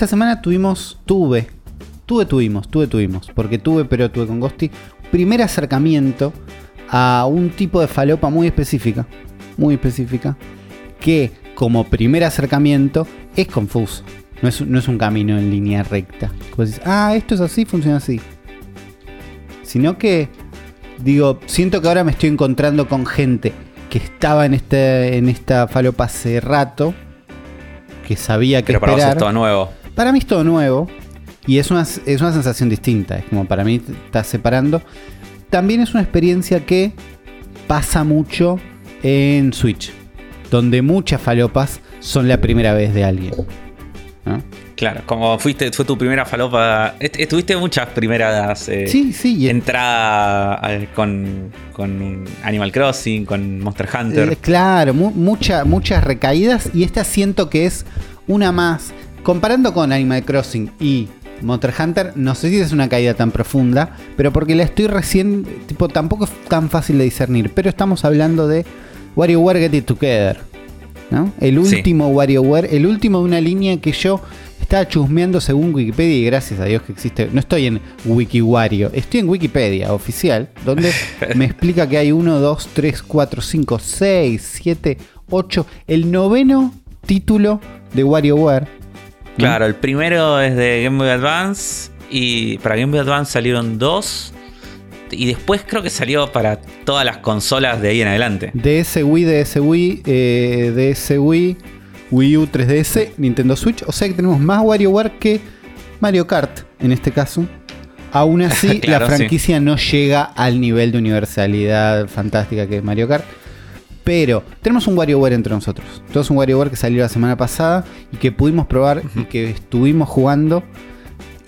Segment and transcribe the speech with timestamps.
[0.00, 1.48] esta semana tuvimos, tuve,
[2.06, 4.70] tuve, tuvimos, tuve, tuvimos, porque tuve, pero tuve con Ghosty,
[5.10, 6.32] primer acercamiento
[6.88, 9.06] a un tipo de falopa muy específica,
[9.58, 10.38] muy específica,
[11.00, 14.02] que como primer acercamiento es confuso.
[14.40, 16.32] No es, no es un camino en línea recta.
[16.50, 18.22] Como dices, ah, esto es así, funciona así.
[19.62, 20.30] Sino que,
[21.04, 23.52] digo, siento que ahora me estoy encontrando con gente
[23.90, 26.94] que estaba en, este, en esta falopa hace rato,
[28.08, 29.18] que sabía que Pero para vos esperar.
[29.18, 29.79] es todo nuevo.
[30.00, 30.88] Para mí es todo nuevo
[31.46, 33.18] y es una, es una sensación distinta.
[33.18, 34.80] Es como para mí te estás separando.
[35.50, 36.92] También es una experiencia que
[37.66, 38.58] pasa mucho
[39.02, 39.92] en Switch,
[40.50, 43.34] donde muchas falopas son la primera vez de alguien.
[44.24, 44.42] ¿no?
[44.74, 46.94] Claro, como fuiste, fue tu primera falopa.
[46.98, 53.60] est- Estuviste muchas primeras eh, Sí, sí, y entrada al- con, con Animal Crossing, con
[53.60, 54.32] Monster Hunter.
[54.32, 57.84] Eh, claro, mu- mucha- muchas recaídas y esta siento que es
[58.26, 58.94] una más.
[59.22, 61.08] Comparando con Animal Crossing y
[61.42, 65.46] Monster Hunter, no sé si es una caída tan profunda, pero porque la estoy recién,
[65.66, 68.64] tipo, tampoco es tan fácil de discernir, pero estamos hablando de
[69.16, 70.38] WarioWare Get It Together,
[71.10, 71.32] ¿no?
[71.40, 71.76] El Sí.
[71.76, 74.20] último WarioWare, el último de una línea que yo
[74.60, 79.20] estaba chusmeando según Wikipedia y gracias a Dios que existe, no estoy en WikiWario, estoy
[79.20, 80.92] en Wikipedia oficial, donde
[81.36, 84.98] me explica que hay 1, 2, 3, 4, 5, 6, 7,
[85.30, 86.74] 8, el noveno
[87.06, 87.60] título
[87.94, 88.79] de WarioWare.
[89.40, 91.90] Claro, el primero es de Game Boy Advance.
[92.10, 94.32] Y para Game Boy Advance salieron dos.
[95.10, 98.50] Y después creo que salió para todas las consolas de ahí en adelante.
[98.54, 101.56] DS Wii, DS Wii, eh, DS Wii,
[102.12, 103.82] Wii U 3DS, Nintendo Switch.
[103.86, 105.40] O sea que tenemos más WarioWare que
[106.00, 107.44] Mario Kart en este caso.
[108.12, 109.16] Aún así, Claro, la sí.
[109.18, 113.24] franquicia no llega al nivel de universalidad fantástica que es Mario Kart.
[114.10, 115.86] Pero tenemos un WarioWare entre nosotros.
[116.08, 120.08] Tenemos un WarioWare que salió la semana pasada y que pudimos probar y que estuvimos
[120.08, 120.64] jugando.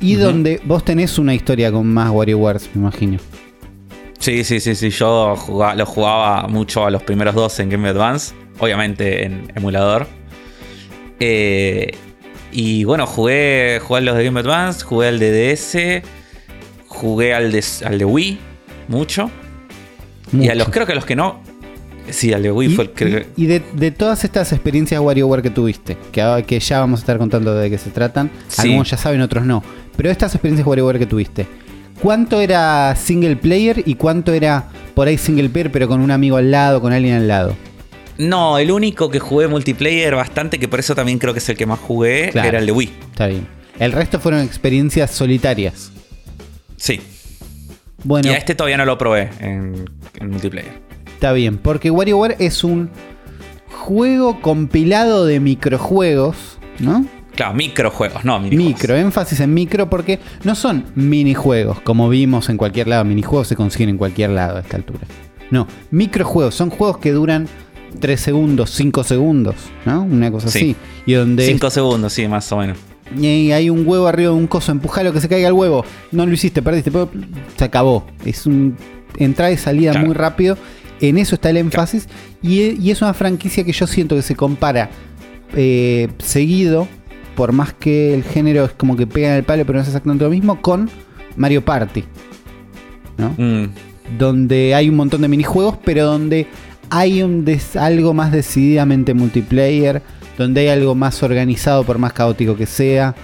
[0.00, 3.18] Y donde vos tenés una historia con más WarioWares, me imagino.
[4.20, 4.90] Sí, sí, sí, sí.
[4.90, 8.32] Yo jugaba- lo jugaba mucho a los primeros dos en Game Advance.
[8.60, 10.06] Obviamente en emulador.
[11.18, 11.90] Eh,
[12.52, 16.02] y bueno, jugué, jugué a los de Game Advance, jugué al de DS,
[16.86, 18.38] jugué al de, al de Wii,
[18.86, 19.32] mucho.
[20.32, 20.70] Y a los Mucho.
[20.70, 21.40] creo que a los que no.
[22.10, 23.26] Sí, al de Wii Y, fue el que.
[23.36, 27.02] y- y de, de todas estas experiencias WarioWare que tuviste, que, que ya vamos a
[27.02, 28.62] estar contando de qué se tratan, Sí.
[28.62, 29.62] algunos ya saben, otros no,
[29.96, 31.46] pero estas experiencias WarioWare que tuviste,
[32.00, 36.36] ¿cuánto era single player y cuánto era por ahí single player pero con un amigo
[36.36, 37.54] al lado, con alguien al lado?
[38.18, 41.56] No, el único que jugué multiplayer bastante, que por eso también creo que es el
[41.56, 42.48] que más jugué, Claro.
[42.48, 42.90] era el de Wii.
[43.10, 43.46] Está bien.
[43.78, 45.90] El resto fueron experiencias solitarias.
[46.76, 47.00] Sí.
[48.04, 49.88] Bueno, Y a este todavía no lo probé en,
[50.20, 50.74] en multiplayer.
[51.22, 52.90] Está bien, porque WarioWare es un
[53.70, 57.06] juego compilado de microjuegos, ¿no?
[57.36, 58.74] Claro, microjuegos, no minijuegos.
[58.80, 63.04] Micro, énfasis en micro porque no son minijuegos, como vimos en cualquier lado.
[63.04, 65.02] Minijuegos se consiguen en cualquier lado a esta altura.
[65.52, 67.46] No, microjuegos, son juegos que duran
[68.00, 69.54] 3 segundos, 5 segundos,
[69.86, 70.02] ¿no?
[70.02, 70.58] Una cosa Sí.
[70.58, 70.76] así.
[71.06, 72.78] Y donde 5 segundos, sí, más o menos.
[73.16, 75.84] y hay un huevo arriba de un coso, empujalo que se caiga el huevo.
[76.10, 76.90] No lo hiciste, perdiste,
[77.56, 78.06] se acabó.
[78.24, 78.76] Es un
[79.18, 80.06] entrada y salida Claro.
[80.08, 80.56] muy rápido.
[81.08, 82.08] En eso está el énfasis.
[82.42, 84.90] Y, y es una franquicia que yo siento que se compara
[85.54, 86.88] eh, seguido,
[87.34, 89.88] por más que el género es como que pega en el palo, pero no es
[89.88, 90.88] exactamente lo mismo, con
[91.36, 92.04] Mario Party.
[93.18, 93.34] ¿no?
[93.36, 93.68] Mm,
[94.18, 96.46] Donde hay un montón de minijuegos, pero donde
[96.90, 100.02] hay un des- algo más decididamente multiplayer,
[100.38, 103.14] donde hay algo más organizado, por más caótico que sea.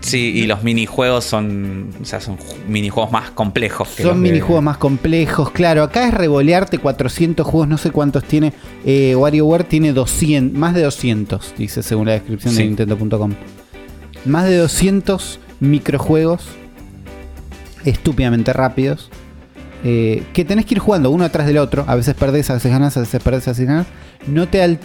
[0.00, 1.90] Sí, y los minijuegos son.
[2.00, 3.88] O sea, son ju- minijuegos más complejos.
[3.96, 5.82] que Son de- minijuegos más complejos, claro.
[5.82, 8.52] Acá es revolearte 400 juegos, no sé cuántos tiene.
[8.86, 12.64] Eh, WarioWare tiene 200, más de 200, dice según la descripción de.
[12.64, 13.34] Nintendo.com.
[14.24, 16.46] Más de 200 microjuegos
[17.84, 19.10] estúpidamente rápidos.
[19.82, 21.86] eh, que tenés que ir jugando uno atrás del otro.
[21.88, 23.86] A veces perdés, a veces ganas, a veces perdés, a veces ganas.
[24.26, 24.78] No te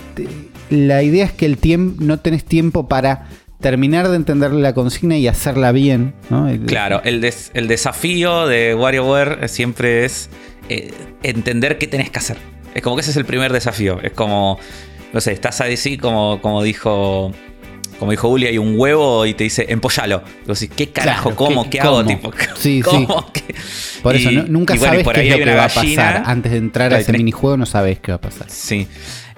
[0.70, 3.28] la idea es que el tiempo no tenés tiempo para
[3.60, 6.14] terminar de entender la consigna y hacerla bien.
[6.30, 6.48] ¿no?
[6.66, 10.30] Claro, el, des- el desafío de WarioWare siempre es
[10.70, 10.94] eh,
[11.24, 12.38] entender qué tenés que hacer.
[12.74, 14.00] Es como que ese es el primer desafío.
[14.02, 14.60] Es como,
[15.14, 17.32] no sé, estás así como, como dijo.
[17.98, 20.22] Como dijo Uli, hay un huevo y te dice, empollalo.
[20.46, 21.30] Decís, ¿qué carajo?
[21.30, 21.64] Claro, ¿Cómo?
[21.64, 22.04] ¿qué- ¿Qué, hago?
[22.04, 22.08] cómo?
[22.10, 23.32] Tipo, Sí, ¿cómo?
[23.32, 23.56] ¿Qué?
[24.04, 25.70] Por eso, Y- nunca y bueno, sabes por qué ahí es lo que va a
[25.70, 26.24] pasar.
[26.26, 28.50] Antes de entrar a Claro, ese tenés- minijuego no sabes qué va a pasar.
[28.50, 28.86] Sí.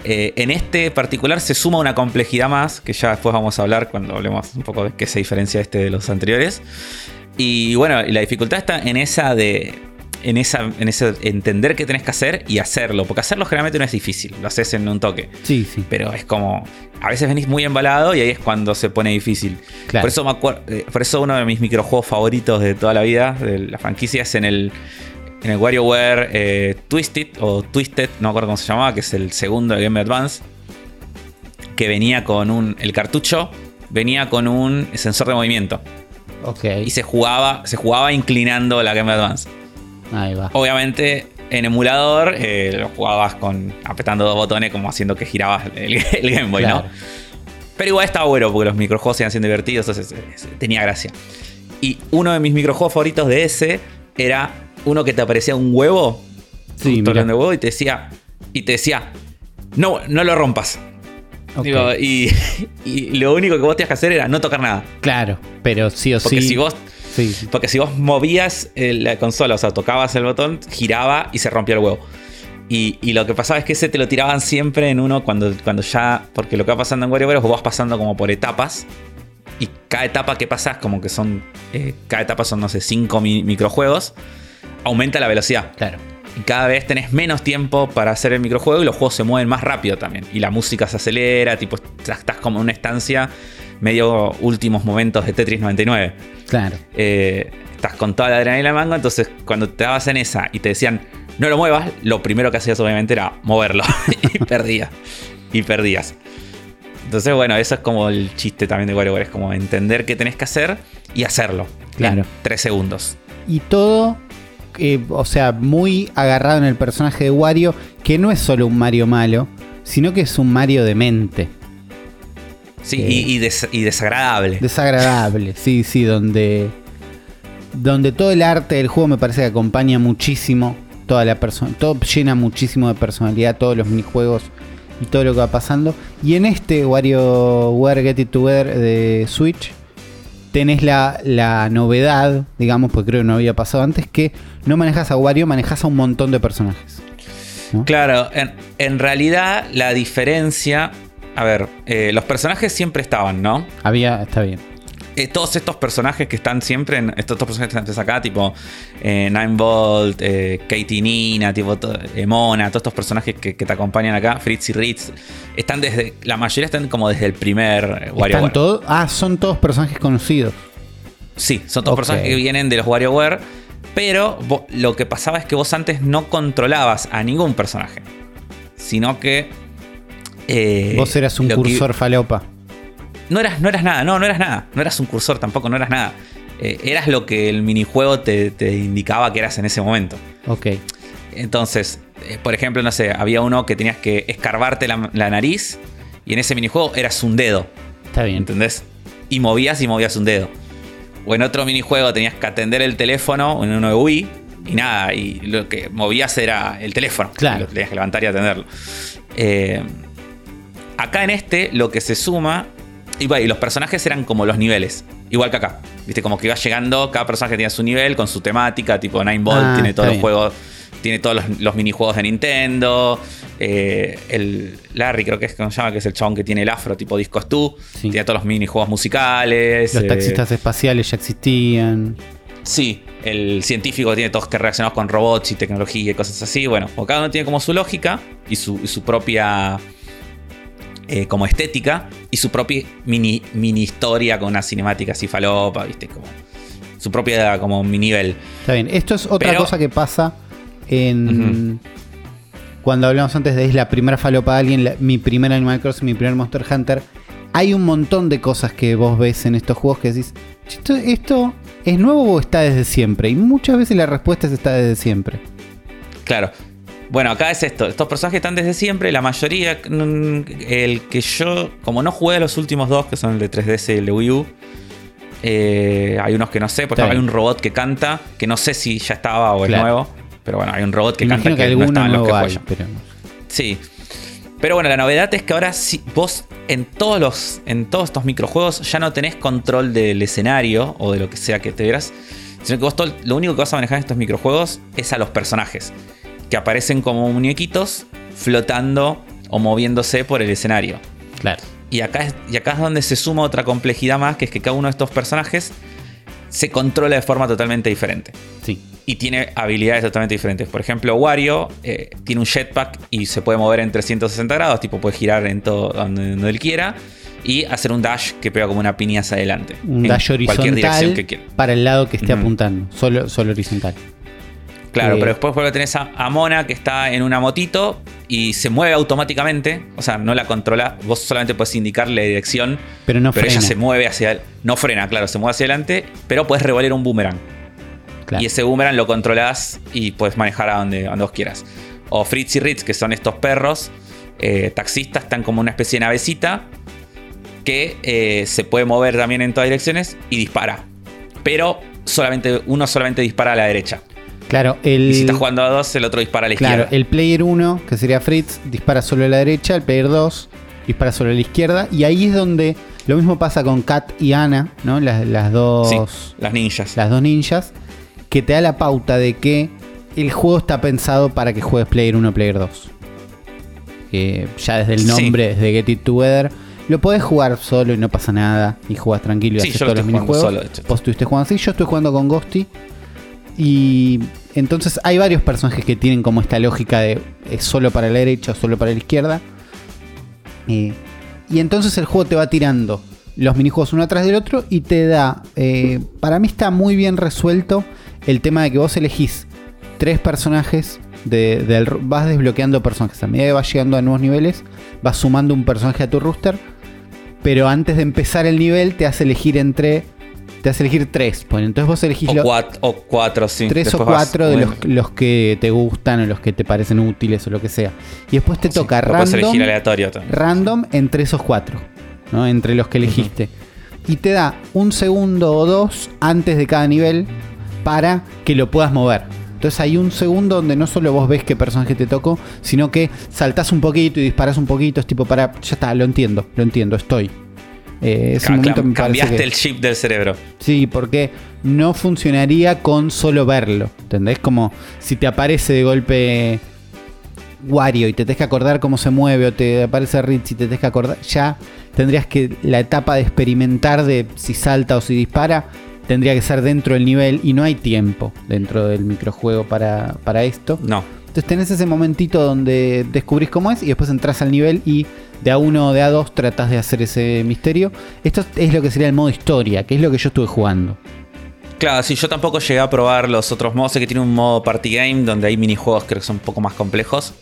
[0.03, 3.89] Eh, en este particular se suma una complejidad más, que ya después vamos a hablar
[3.89, 6.61] cuando hablemos un poco de qué se diferencia este de los anteriores.
[7.37, 9.73] Y bueno, la dificultad está en esa de,
[10.23, 13.05] en, esa, en ese entender qué tenés que hacer y hacerlo.
[13.05, 15.29] Porque hacerlo generalmente no es difícil, lo haces en un toque.
[15.43, 15.83] Sí, sí.
[15.89, 16.63] Pero es como.
[16.99, 19.57] A veces venís muy embalado y ahí es cuando se pone difícil.
[19.87, 20.03] Claro.
[20.03, 23.33] Por, eso me eh, por eso uno de mis microjuegos favoritos de toda la vida,
[23.39, 24.71] de la franquicia, es en el.
[25.43, 29.13] En el WarioWare eh, Twisted o Twisted, no me acuerdo cómo se llamaba, que es
[29.13, 30.41] el segundo de Game Boy Advance.
[31.75, 32.75] Que venía con un.
[32.79, 33.51] El cartucho
[33.89, 35.79] venía con un sensor de movimiento.
[36.43, 36.63] Ok.
[36.85, 39.47] Y se jugaba, se jugaba inclinando la Game Boy Advance.
[40.11, 40.49] Ahí va.
[40.53, 45.97] Obviamente, en emulador eh, lo jugabas con apretando dos botones, como haciendo que girabas el,
[45.97, 46.83] el Game Boy, Claro.
[46.83, 46.89] ¿no?
[47.77, 51.11] Pero igual estaba bueno, porque los microjuegos iban siendo divertidos, entonces eh, tenía gracia.
[51.79, 53.79] Y uno de mis microjuegos favoritos de ese
[54.17, 54.49] era
[54.87, 56.21] uno que te aparecía un huevo,
[56.75, 58.09] Sí, de huevo, y te decía,
[58.53, 59.11] y te decía,
[59.75, 60.79] no, no lo rompas.
[61.63, 62.31] Digo, y,
[62.85, 64.83] y lo único que vos tenías que hacer era no tocar nada.
[65.01, 66.49] Claro, pero sí o Porque sí.
[66.49, 66.75] si vos
[67.15, 67.47] Sí, sí.
[67.51, 71.49] porque si vos movías eh, la consola, o sea, tocabas el botón, giraba y se
[71.49, 71.97] rompía el huevo.
[72.69, 75.51] Y, y lo que pasaba es que ese te lo tiraban siempre en uno cuando,
[75.63, 76.25] cuando ya.
[76.33, 78.85] Porque lo que va pasando en WarioWare es que vos vas pasando como por etapas.
[79.59, 81.41] Y cada etapa que pasas, como que son.
[81.73, 84.13] eh, cada etapa son, no sé, 5 microjuegos.
[84.83, 85.71] Aumenta la velocidad.
[85.75, 85.97] Claro.
[86.37, 89.47] Y cada vez tenés menos tiempo para hacer el microjuego y los juegos se mueven
[89.49, 90.25] más rápido también.
[90.33, 91.77] Y la música se acelera, tipo,
[92.07, 93.29] estás como en una estancia
[93.81, 96.13] medio últimos momentos de Tetris 99
[96.47, 96.75] Claro.
[96.95, 100.49] eh, estás con toda la adrenalina en la manga, entonces cuando te dabas en esa
[100.51, 101.01] y te decían
[101.37, 103.83] no lo muevas, lo primero que hacías obviamente era moverlo
[104.33, 104.89] y perdías.
[105.53, 106.15] Y perdías.
[107.05, 110.35] Entonces, bueno, eso es como el chiste también de WarioWare, es como entender qué tenés
[110.35, 110.77] que hacer
[111.13, 111.67] y hacerlo.
[111.95, 112.21] Claro.
[112.21, 113.17] En tres segundos.
[113.47, 114.17] Y todo,
[114.77, 118.77] eh, o sea, muy agarrado en el personaje de Wario, que no es solo un
[118.77, 119.47] Mario malo,
[119.83, 121.47] sino que es un Mario demente.
[122.83, 123.07] Sí, Eh.
[123.09, 124.59] y, y des- y desagradable.
[124.61, 126.69] Desagradable, sí, sí, donde,
[127.73, 130.75] donde todo el arte del juego me parece que acompaña muchísimo.
[131.05, 134.43] Toda la persona, todo llena muchísimo de personalidad, todos los minijuegos
[135.01, 135.95] y todo lo que va pasando.
[136.21, 139.71] Y en este WarioWare Get It Together de Switch,
[140.51, 144.31] tenés la, la novedad, digamos, porque creo que no había pasado antes, que
[144.65, 147.01] no manejas a Wario, manejas a un montón de personajes.
[147.73, 147.85] ¿no?
[147.85, 150.91] Claro, en, en realidad la diferencia.
[151.35, 153.65] A ver, eh, los personajes siempre estaban, ¿no?
[153.83, 154.59] Había, está bien.
[155.17, 158.53] Eh, todos estos personajes que están siempre en estos, estos personajes que están acá, tipo
[159.01, 163.65] eh, Nine Bolt, eh, Katie Nina, tipo to- eh, Mona, todos estos personajes que, que
[163.65, 165.11] te acompañan acá, Fritz y Ritz,
[165.55, 166.13] están desde.
[166.23, 168.53] La mayoría están como desde el primer ¿Están WarioWare.
[168.53, 168.83] todos?
[168.87, 170.53] Ah, son todos personajes conocidos.
[171.35, 173.39] Sí, son todos personajes que vienen de los WarioWare.
[173.95, 174.37] Pero
[174.69, 178.01] lo que pasaba es que vos antes no controlabas a ningún personaje.
[178.75, 179.49] Sino que.
[180.47, 182.43] eh, Vos eras un lo que- cursor falopa.
[183.29, 184.65] No eras, no eras nada, no, no eras nada.
[184.73, 186.13] No eras un cursor tampoco, no eras nada.
[186.59, 190.17] Eh, eras lo que el minijuego te, te indicaba que eras en ese momento.
[190.47, 190.67] Ok.
[191.33, 195.77] Entonces, eh, por ejemplo, no sé, había uno que tenías que escarbarte la, la nariz
[196.25, 197.67] y en ese minijuego eras un dedo,
[198.05, 198.37] Está bien.
[198.37, 198.83] ¿entendés?
[199.29, 200.49] Y movías y movías un dedo.
[201.25, 204.27] O en otro minijuego tenías que atender el teléfono, en uno de Wii,
[204.65, 207.31] y nada, y lo que movías era el teléfono.
[207.35, 207.61] Claro.
[207.61, 208.65] Lo tenías que levantar y atenderlo.
[209.35, 209.83] Eh,
[210.97, 212.67] acá en este, lo que se suma.
[213.19, 215.03] Y, bueno, y los personajes eran como los niveles.
[215.29, 215.79] Igual que acá.
[216.05, 219.43] Viste, como que iba llegando, cada personaje tenía su nivel con su temática, tipo Nine
[219.43, 220.53] Ball, Ah, tiene todos los juegos.
[221.01, 223.19] Tiene todos los, los minijuegos de Nintendo.
[223.59, 226.61] eh, el Larry, creo que es como se llama, que es el chabón que tiene
[226.63, 227.71] el afro tipo Discos 2.
[227.93, 228.09] Sí.
[228.09, 229.93] Tiene todos los minijuegos musicales.
[229.93, 232.15] Los eh, taxistas espaciales ya existían.
[232.63, 236.67] Sí, el científico tiene todos que relacionados con robots y tecnología y cosas así.
[236.67, 238.19] Bueno, cada uno tiene como su lógica
[238.49, 239.77] y su, y su propia
[241.07, 246.07] eh, como estética y su propia mini, mini historia con una cinemática así falopa, ¿viste?
[246.07, 246.25] Como
[246.97, 248.35] su propia como mi nivel.
[248.61, 248.87] Está bien.
[248.91, 250.33] Esto es otra Pero- cosa que pasa
[250.89, 251.79] en.
[252.81, 256.05] Cuando hablamos antes de es la primera falopa de alguien, la- mi primer Animal Crossing,
[256.05, 257.03] mi primer Monster Hunter.
[257.53, 260.33] Hay un montón de cosas que vos ves en estos juegos que decís,
[260.67, 261.53] "Che, ¿esto, esto
[261.85, 263.29] es nuevo o está desde siempre?
[263.29, 265.39] Y muchas veces la respuesta es está desde siempre.
[266.23, 266.51] Claro.
[267.09, 267.87] Bueno, acá es esto.
[267.87, 269.11] Estos personajes están desde siempre.
[269.11, 273.33] La mayoría, mm, el que yo, como no jugué a los últimos dos, que son
[273.33, 274.45] el de 3DS y el de Wii U,
[275.43, 276.87] eh, hay unos que no sé.
[276.87, 279.69] Por ejemplo, hay un robot que canta, que no sé si ya estaba o es
[279.69, 279.83] Claro.
[279.83, 280.07] nuevo.
[280.43, 282.33] Pero bueno, hay un robot que canta que, que, no alguno estaba en los que
[282.33, 282.85] hay, pero
[283.47, 283.77] Sí.
[284.59, 287.61] Pero bueno, la novedad es que ahora sí, vos en todos los.
[287.65, 291.59] En todos estos microjuegos ya no tenés control del escenario o de lo que sea
[291.59, 292.11] que te veras.
[292.63, 295.17] Sino que vos todo- lo único que vas a manejar en estos microjuegos es a
[295.19, 295.93] los personajes.
[296.49, 300.99] Que aparecen como muñequitos flotando o moviéndose por el escenario.
[301.39, 301.61] claro.
[301.89, 304.59] Y acá, es, y acá es donde se suma otra complejidad más, que es que
[304.59, 305.71] cada uno de estos personajes
[306.49, 308.31] se controla de forma totalmente diferente.
[308.63, 308.81] Sí.
[309.05, 310.67] y tiene habilidades totalmente diferentes.
[310.67, 314.99] Por ejemplo, Wario eh, tiene un jetpack y se puede mover en 360 grados, tipo
[314.99, 316.95] puede girar en todo donde, él quiera
[317.45, 319.77] y hacer un dash que pega como una piña hacia adelante.
[319.87, 321.15] Un dash horizontal
[321.55, 323.93] para el lado que esté apuntando, solo, solo horizontal.
[324.97, 328.53] Claro, eh, pero después vuelve tenés a, a, Mona que está en una motito y
[328.53, 329.85] se mueve automáticamente.
[329.95, 330.97] O sea, no la controla.
[331.03, 332.79] Vos solamente puedes indicarle la dirección.
[333.05, 334.41] Pero no pero ella se mueve hacia.
[334.63, 336.05] No frena, claro, se mueve hacia adelante.
[336.27, 337.37] Pero puedes revolear un boomerang.
[338.39, 341.65] Y ese boomerang lo controlas y puedes manejar a donde, vos quieras.
[342.09, 343.89] O Fritz y Ritz, que son estos perros
[344.39, 346.63] eh, taxistas, están como una especie de navecita
[347.63, 350.85] que eh, se puede mover también en todas direcciones y dispara.
[351.43, 354.01] Pero solamente, uno solamente dispara a la derecha.
[354.47, 355.09] Claro, el.
[355.11, 356.75] Y si estás jugando a dos, el otro dispara a la izquierda.
[356.75, 360.49] Claro, el player 1, que sería Fritz, dispara solo a la derecha, el player 2
[360.87, 361.87] dispara solo a la izquierda.
[361.91, 362.75] Y ahí es donde
[363.07, 364.99] lo mismo pasa con Kat y Ana, ¿no?
[364.99, 366.35] Las, las dos.
[366.39, 366.95] las ninjas.
[366.95, 367.73] Las dos ninjas
[368.29, 369.69] que te da la pauta de que
[370.15, 372.89] el juego está pensado para que juegues Player 1 Player 2.
[374.57, 376.51] ya desde el nombre, desde Get It Together,
[376.89, 378.77] lo podés jugar solo y no pasa nada.
[378.89, 380.41] Y juegas tranquilo y haces todos los minijuegos.
[380.41, 382.65] Solo, Vos estuviste jugando así, yo estoy jugando con Ghosty.
[383.57, 384.19] Y
[384.53, 388.51] entonces hay varios personajes que tienen como esta lógica de es solo para la derecha
[388.51, 389.41] o solo para la izquierda.
[390.67, 390.93] y
[391.49, 393.01] entonces el juego te va tirando
[393.37, 395.43] los minijuegos uno atrás del otro y te da.
[395.55, 397.85] Eh, para mí está muy bien resuelto
[398.25, 399.47] el tema de que vos elegís
[399.97, 400.99] tres personajes.
[402.01, 403.21] Vas desbloqueando personajes.
[403.23, 404.63] A medida que vas llegando a nuevos niveles,
[405.01, 406.57] vas sumando un personaje a tu rooster.
[407.43, 410.03] Pero antes de empezar el nivel, te hace elegir entre.
[410.61, 411.45] Te hace elegir tres.
[411.47, 412.29] Pues, entonces vos elegís.
[412.29, 413.67] O, cuatro, o cuatro, sí.
[413.67, 417.49] Tres o cuatro de los, que te gustan o los que te parecen útiles o
[417.49, 417.91] lo que sea.
[418.31, 419.61] Y después te toca random.
[419.61, 421.79] aleatorio Random entre esos cuatro.
[422.31, 422.47] ¿no?
[422.47, 423.49] Entre los que elegiste.
[424.07, 427.27] Y te da un segundo o dos antes de cada nivel
[427.83, 429.23] para que lo puedas mover.
[429.55, 433.09] Entonces hay un segundo donde no solo vos ves qué personaje te tocó, sino que
[433.31, 434.99] saltás un poquito y disparas un poquito.
[434.99, 435.51] Es tipo para.
[435.53, 437.31] Ya está, lo entiendo, lo entiendo, estoy.
[438.01, 438.39] Eh,
[438.93, 440.35] cambiaste el chip del cerebro.
[440.59, 441.31] Sí, porque
[441.63, 443.89] no funcionaría con solo verlo.
[443.99, 444.39] ¿Entendés?
[444.39, 446.59] Como si te aparece de golpe
[447.67, 450.65] Wario y te tenés que acordar cómo se mueve, o te aparece Rich y te
[450.65, 451.19] tenés que acordar.
[451.21, 451.57] Ya
[451.95, 452.55] tendrías que.
[452.63, 455.65] La etapa de experimentar de si salta o si dispara
[456.07, 460.43] tendría que ser dentro del nivel y no hay tiempo dentro del microjuego para, para
[460.43, 460.79] esto.
[460.81, 461.03] No.
[461.19, 465.05] Entonces tenés ese momentito donde descubrís cómo es y después entras al nivel y
[465.41, 467.91] de a uno o de a dos tratas de hacer ese misterio.
[468.23, 470.97] Esto es lo que sería el modo historia, que es lo que yo estuve jugando.
[471.77, 473.91] Claro, si yo tampoco llegué a probar los otros modos.
[473.91, 476.73] Sé que tiene un modo party game donde hay minijuegos que son un poco más
[476.73, 477.33] complejos.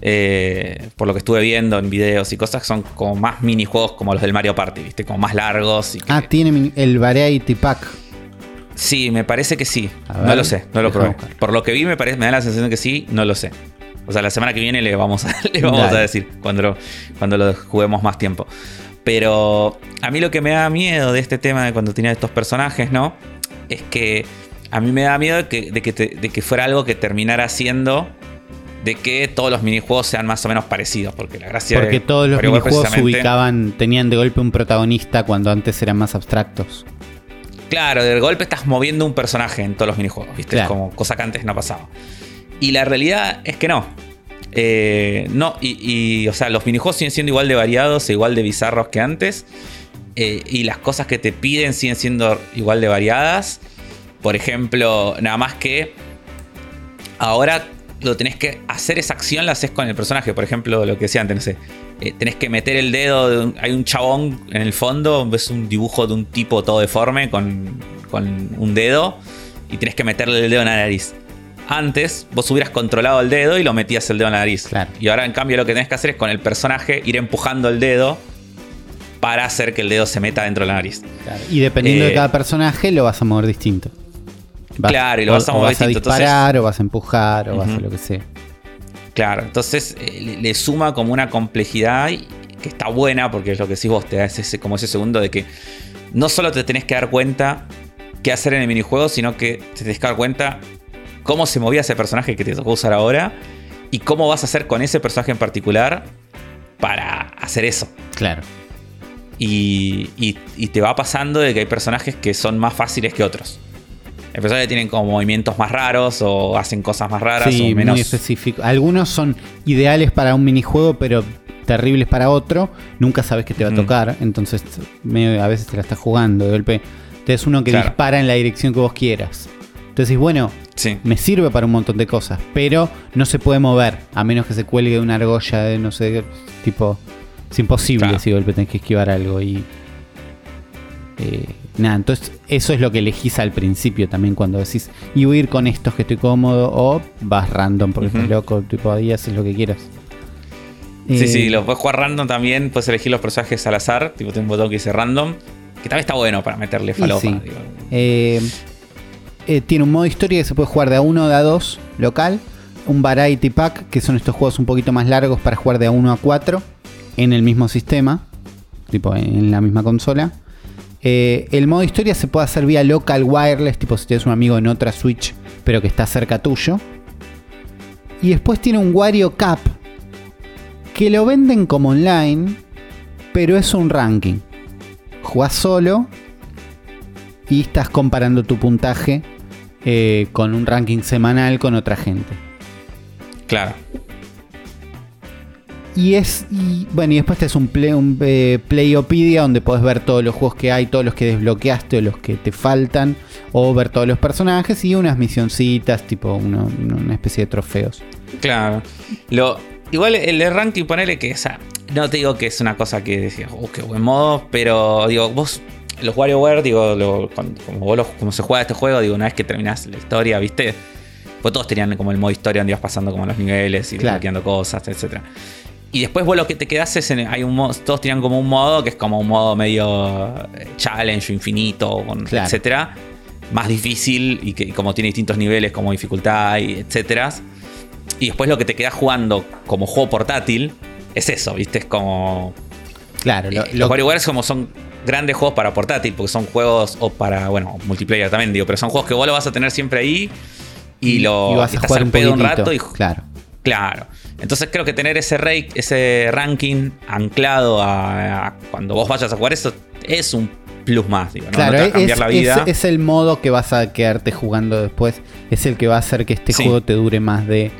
[0.00, 4.12] Eh, por lo que estuve viendo en videos y cosas, son como más minijuegos como
[4.12, 5.04] los del Mario Party, ¿viste?
[5.04, 5.94] Como más largos.
[5.94, 7.86] Y ah, tiene el Variety Pack.
[8.74, 9.88] Sí, me parece que sí.
[10.26, 11.16] no lo sé, no lo probé.
[11.38, 13.34] Por lo que vi, me, parece, me da la sensación de que sí, no lo
[13.34, 13.50] sé.
[14.06, 16.76] O sea, la semana que viene le vamos a, le vamos a decir cuando lo,
[17.18, 18.46] cuando lo juguemos más tiempo.
[19.02, 22.30] Pero a mí lo que me da miedo de este tema de cuando tenía estos
[22.30, 23.14] personajes, ¿no?
[23.68, 24.24] Es que
[24.70, 27.48] a mí me da miedo de que, de que, de que fuera algo que terminara
[27.48, 28.08] siendo
[28.84, 31.14] de que todos los minijuegos sean más o menos parecidos.
[31.14, 35.50] Porque la gracia Porque todos los minijuegos se ubicaban, tenían de golpe un protagonista cuando
[35.50, 36.84] antes eran más abstractos.
[37.70, 40.60] Claro, de golpe estás moviendo un personaje en todos los minijuegos, ¿viste?
[40.60, 41.88] Es como cosa que antes no pasaba.
[42.60, 43.86] Y la realidad es que no.
[44.52, 48.42] Eh, no, y, o sea, los minijuegos siguen siendo igual de variados e igual de
[48.42, 49.46] bizarros que antes.
[50.16, 53.60] Eh, y las cosas que te piden siguen siendo igual de variadas.
[54.22, 55.92] Por ejemplo, nada más que
[57.18, 57.66] ahora
[58.00, 60.34] lo tenés que hacer esa acción, la haces con el personaje.
[60.34, 61.56] Por ejemplo, lo que decía antes, no sé.
[62.00, 63.52] Eh, tenés que meter el dedo.
[63.60, 67.80] hay un chabón en el fondo, ves un dibujo de un tipo todo deforme con,
[68.12, 69.18] un dedo.
[69.70, 71.14] Y tenés que meterle el dedo en la nariz.
[71.68, 74.68] Antes vos hubieras controlado el dedo y lo metías el dedo en la nariz.
[75.00, 77.68] Y ahora en cambio lo que tenés que hacer es con el personaje ir empujando
[77.68, 78.18] el dedo
[79.20, 81.02] para hacer que el dedo se meta dentro de la nariz.
[81.50, 83.90] Y dependiendo de eh, cada personaje lo vas a mover distinto
[84.82, 87.68] claro, y lo vas a mover vas a disparar, o vas a empujar, o vas
[87.68, 88.20] a lo que sea.
[89.14, 93.74] Claro, entonces eh, le, suma como una complejidad que está buena, porque es lo que
[93.74, 95.44] decís vos, te da ese, como ese segundo de que
[96.12, 97.66] no solo te tenés que dar cuenta
[98.22, 100.58] qué hacer en el minijuego, sino que te tenés que dar cuenta
[101.24, 103.32] cómo se movía ese personaje que te tocó usar ahora
[103.90, 106.04] y cómo vas a hacer con ese personaje en particular
[106.78, 107.88] para hacer eso.
[108.14, 108.42] Claro.
[109.36, 113.58] Y, y, te va pasando de que hay personajes que son más fáciles que otros.
[114.32, 117.94] Hay personas que tienen como movimientos más raros o hacen cosas más raras o menos.
[117.94, 118.62] Muy específico.
[118.62, 121.24] Algunos son ideales para un minijuego, pero
[121.66, 122.70] terribles para otro.
[123.00, 124.16] Nunca sabes qué te va a tocar.
[124.20, 126.44] Entonces, a veces te la estás jugando.
[126.44, 126.80] De golpe,
[127.24, 129.48] te es uno que dispara en la dirección que vos quieras.
[129.94, 130.98] Entonces, bueno, Sí.
[131.04, 134.52] Me sirve para un montón de cosas, pero no se puede mover, a menos que
[134.54, 136.24] se cuelgue una argolla de no sé,
[136.64, 136.98] tipo.
[137.48, 138.18] Es imposible Claro.
[138.18, 139.62] si golpe tenés que esquivar algo y.
[141.18, 141.44] eh,
[141.78, 145.40] nada, entonces eso es lo que elegís al principio también cuando decís, y voy a
[145.40, 149.32] ir con estos que estoy cómodo, o vas random porque estás loco, tipo ahí haces
[149.34, 149.78] lo que quieras.
[151.06, 152.70] Sí, Eh, sí, lo puedes jugar random también.
[152.70, 154.14] Puedes elegir los personajes al azar.
[154.16, 155.34] Tipo, tiene un botón que dice random.
[155.82, 157.20] Que también está bueno para meterle falopa.
[157.20, 157.28] sí.
[157.44, 157.56] digo.
[157.90, 158.40] Eh,
[159.46, 161.42] eh, tiene un modo historia que se puede jugar de a uno o de a
[161.42, 162.40] dos local.
[162.86, 165.90] Un Variety Pack, que son estos juegos un poquito más largos para jugar de a
[165.90, 166.62] 1 a 4
[167.16, 168.26] en el mismo sistema,
[168.90, 170.32] tipo en la misma consola.
[171.00, 174.58] Eh, el modo historia se puede hacer vía local wireless, tipo si tienes un amigo
[174.58, 175.34] en otra Switch,
[175.64, 176.78] pero que está cerca tuyo.
[178.22, 179.58] Y después tiene un Wario Cup,
[180.94, 182.56] que lo venden como online,
[183.32, 184.36] pero es un ranking.
[185.22, 186.06] Jugás solo
[187.48, 189.22] y estás comparando tu puntaje
[189.84, 192.32] eh, con un ranking semanal con otra gente.
[193.46, 193.72] Claro.
[195.96, 196.46] Y es.
[196.50, 200.24] Y, bueno, y después te es un, play, un eh, Playopedia donde podés ver todos
[200.24, 203.14] los juegos que hay, todos los que desbloqueaste o los que te faltan,
[203.52, 208.02] o ver todos los personajes y unas misioncitas, tipo uno- una especie de trofeos.
[208.40, 208.82] Claro.
[209.30, 209.60] Lo,
[209.92, 211.60] igual el de ranking, ponele que esa.
[211.94, 215.28] No te digo que es una cosa que decías, oh, qué buen modo, pero digo,
[215.30, 215.60] vos,
[216.02, 219.24] los WarioWare, digo, lo- cuando- como, vos lo- como se juega este juego, digo, una
[219.26, 220.74] vez que terminás la historia, ¿viste?
[221.42, 224.42] Pues todos tenían como el modo historia donde ibas pasando como los niveles y Claro.
[224.42, 225.22] cosas, etcétera.
[225.92, 228.38] Y después vos lo que te quedás es en, hay un modo, todos tenían como
[228.40, 232.46] un modo que es como un modo medio eh, challenge, infinito, Claro.
[232.46, 232.94] etcétera.
[233.52, 237.30] Más difícil y que y como tiene distintos niveles como dificultad y etcétera.
[238.18, 240.72] Y después lo que te queda jugando como juego portátil
[241.14, 241.80] es eso, ¿viste?
[241.80, 242.54] Es como.
[243.22, 244.68] Claro, lo- eh, lo- los WarioWare como son
[245.06, 248.90] grandes juegos para portátil, porque son juegos o para, bueno, multiplayer también, digo, pero son
[248.90, 250.30] juegos que vos lo vas a tener siempre ahí
[251.00, 253.22] y lo y vas a estás jugar al un pedo un rato y Claro.
[253.62, 254.06] Claro.
[254.40, 259.36] Entonces creo que tener ese, rate, ese ranking anclado a, a cuando vos vayas a
[259.36, 259.72] jugar eso
[260.06, 260.50] es un
[260.84, 261.52] plus más, digo, ¿no?
[261.52, 262.62] No Claro, te va a es, cambiar la vida.
[262.66, 265.22] es- es el modo que vas a quedarte jugando después.
[265.50, 266.62] Es el que va a hacer que este Sí.
[266.64, 267.70] juego te dure más de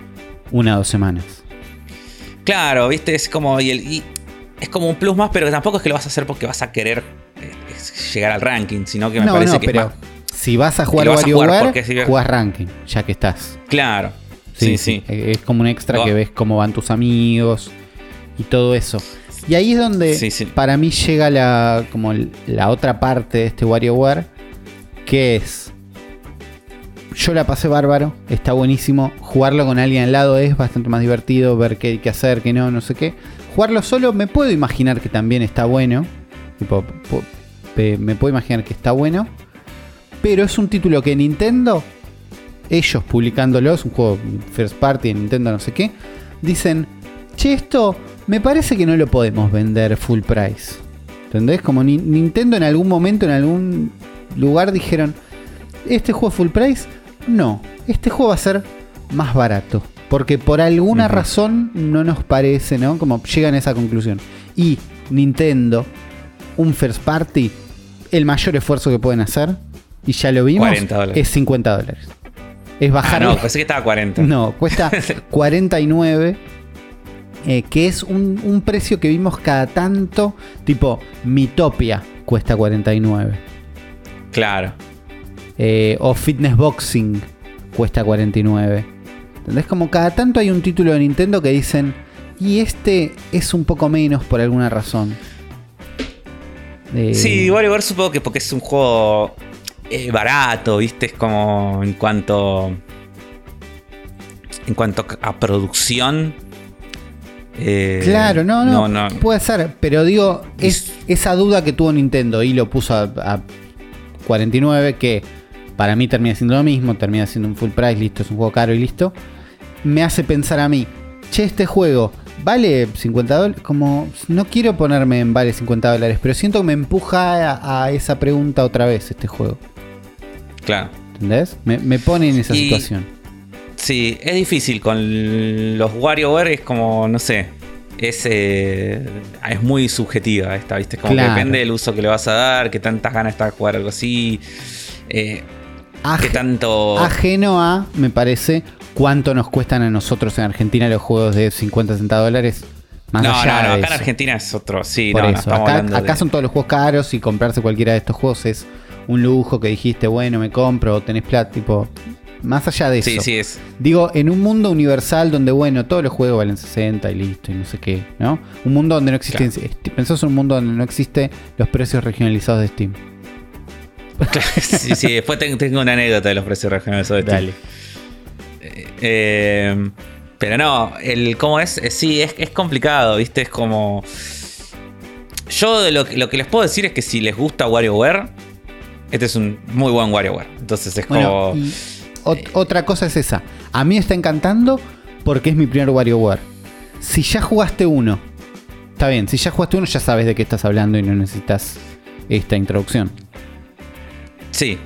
[0.53, 1.25] una o dos semanas.
[2.45, 3.61] Claro, viste, es como.
[3.61, 4.03] Y el- y
[4.65, 6.61] es como un plus más, pero tampoco es que lo vas a hacer porque vas
[6.63, 7.03] a querer
[7.41, 7.53] eh,
[8.13, 9.95] llegar al ranking, sino que me no, parece no, que es pero más-
[10.35, 13.59] si vas a jugar WarioWare, si- jugás ranking, ya que estás.
[13.69, 14.11] Claro.
[14.57, 15.03] Sí, sí.
[15.09, 17.71] Eh, Es como un extra que ves cómo van tus amigos
[18.39, 18.99] y todo eso.
[19.49, 20.45] Y ahí es donde Sí, sí.
[20.47, 22.13] para mí llega la, como
[22.47, 24.27] la otra parte de este WarioWare,
[25.07, 25.73] que es...
[27.15, 29.13] Yo la pasé bárbaro, está buenísimo.
[29.21, 32.53] Jugarlo con alguien al lado es bastante más divertido, ver qué hay que hacer, qué
[32.53, 33.15] no, no sé qué.
[33.55, 36.05] Jugarlo solo me puedo imaginar que también está bueno.
[37.77, 39.29] Me puedo imaginar que está bueno.
[40.23, 41.83] Pero es un título que Nintendo,
[42.71, 44.19] ellos publicándolo, es un juego
[44.53, 45.91] first party de Nintendo, no sé qué,
[46.41, 46.87] dicen,
[47.37, 47.95] che, esto
[48.27, 50.77] me parece que no lo podemos vender full price.
[51.27, 51.61] ¿Entendés?
[51.61, 53.93] Como Ni- Nintendo en algún momento, en algún
[54.37, 55.15] lugar dijeron,
[55.87, 56.87] ¿este juego full price?
[57.29, 58.63] No, este juego va a ser
[59.13, 59.83] más barato.
[60.09, 62.99] Porque por alguna razón no nos parece, ¿no?
[62.99, 64.21] Como llegan a esa conclusión.
[64.55, 64.79] Y
[65.11, 65.85] Nintendo,
[66.57, 67.51] un first party,
[68.13, 69.57] el mayor esfuerzo que pueden hacer,
[70.07, 71.17] y ya lo vimos, 40 dólares.
[71.17, 72.09] es 50 dólares.
[72.81, 73.23] Es Ah, bajar.
[73.23, 74.23] no, pensé que estaba a 40.
[74.23, 74.91] No, cuesta
[75.31, 76.37] 49.
[77.47, 80.35] eh, que es un, un precio que vimos cada tanto.
[80.65, 83.39] Tipo, Mitopia cuesta 49.
[84.33, 84.73] Claro.
[85.59, 87.21] eh, o Fitness Boxing
[87.77, 88.85] cuesta 49.
[89.45, 89.67] ¿Entendés?
[89.67, 91.95] Como cada tanto hay un título de Nintendo que dicen.
[92.41, 95.15] Y este es un poco menos por alguna razón.
[96.95, 99.35] Eh, Sí, WarioWare supongo que porque es un juego
[99.91, 101.07] eh, barato, ¿viste?
[101.07, 102.73] Es como en cuanto.
[104.67, 106.35] En cuanto a producción.
[107.59, 109.09] eh, Claro, no, no, no.
[109.21, 113.43] Puede ser, pero digo, es esa duda que tuvo Nintendo y lo puso a, a
[114.27, 115.23] 49, que
[115.77, 118.53] para mí termina siendo lo mismo, termina siendo un full price, listo, es un juego
[118.53, 119.13] caro y listo.
[119.85, 120.87] Me hace pensar a mí,
[121.31, 123.63] che, este juego vale 50 dólares.
[123.63, 127.91] Como no quiero ponerme en vale 50 dólares, pero siento que me empuja a, a
[127.91, 129.59] esa pregunta otra vez este juego.
[130.65, 130.91] Claro.
[131.15, 131.57] ¿Entendés?
[131.65, 133.07] Me, me pone en esa Y- situación.
[133.77, 137.49] Sí, es difícil con los WarioWare, es como, no sé.
[137.99, 139.07] Es, eh,
[139.51, 140.97] es muy subjetiva esta, ¿viste?
[140.97, 141.29] Como Claro.
[141.29, 143.77] que depende del uso que le vas a dar, que tantas ganas está de jugar
[143.77, 144.41] algo así.
[145.11, 145.43] eh,
[146.21, 146.99] que tanto.
[146.99, 148.63] Ajeno a, me parece,
[148.95, 152.65] cuánto nos cuestan a nosotros en Argentina los juegos de 50, 60 dólares.
[153.13, 154.01] Más no, no, allá no, de acá en.
[154.01, 154.83] Argentina es otro.
[154.85, 157.93] Sí, Por no, no, eso, acá, de- son todos los juegos caros y comprarse cualquiera
[157.93, 158.67] de estos juegos es
[159.07, 161.87] un lujo que dijiste, bueno, me compro, tenés plata, tipo,
[162.43, 163.23] Más allá de Sí, eso.
[163.23, 163.59] sí, es.
[163.79, 167.55] Digo, en un mundo universal donde, bueno, todos los juegos valen 60 y listo, y
[167.55, 168.39] no sé qué, ¿no?
[168.65, 169.49] Un mundo donde no existe.
[169.97, 172.93] Pensás en un mundo donde no existe los precios regionalizados de Steam.
[174.61, 177.51] sí, sí, después ten- tengo una anécdota de los precios regionales de Steam.
[179.01, 179.91] Eh,
[180.39, 183.43] pero no, el cómo es, Eh, sí, es, es complicado, ¿viste?
[183.43, 184.03] Es como.
[185.51, 188.29] Yo lo, que- lo que les puedo decir es que si les gusta WarioWare,
[189.11, 190.49] este es un muy buen WarioWare.
[190.59, 191.55] Entonces es Bueno, como.
[192.25, 193.43] ot- otra cosa es esa.
[193.73, 194.81] A mí me está encantando
[195.25, 196.41] porque es mi primer WarioWare.
[197.01, 198.19] Si ya jugaste uno,
[198.93, 199.29] está bien.
[199.29, 201.77] Si ya jugaste uno, ya sabes de qué estás hablando y no necesitas
[202.29, 203.11] esta introducción.
[204.51, 204.79] Sí.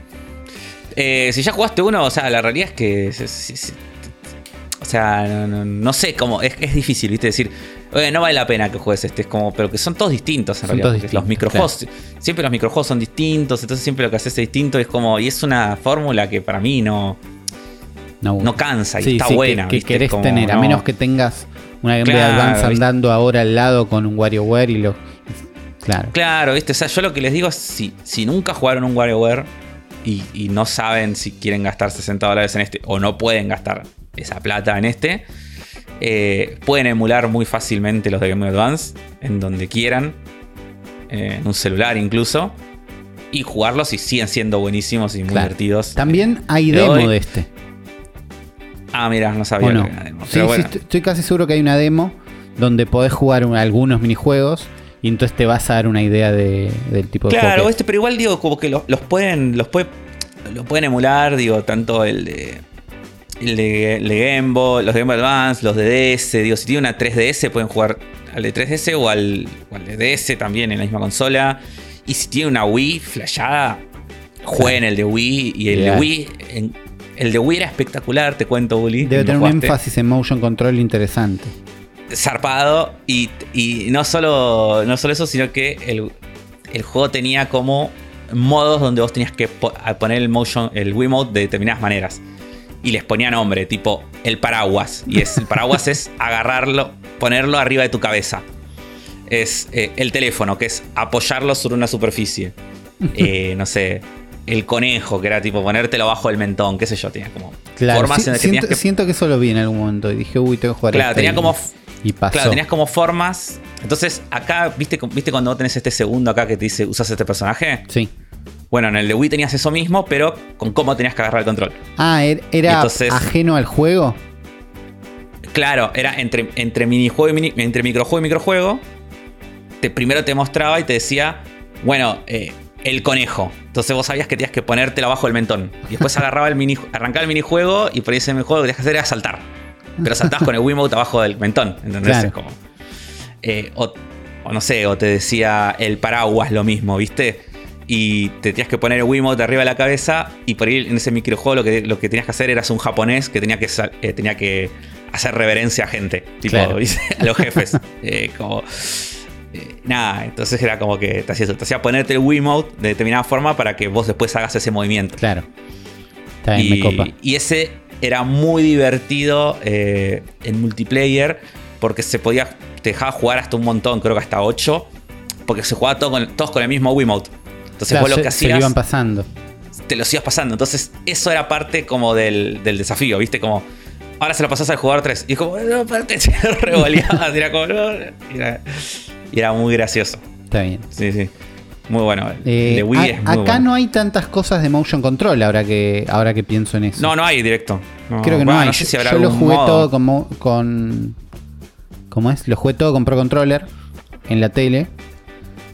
[1.00, 3.08] Eh, si ya jugaste uno, o sea, la realidad es que.
[4.80, 6.42] o sea, no, no- no sé cómo.
[6.42, 7.28] Es, difícil, ¿viste?
[7.28, 7.50] Decir,
[7.92, 9.22] oye, no vale la pena que juegues este.
[9.22, 9.52] Es como.
[9.52, 10.84] Pero que son todos distintos en Son realidad.
[10.90, 11.86] todos porque los distintos, microjuegos.
[12.18, 13.62] Siempre los microjuegos son distintos.
[13.62, 14.78] Entonces siempre lo que haces es distinto.
[14.78, 15.18] Es como.
[15.20, 17.16] Y es una fórmula que para mí no.
[18.20, 19.68] No, No cansa y Sí, está sí, buena.
[19.68, 19.86] Que, ¿viste?
[19.92, 20.60] querés Como, tener, a no.
[20.62, 21.46] menos que tengas
[21.82, 24.96] una Game Boy Claro, Advance andando ahora al lado con un WarioWare y lo.
[25.84, 26.08] Claro.
[26.12, 26.72] Claro, ¿viste?
[26.72, 29.44] O sea, yo lo que les digo es si, si nunca jugaron un WarioWare
[30.08, 33.82] y, y no saben si quieren gastar 60 dólares en este o no pueden gastar
[34.16, 35.24] esa plata en este,
[36.00, 40.14] eh, pueden emular muy fácilmente los de Game Boy Advance en donde quieran,
[41.10, 42.52] eh, en un celular incluso,
[43.32, 45.48] y jugarlos y siguen siendo buenísimos y muy Claro.
[45.48, 45.94] divertidos.
[45.94, 47.46] También hay Le demo de este.
[48.92, 49.84] Ah, mira, no sabía ¿O no?
[49.84, 50.64] que era demo, Sí, pero sí, bueno.
[50.64, 52.12] estoy, estoy casi seguro que hay una demo
[52.56, 54.66] donde podés jugar un- algunos minijuegos
[55.02, 57.70] y entonces te vas a dar una idea de- del tipo de Claro, que es.
[57.74, 59.56] este, pero igual digo, como que lo- los pueden.
[59.56, 59.86] Los puede,
[60.54, 62.60] lo pueden emular, digo, tanto el de.
[63.40, 65.84] El de, el de Game Boy, los de Game Boy Advance, los de
[66.16, 67.96] DS, digo, si tiene una 3DS pueden jugar
[68.34, 71.60] al de 3DS o al, o al de DS también en la misma consola.
[72.04, 73.78] Y si tiene una Wii flashada,
[74.44, 75.52] jueguen el de Wii.
[75.56, 75.90] Y el de.
[75.92, 76.74] Wii, en-
[77.16, 79.04] el de Wii era espectacular, te cuento, Bully.
[79.04, 81.44] Debe ¿Lo tener un énfasis en motion control interesante.
[82.14, 86.10] Zarpado y, y no, solo, no solo eso, sino que el,
[86.72, 87.90] el juego tenía como
[88.32, 92.20] modos donde vos tenías que poner el motion, el Wiimote de determinadas maneras.
[92.82, 95.04] Y les ponía nombre, tipo el paraguas.
[95.06, 98.42] Y es, el paraguas es agarrarlo, ponerlo arriba de tu cabeza.
[99.28, 102.52] Es eh, el teléfono, que es apoyarlo sobre una superficie.
[103.14, 104.00] Eh, no sé,
[104.46, 108.00] el conejo, que era tipo ponértelo bajo el mentón, qué sé yo, tenía como Claro,
[108.00, 109.78] formas si- en las que siento, tenías que siento que eso lo vi en algún
[109.78, 111.54] momento y dije, uy, tengo que jugar Claro, tenía como
[112.04, 112.32] Y pasó.
[112.32, 113.60] Claro, tenías como formas.
[113.82, 117.24] Entonces, acá, ¿viste, ¿viste cuando vos tenés este segundo acá que te dice usas este
[117.24, 117.84] personaje?
[117.88, 118.08] Sí.
[118.70, 121.44] Bueno, en el de Wii tenías eso mismo, pero con cómo tenías que agarrar el
[121.46, 121.72] control.
[121.96, 124.14] Ah, er- era Entonces- ajeno al juego.
[125.52, 128.78] Claro, era entre, entre minijuego y mini- entre microjuego y microjuego.
[129.80, 131.40] Te, primero te mostraba y te decía,
[131.84, 132.52] bueno, eh,
[132.84, 133.50] el conejo.
[133.66, 135.72] Entonces vos sabías que tenías que ponértelo abajo del mentón.
[135.88, 138.66] Y después agarraba el mini, arrancaba el minijuego y por ahí ese minijuego lo que
[138.68, 139.38] tenías que hacer era saltar.
[140.02, 141.76] Pero saltabas con el Wiimote abajo del mentón.
[141.84, 142.02] ¿Entendés?
[142.12, 142.28] Claro.
[142.28, 142.50] Es como-
[143.42, 143.92] eh, o,
[144.44, 147.40] o no sé, o te decía el paraguas lo mismo, ¿viste?
[147.86, 150.96] Y te tenías que poner el Wiimote arriba de la cabeza y por ahí en
[150.96, 153.68] ese microjuego lo que, lo que tenías que hacer eras un japonés que tenía que,
[154.02, 154.70] eh, tenía que
[155.12, 156.56] hacer reverencia a gente, tipo
[157.20, 157.78] a los jefes.
[158.02, 158.62] Eh, como,
[159.54, 162.88] eh, nada, entonces era como que te hacía, eso, te hacía ponerte el Wiimote de
[162.88, 165.16] determinada forma para que vos después hagas ese movimiento.
[165.16, 165.44] Claro.
[166.40, 167.08] Está bien, Y, me copa.
[167.22, 171.40] y ese era muy divertido eh, en multiplayer
[171.80, 172.48] porque se podía,
[172.82, 174.86] te dejaba jugar hasta un montón, creo que hasta 8,
[175.46, 177.30] porque se jugaba todo con- todos con el mismo Wiimote.
[177.64, 179.24] Entonces Claro, vos lo se- que se lo hacías, iban pasando.
[179.86, 180.54] te los ibas pasando.
[180.54, 183.38] Entonces eso era parte como del, del desafío, ¿viste?
[183.40, 183.62] Como,
[184.18, 185.24] ahora se lo pasás al jugador 3.
[185.28, 188.60] Y es como, no, aparte se lo revoleabas, era como, no, y era,
[189.32, 190.18] y era muy gracioso.
[190.44, 190.80] Está bien.
[190.90, 191.30] Sí, sí.
[191.88, 192.30] Muy bueno.
[192.44, 193.60] Eh, de Wii a- es muy acá bueno.
[193.60, 197.00] no hay tantas cosas de motion control ahora que, ahora que pienso en eso.
[197.02, 197.80] No, no hay directo.
[198.10, 198.66] No, Creo que no hay.
[198.66, 199.66] No sé si habrá Yo lo jugué modo.
[199.66, 201.14] todo con, con.
[202.08, 202.46] ¿Cómo es?
[202.48, 203.64] Lo jugué todo con Pro Controller
[204.28, 204.86] en la tele.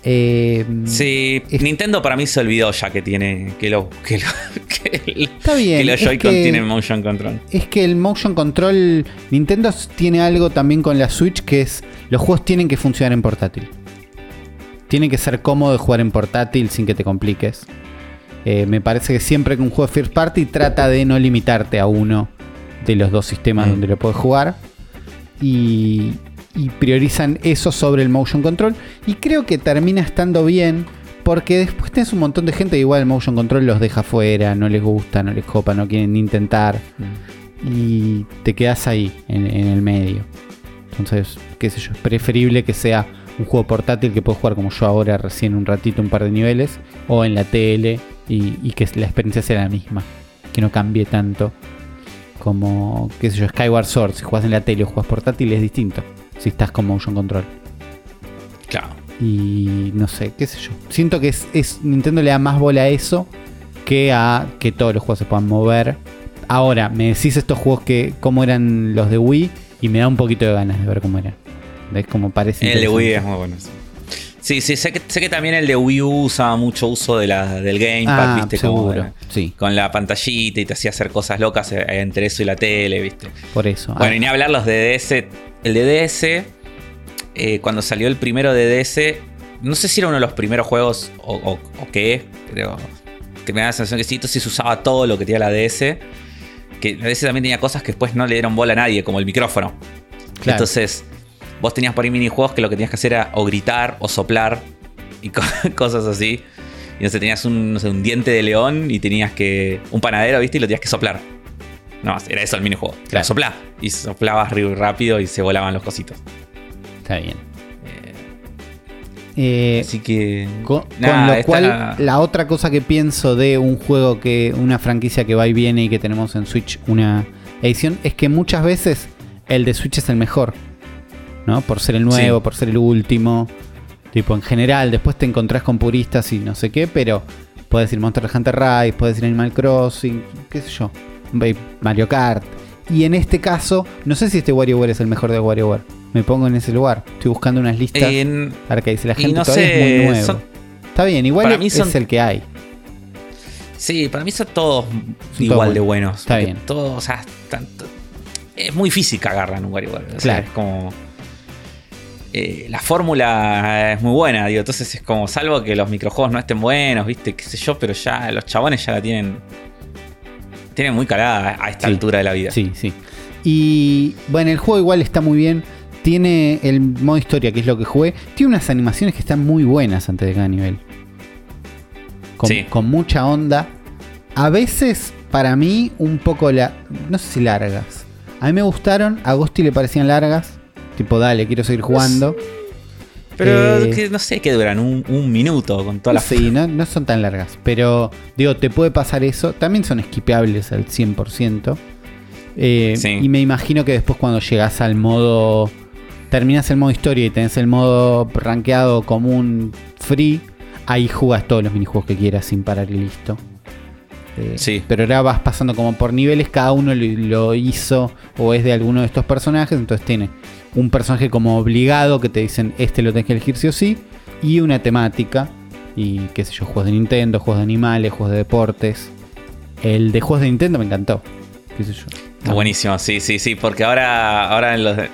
[0.07, 3.55] Eh, Sí, Es- Nintendo para mí se olvidó ya que tiene.
[3.59, 4.24] Que, lo, que, lo-
[4.68, 7.40] que Está bien, que los Joy-Con tienen motion control.
[7.50, 9.05] Es que el motion control.
[9.31, 11.83] Nintendo tiene algo también con la Switch que es.
[12.11, 13.68] Los juegos tienen que funcionar en portátil.
[14.94, 17.66] Tiene que ser cómodo de jugar en portátil sin que te compliques.
[18.44, 21.80] Eh, me parece que siempre que un juego es first party trata de no limitarte
[21.80, 22.28] a uno
[22.87, 23.70] de los dos sistemas Mm.
[23.70, 24.54] donde lo puedes jugar.
[25.40, 26.12] Y,
[26.54, 28.76] y priorizan eso sobre el motion control.
[29.04, 30.87] Y creo que termina estando bien.
[31.24, 34.54] Porque después tenés un montón de gente que igual el motion control los deja fuera,
[34.54, 36.78] no les gusta, no les copa, no quieren ni intentar.
[37.68, 40.24] Y te quedas ahí, en, en el medio.
[40.92, 44.70] Entonces, qué sé yo, es preferible que sea un juego portátil que puedo jugar como
[44.70, 48.70] yo ahora, recién un ratito, un par de niveles, o en la tele y, y
[48.73, 50.03] que la experiencia sea la misma,
[50.53, 51.53] que no cambie tanto
[52.38, 54.12] Como, qué sé yo, Skyward Sword.
[54.14, 56.03] Si juegas en la tele o juegas portátil es distinto.
[56.38, 57.44] Si estás con motion control.
[58.68, 58.88] Claro.
[59.20, 60.70] Y no sé, qué sé yo.
[60.88, 63.27] Siento que es, es- Nintendo le da más bola a eso
[63.85, 65.97] que a que todos los juegos se puedan mover.
[66.49, 70.16] Ahora, me decís estos juegos que cómo eran los de Wii y me da un
[70.16, 71.35] poquito de ganas de ver cómo eran.
[71.90, 72.73] ¿Ves cómo parece?
[72.73, 73.57] El de Wii es muy bueno.
[73.59, 74.61] sí.
[74.61, 77.62] Sí, sé que, sé que también el de Wii U usaba mucho uso de la,
[77.62, 78.59] del Gamepad, Ah, ¿viste?
[78.59, 79.05] Como, seguro.
[79.09, 82.44] eh, Sí, con la pantallita y te hacía hacer cosas locas eh, entre eso y
[82.44, 83.29] la tele, ¿viste?
[83.55, 83.94] por eso.
[83.94, 85.12] Bueno, Ah, y ni hablar los de DS.
[85.64, 86.44] El de DS,
[87.37, 89.16] eh, cuando salió el primero de DS,
[89.62, 92.77] no sé si era uno de los primeros juegos o, o- o qué, pero
[93.47, 95.51] que me da la sensación que sí, entonces se usaba todo lo que tenía la
[95.51, 95.99] DS.
[96.83, 99.20] Que la DS también tenía cosas que después no le dieron bola a nadie, como
[99.20, 99.73] el micrófono.
[100.42, 100.57] Claro.
[100.59, 101.03] Entonces,
[101.64, 104.07] vos tenías por ahí minijuegos que lo que tenías que hacer era o gritar o
[104.09, 104.61] soplar
[105.22, 105.40] y co-
[105.77, 106.40] cosas así.
[107.00, 109.81] Y entonces tenías un, no sé, un diente de león y tenías que.
[109.90, 110.59] un panadero, ¿viste?
[110.59, 111.18] Y lo tenías que soplar.
[112.03, 112.94] No, era eso el minijuego.
[113.00, 113.24] Era Claro.
[113.24, 113.53] soplar.
[113.81, 116.18] Y soplabas rápido y se volaban los cositos.
[117.03, 117.37] está bien.
[119.37, 120.46] Eh, Así que.
[120.62, 124.55] Con, con nada, lo esta- cual, la otra cosa que pienso de un juego que,
[124.57, 127.24] una franquicia que va y viene y que tenemos en Switch una
[127.62, 129.09] edición, es que muchas veces
[129.48, 130.55] el de Switch es el mejor.
[131.46, 131.61] ¿No?
[131.61, 132.42] Por ser el nuevo, Sí.
[132.42, 133.48] por ser el último.
[134.12, 137.22] Tipo, en general, después te encontrás con puristas y no sé qué, pero
[137.68, 140.90] puedes decir Monster Hunter Rise, puedes decir Animal Crossing, qué sé yo,
[141.80, 142.44] Mario Kart.
[142.90, 145.83] Y en este caso, no sé si este WarioWare es el mejor de WarioWare.
[146.12, 147.02] Me pongo en ese lugar.
[147.14, 148.02] Estoy buscando unas listas.
[148.04, 148.52] en-
[148.92, 150.26] dice la gente no todavía sé, es muy nuevo.
[150.26, 150.42] son-
[150.87, 152.42] Está bien, igual es, son- el que hay.
[153.76, 156.20] sí, para mí son todos Son igual todos de buenos.
[156.20, 156.57] Está bien.
[156.66, 157.87] Todos, o sea, tanto-
[158.54, 160.04] es muy difícil que agarran un WarioWare.
[160.07, 160.44] O sea, Claro.
[160.44, 160.92] es como.
[162.37, 164.59] Eh, la fórmula es muy buena, digo.
[164.59, 167.92] Entonces es como, salvo que los microjuegos no estén buenos, viste, qué sé yo, pero
[167.92, 169.38] ya los chabones ya la tienen.
[170.75, 171.92] Tienen muy calada a esta Sí.
[171.92, 172.51] altura de la vida.
[172.51, 172.92] Sí, sí.
[173.44, 175.62] Y bueno, el juego igual está muy bien.
[176.03, 178.12] Tiene el modo historia, que es lo que jugué.
[178.35, 180.79] Tiene unas animaciones que están muy buenas antes de cada nivel.
[182.37, 182.66] Con, Sí.
[182.68, 183.68] con mucha onda.
[184.35, 186.73] A veces, para mí, un poco la.
[187.09, 188.05] No sé si largas.
[188.40, 190.59] A mí me gustaron, a Agosti le parecían largas.
[190.96, 192.37] Tipo, dale, quiero seguir jugando.
[193.37, 196.68] Pero Eh, que no sé qué duran, un, un minuto con toda la Sí, no,
[196.68, 197.59] no son tan largas.
[197.64, 199.52] Pero, digo, te puede pasar eso.
[199.52, 201.76] También son esquipeables al 100%.
[202.57, 203.09] Eh, Sí.
[203.22, 205.70] Y me imagino que después cuando llegas al modo...
[206.30, 210.40] Terminas el modo historia y tenés el modo rankeado común free.
[210.87, 213.37] Ahí jugas todos los minijuegos que quieras sin parar y listo.
[214.37, 214.83] Eh, Sí.
[214.87, 218.72] Pero ahora vas pasando como por niveles, cada uno lo, lo hizo o es de
[218.72, 220.28] alguno de estos personajes, entonces tiene
[220.74, 223.96] un personaje como obligado que te dicen este lo tenés que elegir sí o sí,
[224.42, 225.48] y una temática,
[225.96, 229.10] y qué sé yo, juegos de Nintendo, juegos de animales, juegos de deportes.
[229.82, 231.22] El de juegos de Nintendo me encantó,
[231.76, 232.04] qué sé yo.
[232.38, 235.08] Está buenísimo, sí, sí, sí, porque ahora, ahora los de-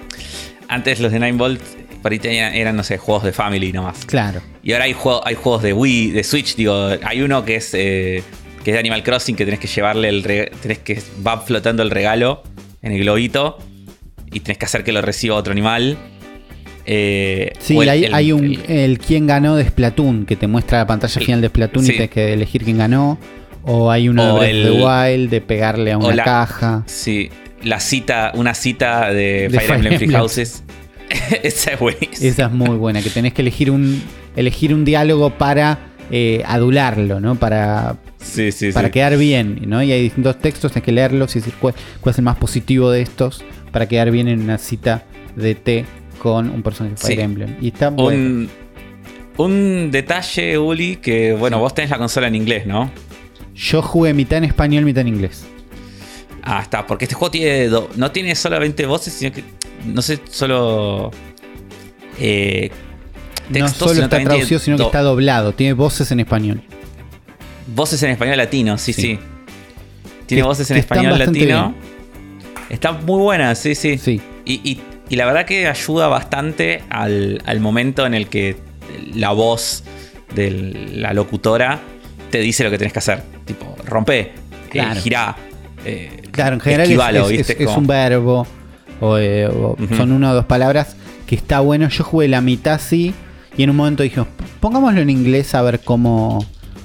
[0.68, 1.60] antes los de 9 Volt
[2.02, 4.04] por ahí tenían- eran, no sé, juegos de Family nomás.
[4.06, 7.56] Claro, Y ahora hay, juego- hay juegos de Wii, de Switch, digo, hay uno que
[7.56, 8.22] es eh,
[8.64, 11.90] que es de Animal Crossing, que tenés que llevarle el tenés que va flotando el
[11.90, 12.42] regalo
[12.82, 13.58] en el globito
[14.32, 15.96] y tenés que hacer que lo reciba otro animal.
[16.86, 20.46] Eh, sí, el- hay, el- hay un, el- el, quién ganó de Splatoon, que te
[20.46, 23.18] muestra la pantalla final de Splatoon y tienes que elegir quién ganó.
[23.62, 26.82] O hay uno de O Breath el- Wild, de pegarle a una la- caja.
[26.86, 27.28] sí,
[27.62, 30.12] la cita, una cita de, De Fire Fire Emblem Free.
[30.14, 30.64] Houses.
[31.42, 32.28] Esa es buenísima.
[32.30, 34.02] Esa es muy buena, que tenés que elegir un,
[34.34, 35.78] elegir un diálogo para
[36.10, 37.34] eh, adularlo, ¿no?
[37.34, 39.82] Para, Sí, sí, para quedar bien, ¿no?
[39.82, 42.90] Y hay distintos textos, tenés que leerlos y decir cuál, cuál es el más positivo
[42.90, 45.04] de estos para quedar bien en una cita
[45.36, 45.84] de té
[46.18, 47.22] con un personaje de Fire Sí.
[47.22, 47.56] Emblem.
[47.60, 48.18] Y está bueno.
[48.18, 48.50] Un,
[49.36, 52.90] un detalle, Uli, que bueno, vos tenés la consola en inglés, ¿no?
[53.54, 55.44] Yo jugué mitad en español, mitad en inglés.
[56.42, 59.44] Ah, está, porque este juego tiene do- no tiene solamente voces, sino que,
[59.84, 61.10] no sé, solo
[62.18, 62.70] eh,
[63.50, 65.52] no solo está traducido, sino que está doblado.
[65.52, 66.62] Tiene voces en español.
[67.74, 69.02] voces en español latino, sí, Sí.
[69.02, 69.18] sí.
[70.26, 71.74] Tiene Que- voces en español latino.
[72.70, 73.98] Está muy buena, sí, sí.
[73.98, 74.20] Sí.
[74.44, 78.56] Y, y- y la verdad que ayuda bastante al, al momento en el que
[79.14, 79.82] la voz
[80.34, 80.50] de
[80.94, 81.80] la locutora
[82.30, 83.22] te dice lo que tenés que hacer.
[83.44, 84.32] Tipo, rompe,
[84.70, 84.98] Claro.
[84.98, 85.36] eh, girá.
[85.84, 87.52] eh, Claro, en general es- esquivalo, es, ¿viste?
[87.54, 88.46] es- es Como- un verbo.
[89.00, 90.94] O, eh, o son una o dos palabras
[91.26, 91.88] que está bueno.
[91.88, 93.14] Yo jugué la mitad así.
[93.56, 94.28] Y en un momento dijimos,
[94.60, 96.44] pongámoslo en inglés a ver cómo,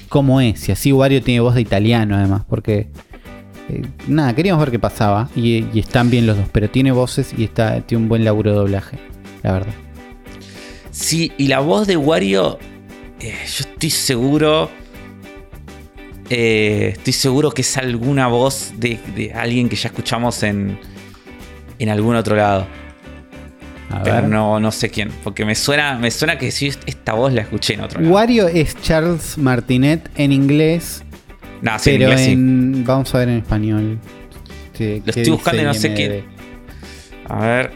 [0.10, 0.68] cómo es.
[0.68, 2.42] Y así Wario tiene voz de italiano además.
[2.50, 2.88] Porque
[3.70, 5.30] eh, nada, queríamos ver qué pasaba.
[5.36, 6.48] Y, y están bien los dos.
[6.52, 8.98] Pero tiene voces y está, tiene un buen laburo de doblaje.
[9.44, 9.74] La verdad.
[10.92, 12.58] Sí, y la voz de Wario,
[13.20, 14.70] eh, yo estoy seguro
[16.30, 20.80] Eh, estoy seguro que es alguna voz de, de alguien que ya escuchamos en,
[21.78, 22.66] en algún otro lado.
[23.92, 24.24] A Pero ver.
[24.30, 25.12] no, no sé quién.
[25.24, 28.12] Porque me suena, me suena que sí, esta voz la escuché en otro lado.
[28.12, 31.04] Wario es Charles Martinet en inglés,
[31.80, 32.36] Sí, en pero sí.
[32.86, 34.00] vamos a ver en español.
[34.74, 36.24] ¿Qué- Lo estoy buscando y no sé qué-?
[37.28, 37.72] A ver.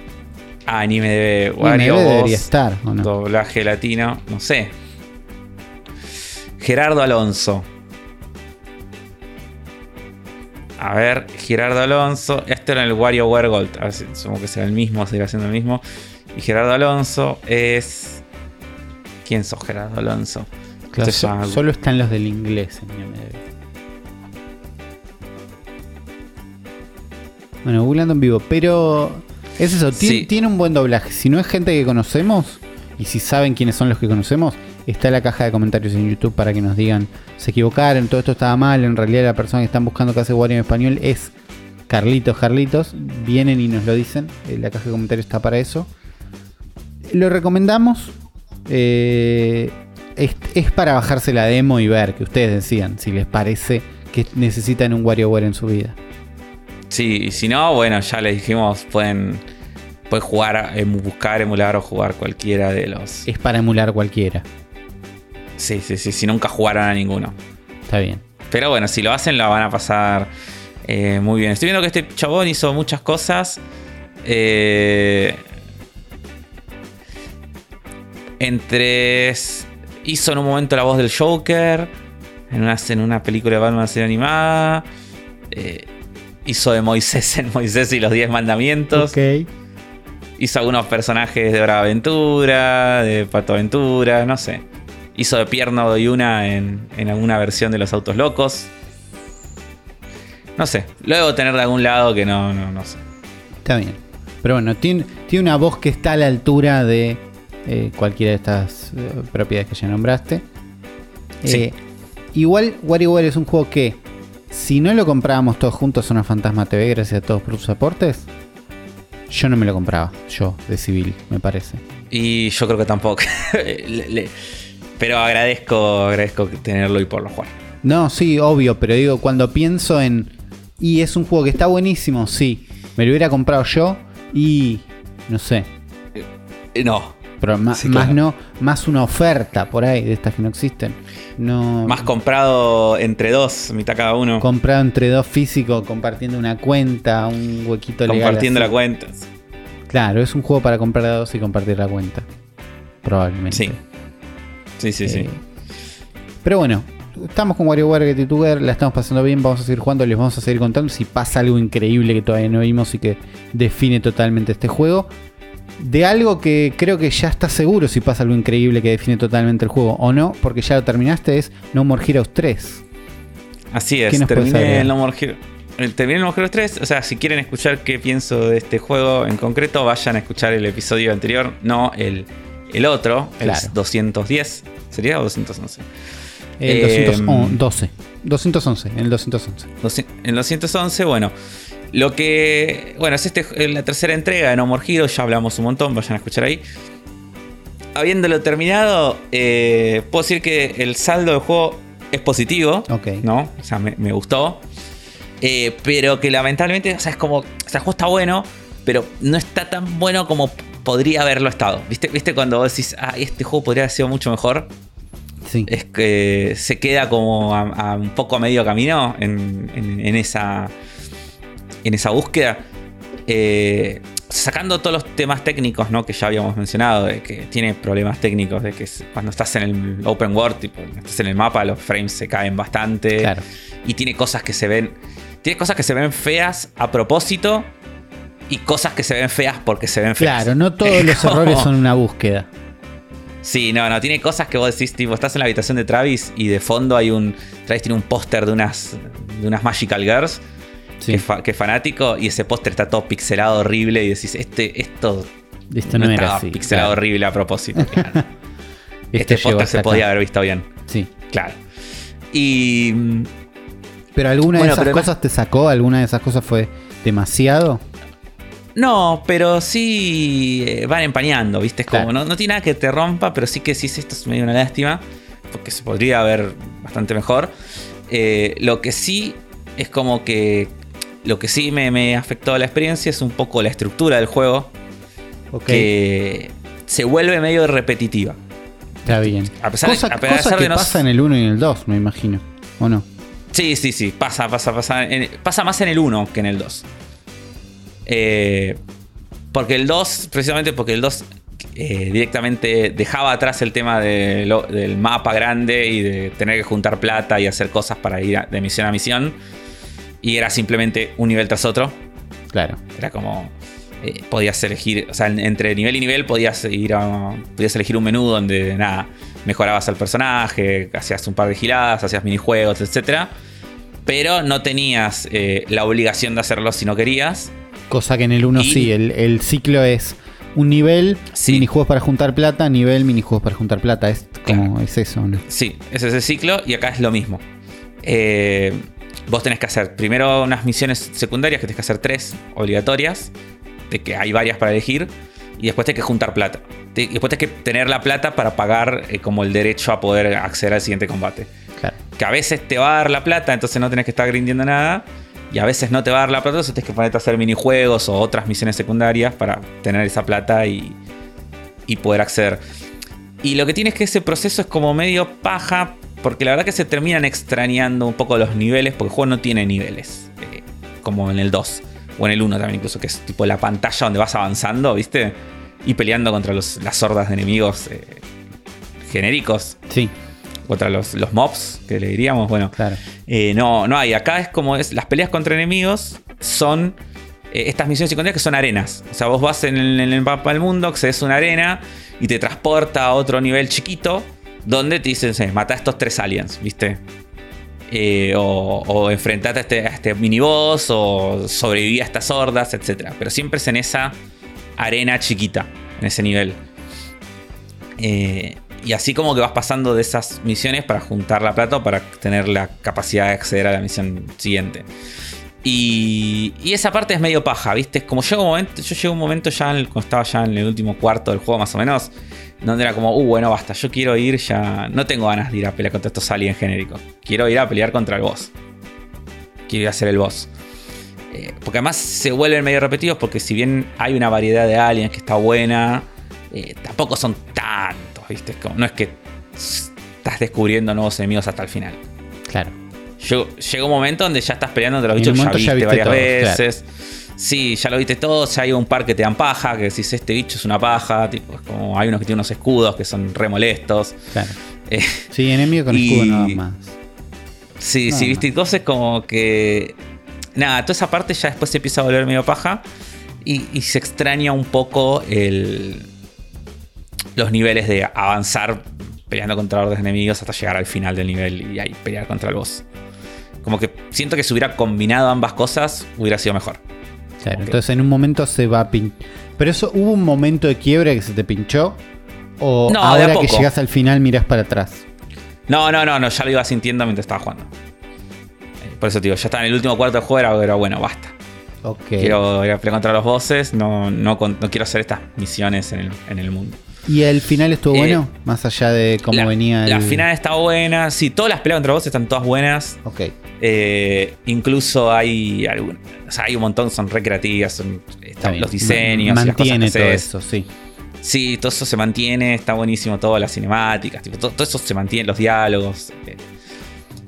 [0.66, 1.48] Ah, IMDb.
[1.54, 3.02] IMDb Wario debería estar, ¿o no?
[3.04, 4.22] doblaje latino.
[4.30, 4.70] No sé.
[6.60, 7.64] Gerardo Alonso.
[10.80, 12.44] A ver, Gerardo Alonso.
[12.48, 13.78] Este era el WarioWare Gold.
[13.80, 15.82] A ver si supongo que será el mismo, seguirá siendo el mismo.
[16.38, 18.24] Y Gerardo Alonso es.
[19.28, 20.46] ¿Quién sos Gerardo Alonso?
[20.92, 23.49] Claro, so- solo están los del inglés en IMDb.
[27.64, 29.12] Bueno, googleando en vivo, pero
[29.58, 30.26] es eso, Sí.
[30.26, 31.12] tiene un buen doblaje.
[31.12, 32.60] Si no es gente que conocemos,
[32.98, 34.54] y si saben quiénes son los que conocemos,
[34.88, 38.32] está la caja de comentarios en YouTube para que nos digan, se equivocaron, todo esto
[38.34, 41.32] estaba mal, en realidad la persona que están buscando que hace Wario en español es
[41.88, 42.94] Carlitos Carlitos,
[43.26, 45.86] vienen y nos lo dicen, eh, la caja de comentarios está para eso.
[47.14, 48.10] Lo recomendamos,
[48.70, 49.70] eh,
[50.16, 54.26] es, es para bajarse la demo y ver, que ustedes decían, si les parece que
[54.36, 55.96] necesitan un WarioWare en su vida.
[56.90, 59.40] Sí, y si no, bueno, ya les dijimos, pueden,
[60.10, 63.28] pueden jugar, em, buscar, emular o jugar cualquiera de los.
[63.28, 64.44] Es para emular cualquiera,
[65.56, 67.34] Sí, sí, sí, si nunca jugaron a ninguno.
[67.82, 68.22] está bien.
[68.50, 70.28] Pero bueno, si lo hacen, la van a pasar
[70.88, 71.52] eh, muy bien.
[71.52, 73.60] Estoy viendo que este chabón hizo muchas cosas.
[74.26, 75.36] Eh,
[78.40, 79.34] entre.
[80.06, 81.88] Hizo en un momento la voz del Joker.
[82.50, 84.84] En una, en una película de Batman serie animada.
[85.52, 85.86] Eh,
[86.50, 89.12] hizo de Moisés en Moisés y los Diez Mandamientos.
[89.12, 89.48] Ok.
[90.40, 94.62] Hizo algunos personajes de de Aventura, de Pato Aventura, no sé.
[95.16, 98.68] Hizo de Pierno y una en, en alguna versión de Los Autos Locos.
[100.58, 100.86] No sé.
[101.04, 102.98] Luego tener de algún lado que no, no, no sé.
[103.58, 103.94] Está bien.
[104.42, 107.18] Pero bueno, tiene, tiene una voz que está a la altura de
[107.68, 110.42] eh, cualquiera de estas eh, propiedades que ya nombraste.
[111.44, 111.64] Sí.
[111.64, 111.74] Eh,
[112.34, 113.96] igual WarioWare es un juego que,
[114.50, 117.70] si no lo comprábamos todos juntos en una Fantasma TV, gracias a todos por sus
[117.70, 118.26] aportes,
[119.30, 121.78] yo no me lo compraba, yo, de civil, me parece.
[122.10, 123.22] Y yo creo que tampoco.
[123.54, 124.30] Le- le-
[124.98, 127.48] pero agradezco, agradezco tenerlo y poderlo jugar.
[127.84, 130.30] No, sí, obvio, pero digo, cuando pienso en.
[130.80, 132.68] Y es un juego que está buenísimo, sí.
[132.98, 133.96] Me lo hubiera comprado yo
[134.34, 134.80] y.
[135.30, 135.64] No sé.
[136.74, 137.14] Eh, No.
[137.40, 140.94] Pero Sí, más no, más una oferta por ahí de estas que no existen.
[141.38, 141.88] No.
[141.88, 144.40] Más comprado entre dos, mitad cada uno.
[144.40, 148.22] comprado entre dos físicos, compartiendo una cuenta, un huequito legal.
[148.24, 148.68] compartiendo así.
[148.68, 149.08] la cuenta.
[149.88, 152.22] Claro, es un juego para comprar a dos y compartir la cuenta.
[153.02, 153.56] Probablemente.
[153.58, 153.72] Sí.
[154.78, 155.20] Sí, sí, sí.
[155.20, 155.30] Eh,
[156.44, 156.84] Pero bueno,
[157.28, 160.18] estamos con WarioWare Get It Together, la estamos pasando bien, vamos a seguir jugando, les
[160.18, 163.18] vamos a seguir contando si pasa algo increíble que todavía no vimos y que
[163.54, 165.08] define totalmente este juego.
[165.80, 169.66] De algo que creo que ya estás seguro si pasa algo increíble que define totalmente
[169.66, 172.84] el juego o no, porque ya lo terminaste, es No More Heroes 3.
[173.74, 175.36] Así ¿Qué es, terminé el No More Hero-
[175.78, 176.80] el- Terminé el No More Heroes 3.
[176.82, 180.52] O sea, si quieren escuchar qué pienso de este juego en concreto, vayan a escuchar
[180.54, 182.26] el episodio anterior, no el,
[182.74, 183.68] el otro, el Claro.
[183.74, 184.64] 210.
[184.90, 185.82] ¿Sería o 211?
[186.60, 187.90] El Eh, 212.
[188.24, 189.66] 211, en el 211.
[189.82, 191.32] 200 En los 211, bueno.
[191.92, 192.96] Lo que.
[193.00, 195.16] Bueno, es este, eh, la tercera entrega de No More Heroes.
[195.16, 196.62] Ya hablamos un montón, vayan a escuchar ahí.
[197.96, 201.80] Habiéndolo terminado, eh, puedo decir que el saldo del juego
[202.12, 202.84] es positivo.
[202.90, 203.08] Ok.
[203.24, 203.50] ¿no?
[203.60, 204.62] O sea, me, me gustó.
[205.42, 207.38] Eh, pero que lamentablemente, o sea, es como.
[207.40, 208.44] O sea, el juego está bueno,
[208.86, 210.50] pero no está tan bueno como
[210.84, 211.82] podría haberlo estado.
[211.90, 214.68] ¿Viste, ¿Viste cuando vos decís, ah, este juego podría haber sido mucho mejor?
[215.50, 215.66] Sí.
[215.68, 220.16] Es que se queda como a, a un poco a medio camino en, en- en
[220.16, 220.70] esa.
[221.90, 222.60] En esa búsqueda.
[223.26, 224.00] Eh,
[224.30, 226.06] sacando todos los temas técnicos ¿no?
[226.06, 230.02] que ya habíamos mencionado, de que tiene problemas técnicos, de que cuando estás en el
[230.06, 233.18] open world, tipo, estás en el mapa, los frames se caen bastante.
[233.18, 233.42] Claro.
[233.88, 234.94] Y tiene cosas que se ven.
[235.42, 237.64] Tiene cosas que se ven feas a propósito.
[238.52, 240.44] Y cosas que se ven feas porque se ven feas.
[240.44, 242.46] Claro, no todos los errores son una búsqueda.
[243.42, 246.34] Sí, no, no, tiene cosas que vos decís, tipo, estás en la habitación de Travis
[246.36, 247.36] y de fondo hay un.
[247.66, 248.96] Travis tiene un póster de unas.
[249.42, 250.40] de unas Magical Girls.
[251.00, 251.14] Sí.
[251.14, 252.18] Que, fa- fanático.
[252.18, 254.04] Y ese póster está todo pixelado horrible.
[254.04, 255.26] Y decís, este, esto.
[255.74, 256.50] Esto no, era estaba así.
[256.52, 257.00] pixelado claro.
[257.00, 257.86] horrible a propósito.
[257.94, 258.24] claro.
[259.12, 259.84] Este póster se acá.
[259.84, 260.64] podía haber visto bien.
[260.86, 261.08] Sí.
[261.32, 261.54] Claro.
[262.34, 262.92] Y.
[262.96, 263.24] mm,
[264.16, 266.68] Pero alguna Bueno, de esas pero cosas te sacó, alguna de esas cosas fue
[267.06, 267.80] demasiado.
[268.76, 271.82] No, pero sí eh, van empañando, ¿viste?
[271.82, 272.20] Es como, Claro.
[272.20, 274.54] no, no tiene nada que te rompa, pero sí que sí, esto es medio una
[274.54, 275.00] lástima,
[275.52, 276.52] porque se podría ver
[276.84, 277.50] bastante mejor.
[278.12, 279.36] Eh, lo que sí
[279.78, 280.68] es como que.
[281.26, 284.26] Lo que sí me, me afectó a la experiencia es un poco la estructura del
[284.26, 284.70] juego.
[285.52, 285.66] Ok.
[285.66, 286.52] Que
[286.86, 288.36] se vuelve medio repetitiva.
[288.98, 289.50] Está bien.
[289.62, 291.50] A pesar, cosa a pesar cosa de que no- pasa en el 1 y en
[291.52, 292.40] el 2, me imagino.
[292.80, 293.04] ¿O no?
[293.52, 294.14] Sí, sí, sí.
[294.18, 295.04] Pasa, pasa, pasa.
[295.06, 296.84] en- pasa más en el 1 que en el 2.
[298.06, 298.78] Eh,
[299.52, 301.24] porque el 2, precisamente porque el 2
[301.76, 306.64] eh, directamente dejaba atrás el tema de lo- del mapa grande y de tener que
[306.64, 309.34] juntar plata y hacer cosas para ir a- de misión a misión.
[310.22, 311.92] Y era simplemente un nivel tras otro.
[312.52, 312.78] Claro.
[312.98, 313.50] Era como.
[314.04, 315.08] eh, podías elegir.
[315.10, 317.32] O sea, en- entre nivel y nivel podías ir a.
[317.56, 319.08] Podías elegir un menú donde nada.
[319.46, 323.28] Mejorabas al personaje, hacías un par de giladas, hacías minijuegos, etc.
[324.06, 327.52] Pero no tenías eh, la obligación de hacerlo si no querías.
[327.90, 330.16] Cosa que en el 1 Y- sí, el, el ciclo es
[330.56, 331.54] un nivel, Sí.
[331.54, 334.10] minijuegos para juntar plata, nivel, minijuegos para juntar plata.
[334.10, 334.82] Es como, Claro.
[334.86, 335.40] es eso, ¿no?
[335.48, 337.40] Sí, ese es el ciclo y acá es lo mismo.
[338.04, 338.74] Eh,
[339.30, 343.32] vos tenés que hacer primero unas misiones secundarias que tenés que hacer tres obligatorias,
[343.90, 345.08] de que hay varias para elegir,
[345.60, 346.60] y después tenés que juntar plata.
[346.96, 350.36] Y después tenés que tener la plata para pagar eh, como el derecho a poder
[350.36, 351.48] acceder al siguiente combate.
[351.80, 351.96] Claro.
[352.18, 354.66] Que a veces te va a dar la plata, entonces no tenés que estar grindiendo
[354.66, 355.06] nada.
[355.52, 357.20] Y a veces no te va a dar la plata, entonces tenés que ponerte a
[357.20, 360.94] hacer minijuegos o otras misiones secundarias para tener esa plata y,
[361.88, 362.60] y poder acceder.
[363.42, 366.66] Y lo que tiene es que ese proceso es como medio paja, porque la verdad
[366.66, 370.62] que se terminan extrañando un poco los niveles, porque el juego no tiene niveles, eh,
[371.02, 371.82] como en el 2,
[372.20, 375.34] o en el 1 también incluso, que es tipo la pantalla donde vas avanzando, ¿viste?
[375.86, 378.02] Y peleando contra los- las hordas de enemigos eh,
[379.12, 380.10] genéricos, Sí,
[380.68, 382.70] contra los, los mobs, que le diríamos, bueno.
[382.72, 382.96] claro.
[383.28, 384.14] Eh, no, no hay.
[384.14, 384.94] Acá es como es.
[384.94, 386.94] Las peleas contra enemigos son.
[387.52, 389.04] estas misiones secundarias que son arenas.
[389.10, 391.80] O sea, vos vas en el, en el mapa del mundo, accedes a una arena
[392.20, 394.22] y te transporta a otro nivel chiquito.
[394.70, 397.00] Donde te dicen, "Sí, mata a estos tres aliens, ¿viste?
[397.92, 400.90] Eh, o, enfrentate a este, a este miniboss.
[400.90, 403.12] O sobreviví a estas hordas, etc.
[403.18, 404.12] Pero siempre es en esa
[404.78, 405.66] arena chiquita.
[406.00, 406.54] En ese nivel.
[407.98, 412.00] Eh, y así como que vas pasando de esas misiones para juntar la plata para
[412.00, 414.86] tener la capacidad de acceder a la misión siguiente.
[415.64, 418.06] Y, esa parte es medio paja, ¿viste?
[418.06, 420.68] Como llega un momento, yo llego a un momento ya, cuando estaba ya en el
[420.68, 422.12] último cuarto del juego más o menos,
[422.62, 425.68] donde era como, uh, bueno, basta, yo quiero ir ya, no tengo ganas de ir
[425.68, 428.52] a pelear contra estos aliens genéricos, quiero ir a pelear contra el boss.
[429.68, 430.50] Quiero ir a ser el boss.
[431.34, 435.12] Eh, porque además se vuelven medio repetidos porque si bien hay una variedad de aliens
[435.12, 436.02] que está buena,
[436.52, 438.54] eh, tampoco son tantos, ¿viste?
[438.54, 439.10] Como- no es que
[439.56, 441.94] estás descubriendo nuevos enemigos hasta el final.
[442.50, 442.72] Claro.
[443.30, 445.74] Llegó- Llega un momento donde ya estás peleando entre los bichos que ya viste, ya
[445.76, 446.84] viste varias todos, veces.
[447.42, 448.46] Sí, ya lo viste todo.
[448.46, 451.30] Ya hay un par que te dan paja, que decís este bicho es una paja.
[451.30, 454.14] Tipo, es como hay unos que tienen unos escudos que son re molestos.
[454.34, 454.50] Claro.
[454.92, 456.74] Eh, Sí, enemigo con Y- escudo nada más.
[457.78, 458.48] sí, Nada sí, viste.
[458.48, 459.94] Entonces, como que.
[460.56, 462.82] Nada, toda esa parte ya después se empieza a volver medio paja.
[463.46, 466.02] Y, y se extraña un poco el.
[467.36, 468.82] Los niveles de avanzar
[469.30, 472.56] peleando contra hordas enemigos hasta llegar al final del nivel y ahí pelear contra el
[472.56, 472.84] boss.
[473.64, 476.80] Como que siento que si hubiera combinado ambas cosas, hubiera sido mejor.
[477.44, 479.18] Claro, entonces en un momento se va a pinchar.
[479.58, 481.96] Pero eso, ¿hubo un momento de quiebre que se te pinchó?
[482.60, 485.06] ¿O No, de ahora que llegas al final mirás para atrás?
[485.68, 487.64] No, no, no, no, ya lo iba sintiendo mientras estaba jugando.
[487.64, 490.76] Eh, Por eso te digo, ya estaba en el último cuarto del juego, era, era
[490.76, 491.30] bueno, basta.
[491.84, 492.00] Ok.
[492.10, 496.12] Quiero ir a contra los bosses, no, no, no quiero hacer estas misiones en el,
[496.30, 496.76] en el mundo.
[497.10, 498.30] ¿Y el final estuvo Eh, bueno?
[498.46, 499.90] Más allá de cómo la, venía el...
[499.90, 503.00] La final está buena, sí, todas las peleas contra bosses están todas buenas.
[503.04, 503.22] Ok.
[503.62, 505.98] Eh, incluso hay algún-
[506.28, 509.72] o sea, hay un montón, son recreativas, son, están los diseños, Ma- y las cosas
[509.80, 510.66] Mantiene que todo eso, sí.
[511.22, 514.94] Sí, todo eso se mantiene, está buenísimo, todas las cinemáticas, tipo, todo, todo eso se
[514.94, 516.14] mantiene, los diálogos.
[516.28, 516.38] eh,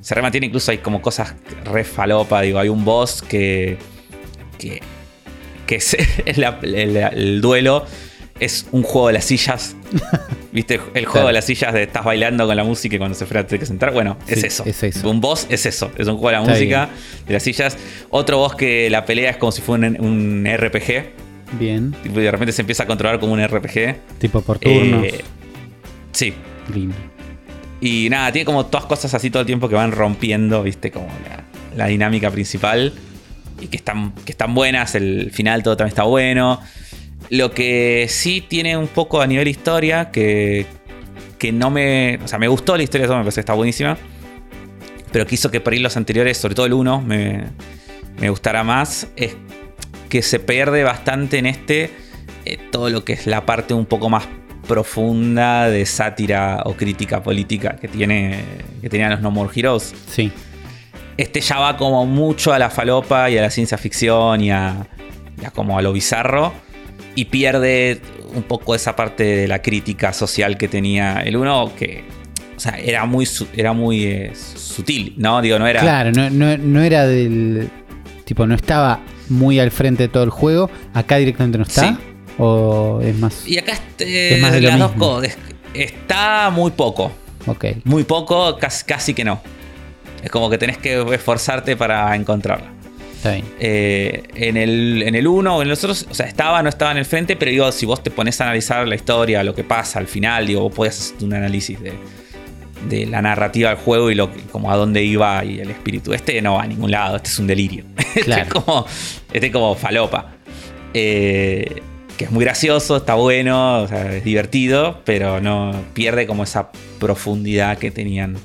[0.00, 3.76] se remantiene, incluso hay como cosas re falopa, digo, hay un boss que.
[4.58, 4.80] que.
[5.66, 7.84] que es, el duelo
[8.44, 9.74] es un juego de las sillas.
[10.52, 10.74] ¿Viste?
[10.94, 11.26] El juego Claro.
[11.28, 13.66] de las sillas de estás bailando con la música y cuando se frena te que
[13.66, 13.92] sentar.
[13.92, 14.64] Bueno, es eso.
[14.66, 15.08] es eso.
[15.10, 15.90] Un boss es eso.
[15.96, 16.88] Es un juego de la Está música,
[17.26, 17.76] de las sillas.
[18.10, 21.12] Otro boss que la pelea es como si fuera un, un RPG.
[21.58, 21.94] Bien.
[22.04, 23.96] y de repente se empieza a controlar como un RPG.
[24.18, 25.04] Tipo por turnos.
[25.04, 25.20] Eh,
[26.12, 26.34] sí.
[26.74, 26.94] Lindo.
[27.80, 31.06] Y nada, tiene como todas cosas así todo el tiempo que van rompiendo, viste, como
[31.06, 31.44] la,
[31.76, 32.92] la dinámica principal.
[33.60, 36.60] Y que están, que están buenas, el final todo también está bueno.
[37.32, 40.66] Lo que sí tiene un poco a nivel historia, que,
[41.38, 42.18] que no me...
[42.22, 43.96] O sea, me gustó la historia, me parece que está buenísima.
[45.10, 47.44] Pero quiso que por ahí los anteriores, sobre todo el 1, me,
[48.20, 49.08] me gustara más.
[49.16, 49.34] Es
[50.10, 51.90] que se pierde bastante en este
[52.44, 54.28] eh, todo lo que es la parte un poco más
[54.68, 58.44] profunda de sátira o crítica política que tiene
[58.82, 59.94] que tenían los No More Heroes.
[60.06, 60.30] Sí.
[61.16, 64.86] Este ya va como mucho a la falopa y a la ciencia ficción y a,
[65.40, 66.52] y a como a lo bizarro.
[67.14, 68.00] Y pierde
[68.34, 72.04] un poco esa parte de la crítica social que tenía el uno, que
[72.56, 75.42] o sea, era muy, era muy eh, sutil, ¿no?
[75.42, 75.80] Digo, no era.
[75.80, 77.68] Claro, no, no- no era del.
[78.24, 80.70] Tipo, no estaba muy al frente de todo el juego.
[80.94, 81.82] Acá directamente no está.
[81.82, 81.96] Sí.
[82.38, 83.46] O es más.
[83.46, 85.36] Y acá este, Es más de lo las dos cosas.
[85.74, 87.12] Está muy poco.
[87.46, 87.64] Ok.
[87.84, 89.40] Muy poco, casi, casi que no.
[90.22, 92.72] Es como que tenés que esforzarte para encontrarla.
[93.22, 93.44] Está bien.
[93.60, 96.90] Eh, en el en el 1 o en los otros, o sea, estaba, no estaba
[96.90, 99.62] en el frente, pero digo, si vos te pones a analizar la historia, lo que
[99.62, 101.92] pasa al final, digo, vos podés hacer un análisis de,
[102.88, 106.12] de la narrativa del juego y lo como a dónde iba y el espíritu.
[106.12, 107.84] Este no va a ningún lado, este es un delirio.
[108.24, 108.42] Claro.
[108.42, 108.86] este, es como,
[109.32, 110.32] este es como falopa.
[110.92, 111.80] Eh,
[112.18, 116.70] que es muy gracioso, está bueno, o sea, es divertido, pero no pierde como esa
[116.98, 118.36] profundidad que tenían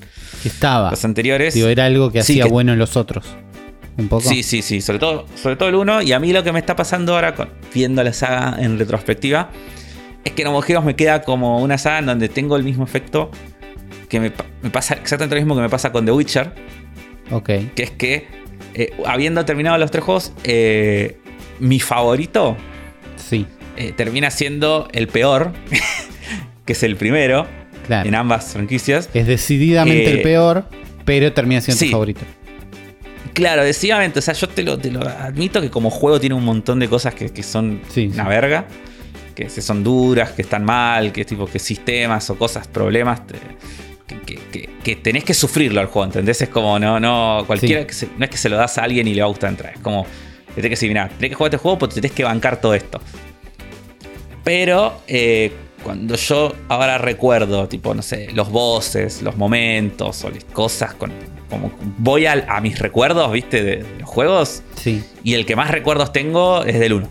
[0.41, 0.91] Que estaba.
[0.91, 1.53] los anteriores.
[1.53, 3.25] Digo, era algo que Sí, hacía que- bueno en los otros.
[3.97, 4.21] Un poco.
[4.29, 6.03] Sí, sí, sí, sobre todo, sobre todo el 1.
[6.03, 9.49] Y a mí lo que me está pasando ahora, con, viendo la saga en retrospectiva,
[10.23, 12.83] es que No More Heroes me queda como una saga en donde tengo el mismo
[12.83, 13.31] efecto
[14.09, 16.53] que me, pa- me pasa exactamente lo mismo que me pasa con The Witcher,
[17.31, 17.49] Ok.
[17.75, 18.27] que es que
[18.73, 21.17] eh, habiendo terminado los tres juegos, eh,
[21.59, 22.55] mi favorito
[23.15, 23.45] Sí.
[23.77, 25.53] eh, termina siendo el peor,
[26.65, 27.47] que es el primero
[27.87, 28.07] Claro.
[28.07, 29.09] en ambas franquicias.
[29.13, 30.65] Es decididamente el peor,
[31.05, 31.85] pero termina siendo sí.
[31.85, 32.21] tu favorito.
[33.37, 36.43] Claro, decididamente, o sea, yo te lo, te lo admito que como juego tiene un
[36.43, 38.29] montón de cosas que, que son Sí, una sí.
[38.29, 38.65] verga,
[39.35, 43.35] que se son duras, que están mal, que tipo que sistemas o cosas, problemas, te-
[44.25, 46.41] que, que- que- tenés que sufrirlo al juego, ¿entendés?
[46.41, 47.87] Es como, no, no, cualquiera, Sí.
[47.87, 49.51] que se- no es que se lo das a alguien y le va a gustar
[49.51, 50.07] entrar, es como,
[50.55, 52.73] tenés que decir, mira, tenés que jugar este juego, pero te tenés que bancar todo
[52.73, 52.99] esto.
[54.43, 55.51] Pero eh,
[55.87, 61.13] cuando yo ahora recuerdo, tipo, no sé, los bosses, los momentos o las cosas, con,
[61.49, 63.63] como voy al- a, mis recuerdos, ¿viste?
[63.63, 64.63] De, de los juegos.
[64.75, 65.01] Sí.
[65.23, 67.07] Y el que más recuerdos tengo es del 1.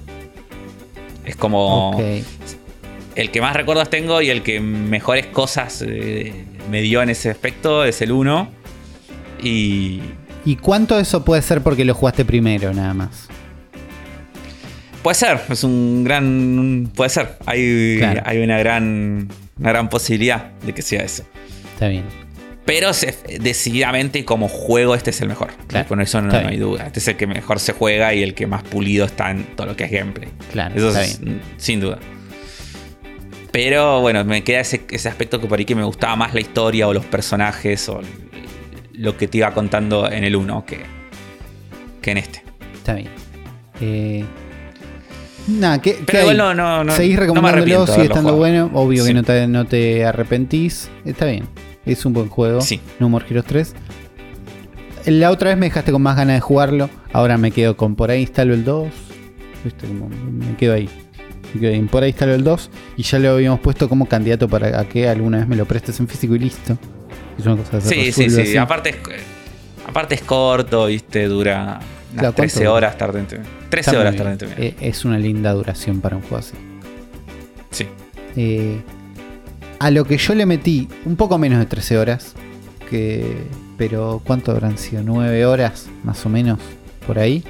[1.24, 1.98] Es como
[3.14, 7.30] el que más recuerdos tengo y el que mejores cosas eh, me dio en ese
[7.30, 8.48] aspecto es el 1.
[9.42, 10.02] Y
[10.44, 13.28] ¿Y cuánto eso puede ser porque lo jugaste primero, nada más?
[15.06, 16.90] Puede ser, es un gran.
[16.96, 17.38] Puede ser.
[17.46, 18.22] Hay, Claro.
[18.24, 19.28] hay una gran.
[19.56, 21.22] Una gran posibilidad de que sea eso.
[21.74, 22.02] Está bien.
[22.64, 25.52] Pero se- decididamente como juego este es el mejor.
[25.68, 25.86] Claro.
[25.86, 26.86] Con eso no, hay duda.
[26.88, 29.68] Este es el que mejor se juega y el que más pulido está en todo
[29.68, 30.28] lo que es gameplay.
[30.50, 31.40] Claro, Eso está es, bien.
[31.56, 32.00] sin duda.
[33.52, 36.40] Pero bueno, me queda ese, ese aspecto que por ahí que me gustaba más la
[36.40, 38.00] historia o los personajes o
[38.94, 40.80] lo que te iba contando en el 1 que,
[42.02, 42.42] que en este.
[42.74, 43.08] Está bien.
[43.80, 44.24] Eh,
[45.48, 46.92] nada, ¿qué, Pero igual no, no, no.
[46.92, 48.70] Seguís recomendándolo, de sigue estando bueno.
[48.74, 49.08] Obvio Sí.
[49.08, 50.90] que no te, no te arrepentís.
[51.04, 51.44] Está bien.
[51.84, 52.60] Es un buen juego.
[52.60, 52.80] Sí.
[52.98, 53.74] No More Heroes 3.
[55.06, 56.90] La otra vez me dejaste con más ganas de jugarlo.
[57.12, 58.88] Ahora me quedo con por ahí instalo el 2.
[59.64, 60.88] Viste, como me quedo ahí.
[61.54, 61.80] Me quedo ahí.
[61.82, 62.70] Por ahí instalo el 2.
[62.96, 66.00] Y ya lo habíamos puesto como candidato para a que alguna vez me lo prestes
[66.00, 66.76] en físico y listo.
[67.38, 68.40] Es una cosa que se Sí, sí, sí.
[68.40, 68.56] así.
[68.56, 68.96] Aparte es,
[69.86, 71.26] aparte es corto, ¿viste?
[71.26, 71.78] Dura
[72.12, 72.72] unas Claro, ¿cuánto 13 dura?
[72.72, 73.52] horas tarde en terminar.
[73.70, 74.62] 13 Está muy horas tarde en terminar.
[74.64, 76.54] Eh, Es una linda duración para un juego así.
[77.70, 77.86] Sí.
[78.36, 78.80] Eh,
[79.78, 82.34] a lo que yo le metí un poco menos de 13 horas.
[82.90, 83.36] Que,
[83.76, 85.02] pero ¿cuánto habrán sido?
[85.04, 86.60] 9 horas más o menos
[87.06, 87.42] por ahí.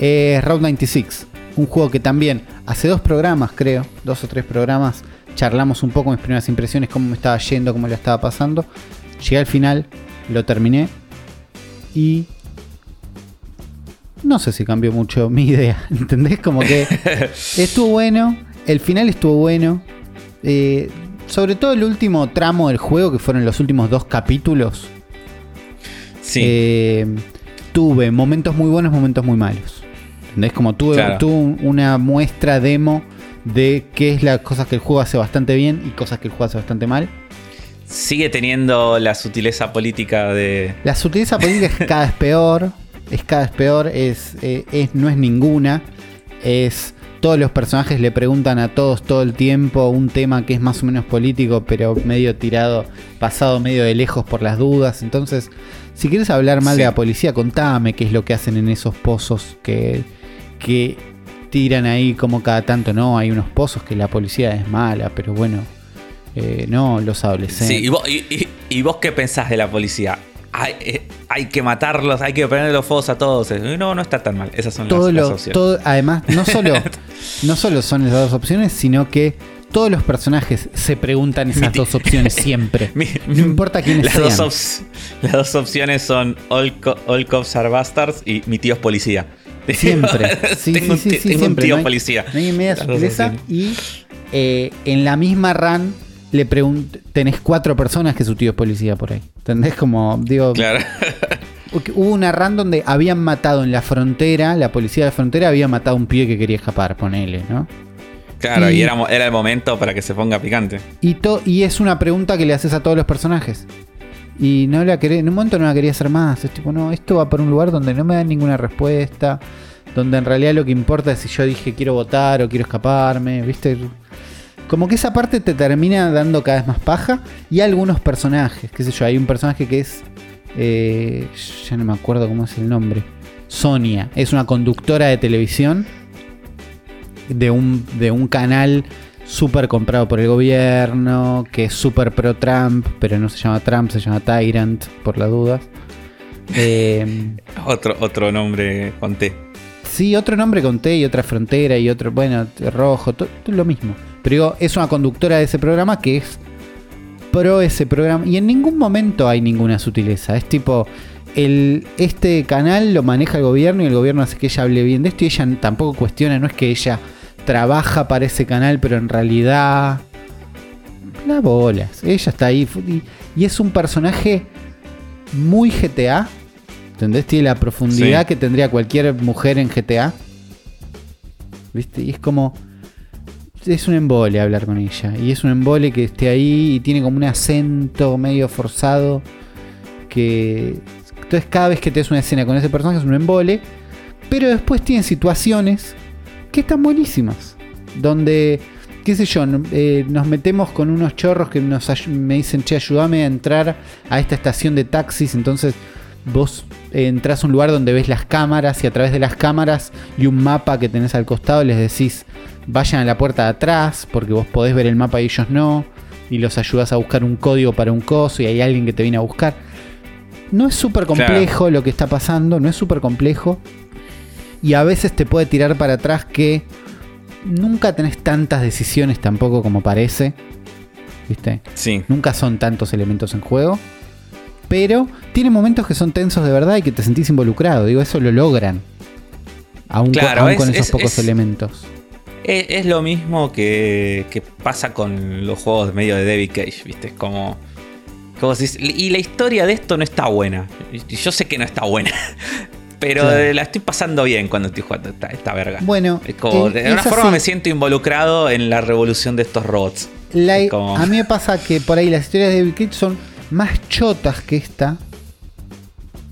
[0.00, 1.26] Eh, Route 96.
[1.56, 5.02] Un juego que también hace dos programas, creo, dos o tres programas,
[5.34, 8.64] charlamos un poco mis primeras impresiones, cómo me estaba yendo, cómo lo estaba pasando.
[9.22, 9.86] Llegué al final,
[10.28, 10.88] lo terminé
[11.94, 12.26] y
[14.26, 16.38] no sé si cambió mucho mi idea, ¿entendés?
[16.40, 16.86] Como que
[17.56, 19.82] estuvo bueno, el final estuvo bueno.
[20.42, 20.90] eh,
[21.26, 24.86] sobre todo el último tramo del juego, que fueron los últimos dos capítulos,
[26.22, 26.40] Sí.
[26.44, 27.06] eh,
[27.72, 29.82] tuve momentos muy buenos, momentos muy malos.
[30.28, 30.52] ¿Entendés?
[30.52, 31.18] Como tuve, Claro.
[31.18, 33.02] tuve un- una muestra demo
[33.44, 36.30] de qué es las cosas que el juego hace bastante bien y cosas que el
[36.32, 37.08] juego hace bastante mal.
[37.86, 40.74] Sigue teniendo la sutileza política de.
[40.84, 42.70] La sutileza política es cada vez peor.
[43.10, 43.88] Es cada vez peor.
[43.88, 45.82] Es, eh, es, no es ninguna.
[46.44, 46.94] Es.
[47.20, 50.82] Todos los personajes le preguntan a todos todo el tiempo un tema que es más
[50.82, 52.84] o menos político, pero medio tirado,
[53.18, 55.02] pasado medio de lejos por las dudas.
[55.02, 55.50] Entonces,
[55.94, 56.80] si quieres hablar mal Sí.
[56.82, 60.04] de la policía, contame qué es lo que hacen en esos pozos que,
[60.60, 60.96] que
[61.50, 62.92] tiran ahí como cada tanto.
[62.92, 65.60] No, hay unos pozos que la policía es mala, pero bueno,
[66.36, 67.68] eh, no, los adolescentes.
[67.78, 70.18] Sí, ¿y vos, y- y- y vos qué pensás de la policía?
[70.52, 73.50] Hay, eh, hay que matarlos, hay que ponerle los fuegos a todos.
[73.50, 74.50] Eh, No, no está tan mal.
[74.54, 75.52] Esas son todo las, las lo, opciones.
[75.54, 76.74] todo, además, no solo,
[77.42, 79.34] no solo son esas dos opciones, sino que
[79.70, 82.90] todos los personajes se preguntan esas dos opciones siempre.
[82.94, 84.82] Mi- No importa quiénes las dos, ops-
[85.22, 86.74] las dos opciones son All,
[87.26, 89.26] Cops are Bastards y Mi tío es policía.
[89.68, 90.38] Siempre.
[90.56, 91.46] Sí, tengo, sí, sí, tengo siempre.
[91.46, 92.24] un tío no hay, policía.
[92.32, 93.40] No hay media opciones.
[93.48, 93.74] Y
[94.32, 95.92] eh, en la misma run
[96.32, 96.44] le
[97.12, 99.22] tenés cuatro personas que su tío es policía por ahí.
[99.38, 99.74] ¿Entendés?
[99.74, 100.84] Como, digo, Claro.
[101.94, 105.68] hubo una run donde habían matado en la frontera, la policía de la frontera había
[105.68, 107.66] matado a un pibe que quería escapar, ponele, ¿no?
[108.38, 110.80] Claro, Y- y era, era el momento para que se ponga picante.
[111.00, 113.66] Y, to- y es una pregunta que le haces a todos los personajes.
[114.38, 116.44] Y no la querés, en un momento no la quería hacer más.
[116.44, 119.40] Es tipo, no, esto va para un lugar donde no me dan ninguna respuesta.
[119.94, 123.40] Donde en realidad lo que importa es si yo dije quiero votar o quiero escaparme.
[123.40, 123.78] ¿Viste?
[124.68, 127.20] Como que esa parte te termina dando cada vez más paja.
[127.50, 130.02] Y algunos personajes, qué sé yo, hay un personaje que es.
[130.56, 131.28] eh,
[131.68, 133.02] ya no me acuerdo cómo es el nombre.
[133.48, 135.86] Sonia, es una conductora de televisión
[137.28, 138.84] de un, de un canal
[139.24, 143.90] súper comprado por el gobierno, que es súper pro Trump, pero no se llama Trump,
[143.90, 145.60] se llama Tyrant, por las dudas.
[146.54, 147.36] Eh,
[147.66, 149.32] Otro, otro nombre con T.
[149.82, 153.94] sí, otro nombre con T y otra frontera y otro, bueno, rojo, todo lo mismo.
[154.26, 156.40] Pero digo, es una conductora de ese programa que es
[157.30, 158.26] pro ese programa.
[158.26, 160.36] Y en ningún momento hay ninguna sutileza.
[160.36, 160.84] Es tipo,
[161.36, 165.04] el, este canal lo maneja el gobierno y el gobierno hace que ella hable bien
[165.04, 166.98] de esto y ella tampoco cuestiona, no es que ella
[167.44, 170.00] trabaja para ese canal, pero en realidad...
[171.24, 172.02] Las bolas.
[172.02, 173.02] Ella está ahí y,
[173.40, 174.42] y es un personaje
[175.34, 176.26] muy GTA.
[176.94, 177.26] ¿Entendés?
[177.26, 178.26] Tiene la profundidad Sí.
[178.26, 180.12] que tendría cualquier mujer en GTA.
[181.72, 182.02] ¿Viste?
[182.02, 182.54] Y es como.
[183.66, 185.14] Es un embole hablar con ella.
[185.16, 189.22] Y es un embole que esté ahí y tiene como un acento medio forzado.
[190.08, 190.76] Que.
[191.16, 193.60] Entonces, cada vez que te una escena con ese personaje es un embole.
[194.28, 195.94] Pero después tiene situaciones
[196.52, 197.56] que están buenísimas.
[198.00, 198.60] Donde,
[199.04, 203.24] qué sé yo, eh, nos metemos con unos chorros que nos me dicen, che, ayúdame
[203.24, 203.76] a entrar
[204.08, 205.34] a esta estación de taxis.
[205.34, 205.74] Entonces
[206.24, 209.92] vos entras a un lugar donde ves las cámaras y a través de las cámaras
[210.18, 212.26] y un mapa que tenés al costado les decís,
[212.66, 215.84] vayan a la puerta de atrás porque vos podés ver el mapa y ellos no.
[216.30, 219.02] Y los ayudas a buscar un código para un coso y hay alguien que te
[219.02, 219.54] viene a buscar.
[220.50, 223.58] No es súper complejo lo que está pasando, no es súper complejo.
[224.62, 226.62] Y a veces te puede tirar para atrás que
[227.44, 230.34] nunca tenés tantas decisiones tampoco como parece.
[231.28, 231.60] ¿Viste?
[231.74, 232.02] Sí.
[232.08, 233.78] Nunca son tantos elementos en juego.
[234.68, 237.86] Pero tiene momentos que son tensos de verdad y que te sentís involucrado.
[237.86, 238.80] Digo, eso lo logran.
[239.88, 241.86] Aún, con- Claro, aún es- con esos es- pocos es- elementos.
[242.46, 247.08] Es, es lo mismo que, que pasa con los juegos medio de David Cage, ¿viste?
[247.08, 247.56] Es como.
[248.40, 250.66] como decís, y la historia de esto no está buena.
[251.08, 252.10] Yo sé que no está buena.
[252.98, 253.52] Pero Claro.
[253.52, 255.80] la estoy pasando bien cuando estoy jugando esta, esta verga.
[255.82, 259.66] Bueno, Es como, eh, de alguna forma me siento involucrado en la revolución de estos
[259.66, 260.08] robots.
[260.32, 262.92] La- es como- A mí me pasa que por ahí las historias de David Cage
[262.94, 263.18] son
[263.50, 264.96] más chotas que esta.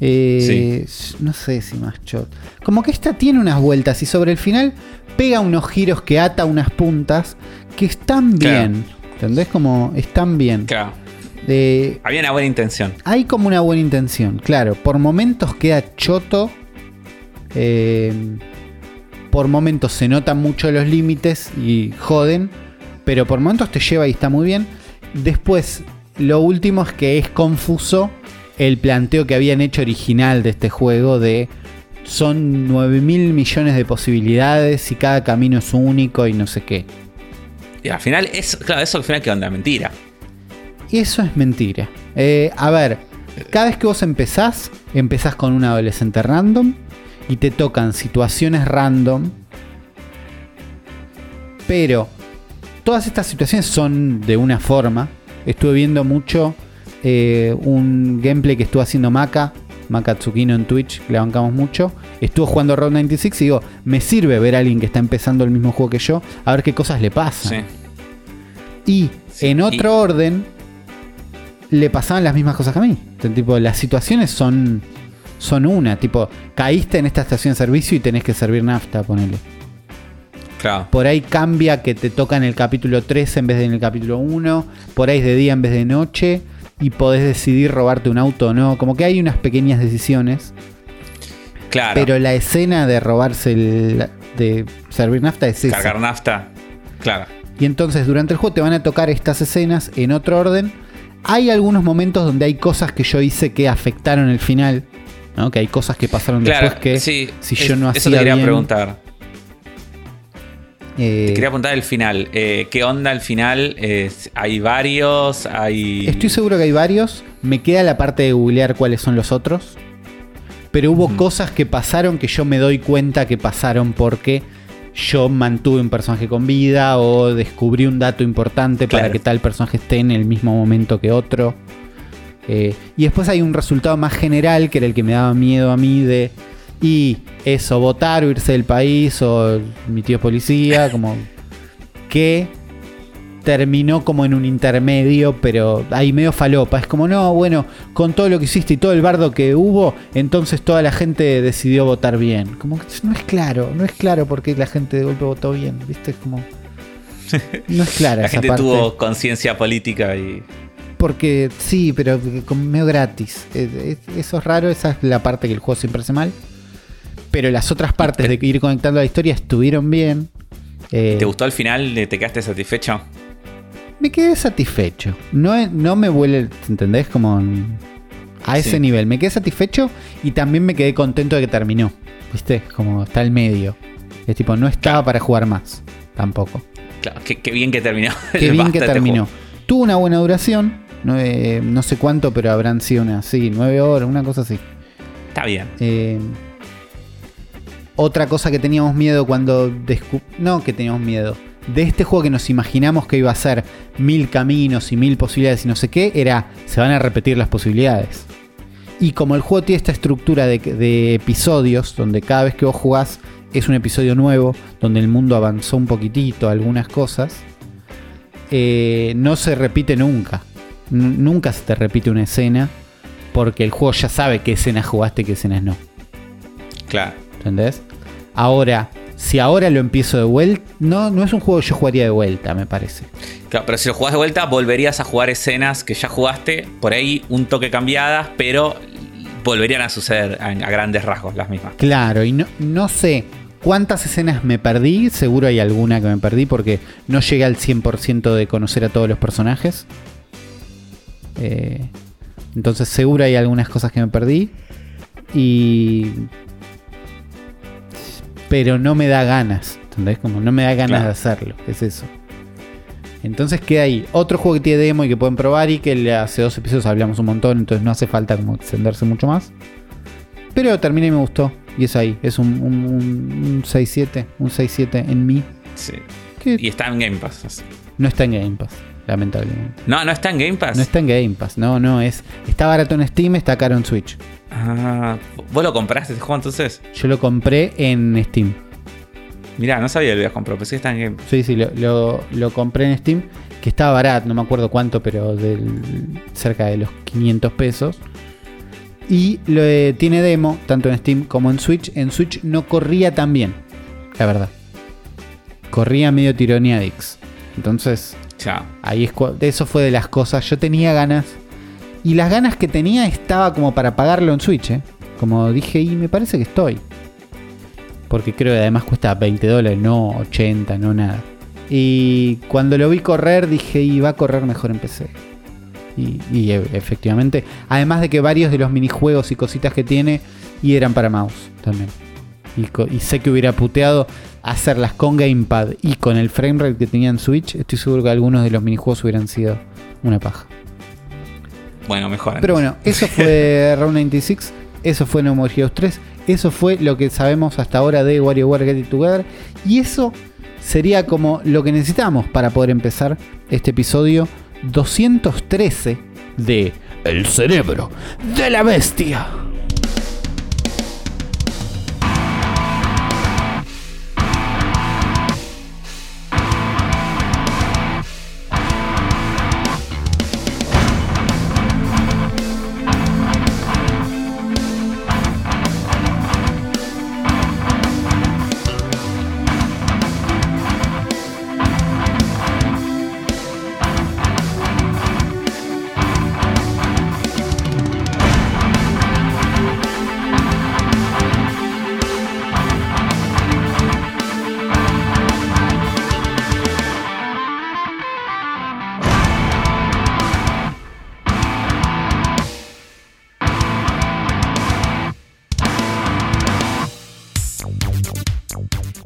[0.00, 0.86] Eh,
[1.20, 2.28] No sé si más chot.
[2.64, 4.72] Como que esta tiene unas vueltas y sobre el final
[5.16, 7.36] pega unos giros que ata unas puntas
[7.76, 8.58] que están Claro.
[8.70, 8.84] bien.
[9.14, 9.48] ¿Entendés?
[9.48, 10.66] Como están bien.
[10.66, 10.92] Claro.
[11.46, 12.92] Eh, Había una buena intención.
[13.04, 14.74] hay como una buena intención, claro.
[14.74, 16.50] Por momentos queda choto.
[17.54, 18.12] eh,
[19.30, 22.50] por momentos se notan mucho los límites y joden.
[23.04, 24.66] Pero por momentos te lleva y está muy bien.
[25.12, 25.82] Después,
[26.18, 28.10] lo último es que es confuso
[28.58, 31.48] el planteo que habían hecho original de este juego de
[32.04, 36.84] son 9 mil millones de posibilidades y cada camino es único y no sé qué.
[37.82, 39.90] Y al final, eso, claro, eso al final en la mentira.
[40.90, 41.88] Eso es mentira.
[42.14, 42.98] Eh, a ver,
[43.50, 46.74] cada vez que vos empezás, empezás con un adolescente random
[47.28, 49.30] y te tocan situaciones random.
[51.66, 52.08] Pero
[52.84, 55.08] todas estas situaciones son de una forma.
[55.46, 56.54] Estuve viendo mucho
[57.02, 59.52] eh, un gameplay que estuvo haciendo Maka,
[59.88, 61.92] Maka Tsukino en Twitch, le bancamos mucho.
[62.20, 65.50] Estuvo jugando Road 96 y digo, me sirve ver a alguien que está empezando el
[65.50, 67.64] mismo juego que yo, a ver qué cosas le pasan.
[68.86, 68.92] Sí.
[68.92, 70.44] Y Sí, en otro y- orden,
[71.70, 72.90] le pasaban las mismas cosas que a mí.
[73.00, 74.80] Entonces, tipo, las situaciones son,
[75.38, 75.96] son una.
[75.96, 79.36] Tipo, caíste en esta estación de servicio y tenés que servir nafta, ponele.
[80.60, 80.86] Claro.
[80.90, 83.80] Por ahí cambia que te toca en el capítulo 3 en vez de en el
[83.80, 84.64] capítulo 1.
[84.94, 86.40] Por ahí es de día en vez de noche.
[86.80, 88.76] Y podés decidir robarte un auto o no.
[88.78, 90.52] Como que hay unas pequeñas decisiones.
[91.70, 91.92] Claro.
[91.94, 94.08] Pero la escena de robarse el.
[94.36, 95.76] de servir nafta es esa.
[95.76, 96.48] Cargar nafta.
[97.00, 97.26] Claro.
[97.58, 100.72] Y entonces durante el juego te van a tocar estas escenas en otro orden.
[101.22, 104.84] Hay algunos momentos donde hay cosas que yo hice que afectaron el final.
[105.36, 105.50] ¿no?
[105.50, 108.12] Que hay cosas que pasaron Claro, después que sí, si es- yo no Eso hacía
[108.12, 108.98] te quería bien- preguntar.
[110.98, 112.28] Eh, Te quería preguntar el final.
[112.32, 113.74] Eh, ¿Qué onda el final?
[113.78, 115.46] Es- ¿Hay varios?
[115.46, 116.06] ¿Hay...?
[116.06, 117.24] Estoy seguro que hay varios.
[117.42, 119.76] Me queda la parte de googlear cuáles son los otros.
[120.70, 124.42] Pero hubo cosas que pasaron que yo me doy cuenta que pasaron porque
[124.94, 129.76] yo mantuve un personaje con vida o descubrí un dato importante para que tal personaje
[129.76, 131.54] esté en el mismo momento que otro.
[132.48, 135.70] Eh, y después hay un resultado más general que era el que me daba miedo
[135.72, 136.30] a mí de
[136.84, 137.16] y
[137.46, 139.58] eso, votar o irse del país o
[139.88, 141.16] mi tío es policía, como
[142.10, 142.46] que
[143.42, 146.78] terminó como en un intermedio, pero ahí medio falopa.
[146.78, 147.64] Es como, no, bueno,
[147.94, 151.40] con todo lo que hiciste y todo el bardo que hubo, entonces toda la gente
[151.40, 152.54] decidió votar bien.
[152.56, 155.52] Como que no es claro, no es claro por qué la gente de golpe votó
[155.52, 156.10] bien, ¿viste?
[156.10, 156.44] Es como...
[157.68, 158.62] No es clara La esa gente parte.
[158.62, 160.42] tuvo conciencia política y...
[160.98, 163.46] Porque sí, pero como medio gratis.
[163.54, 166.30] Eh, eh, Eso es raro, esa es la parte que el juego siempre hace mal.
[167.34, 170.28] Pero las otras partes de ir conectando la historia estuvieron bien.
[170.92, 171.92] Eh, ¿Te gustó el final?
[172.08, 173.00] ¿Te quedaste satisfecho?
[173.98, 175.16] me quedé satisfecho.
[175.32, 177.08] No, no me vuelve, ¿entendés?
[177.08, 177.42] Como
[178.44, 178.78] a ese Sí.
[178.80, 179.06] nivel.
[179.06, 179.90] Me quedé satisfecho
[180.22, 181.90] y también me quedé contento de que terminó.
[182.32, 182.62] ¿Viste?
[182.76, 183.74] Como está al medio.
[184.28, 185.82] Es tipo, no estaba para jugar más.
[186.14, 186.62] Tampoco.
[187.00, 188.12] Claro, qué, qué bien que terminó.
[188.32, 189.26] Qué bien que terminó.
[189.66, 190.84] Tuvo una buena duración.
[191.02, 194.56] No, eh, no sé cuánto, pero habrán sido unas, sí, nueve horas, una cosa así.
[195.28, 195.66] Está bien.
[195.80, 196.18] Eh,
[197.96, 199.72] otra cosa que teníamos miedo cuando
[200.38, 201.36] No, que teníamos miedo.
[201.66, 203.64] De este juego que nos imaginamos que iba a ser
[203.96, 207.48] mil caminos y mil posibilidades y no sé qué, era se van a repetir las
[207.48, 208.26] posibilidades.
[209.00, 212.76] Y como el juego tiene esta estructura de, de episodios, donde cada vez que vos
[212.76, 213.18] jugás
[213.54, 217.42] es un episodio nuevo, donde el mundo avanzó un poquitito, algunas cosas,
[218.50, 220.42] eh, no se repite nunca.
[220.90, 222.68] Nunca se te repite una escena,
[223.32, 225.76] porque el juego ya sabe qué escenas jugaste y qué escenas no.
[226.88, 227.23] Claro.
[227.44, 227.82] ¿Entendés?
[228.34, 232.04] Ahora, si ahora lo empiezo de vuelta, no, no es un juego que yo jugaría
[232.04, 233.04] de vuelta, me parece.
[233.50, 236.94] Claro, pero si lo jugás de vuelta, volverías a jugar escenas que ya jugaste, por
[236.94, 238.76] ahí un toque cambiadas, pero
[239.44, 241.74] volverían a suceder a, a grandes rasgos las mismas.
[241.76, 243.24] Claro, y no, no sé
[243.62, 248.34] cuántas escenas me perdí, seguro hay alguna que me perdí porque no llegué al 100%
[248.34, 249.86] de conocer a todos los personajes.
[251.40, 251.90] Eh,
[252.56, 254.50] entonces seguro hay algunas cosas que me perdí.
[255.34, 256.06] Y...
[258.48, 260.18] Pero no me da ganas, ¿entendés?
[260.18, 261.04] Como no me da ganas Claro.
[261.04, 262.04] de hacerlo, es eso.
[263.22, 264.04] Entonces queda ahí.
[264.12, 267.18] Otro juego que tiene demo y que pueden probar y que hace dos episodios hablamos
[267.18, 269.52] un montón, entonces no hace falta como extenderse mucho más.
[270.52, 271.50] Pero terminé y me gustó.
[271.78, 272.18] Y es ahí.
[272.22, 274.26] Es un, un, un- un 6-7.
[274.38, 275.42] Un 6-7 en mí.
[275.74, 275.94] Sí.
[276.44, 277.44] Y está en Game Pass.
[277.46, 277.62] así.
[277.98, 278.74] no está en Game Pass.
[279.06, 279.82] Lamentablemente.
[279.86, 280.76] No, no está en Game Pass.
[280.76, 281.58] No está en Game Pass.
[281.58, 282.00] No, no.
[282.02, 284.16] es Está barato en Steam, está caro en Switch.
[284.56, 285.16] Ah,
[285.52, 286.80] ¿Vos lo compraste este juego entonces?
[286.94, 288.54] Yo lo compré en Steam.
[289.58, 291.16] Mirá, no sabía que lo habías comprado, pensé que está en Game.
[291.28, 293.22] Sí, sí, lo, lo- lo compré en Steam.
[293.60, 297.98] Que estaba barato, no me acuerdo cuánto, pero del, cerca de los 500 pesos.
[299.08, 301.90] Y lo, eh, tiene demo, tanto en Steam como en Switch.
[301.96, 303.54] En Switch no corría tan bien,
[304.18, 304.48] la verdad.
[305.70, 307.18] Corría medio tironeadix.
[307.56, 308.64] Entonces, Ya.
[308.82, 310.48] ahí es eso fue de las cosas.
[310.48, 311.24] Yo tenía ganas.
[312.04, 314.82] Y las ganas que tenía estaba como para pagarlo en Switch, ¿eh?
[315.18, 316.78] Como dije, y me parece que estoy.
[318.08, 321.22] Porque creo que además cuesta 20 dólares, no 80, no nada.
[321.70, 325.08] Y cuando lo vi correr, dije, y va a correr mejor en PC.
[325.96, 330.20] Y, e- efectivamente, además de que varios de los minijuegos y cositas que tiene,
[330.62, 331.88] y eran para mouse también.
[332.56, 334.06] Y, y sé que hubiera puteado
[334.42, 337.54] hacerlas con Gamepad y con el framerate que tenía en Switch.
[337.54, 339.58] Estoy seguro que algunos de los minijuegos hubieran sido
[340.02, 340.46] una paja.
[341.88, 342.38] Bueno, mejor.
[342.40, 344.52] Pero bueno, eso fue Round 96.
[344.82, 346.00] Eso fue No More Heroes 3.
[346.26, 349.24] Eso fue lo que sabemos hasta ahora de WarioWare Get It Together.
[349.66, 350.12] Y eso
[350.60, 353.18] sería como lo que necesitamos para poder empezar
[353.50, 354.28] este episodio
[354.62, 355.98] 213
[356.36, 356.72] de
[357.04, 357.90] El cerebro
[358.36, 359.26] de la bestia.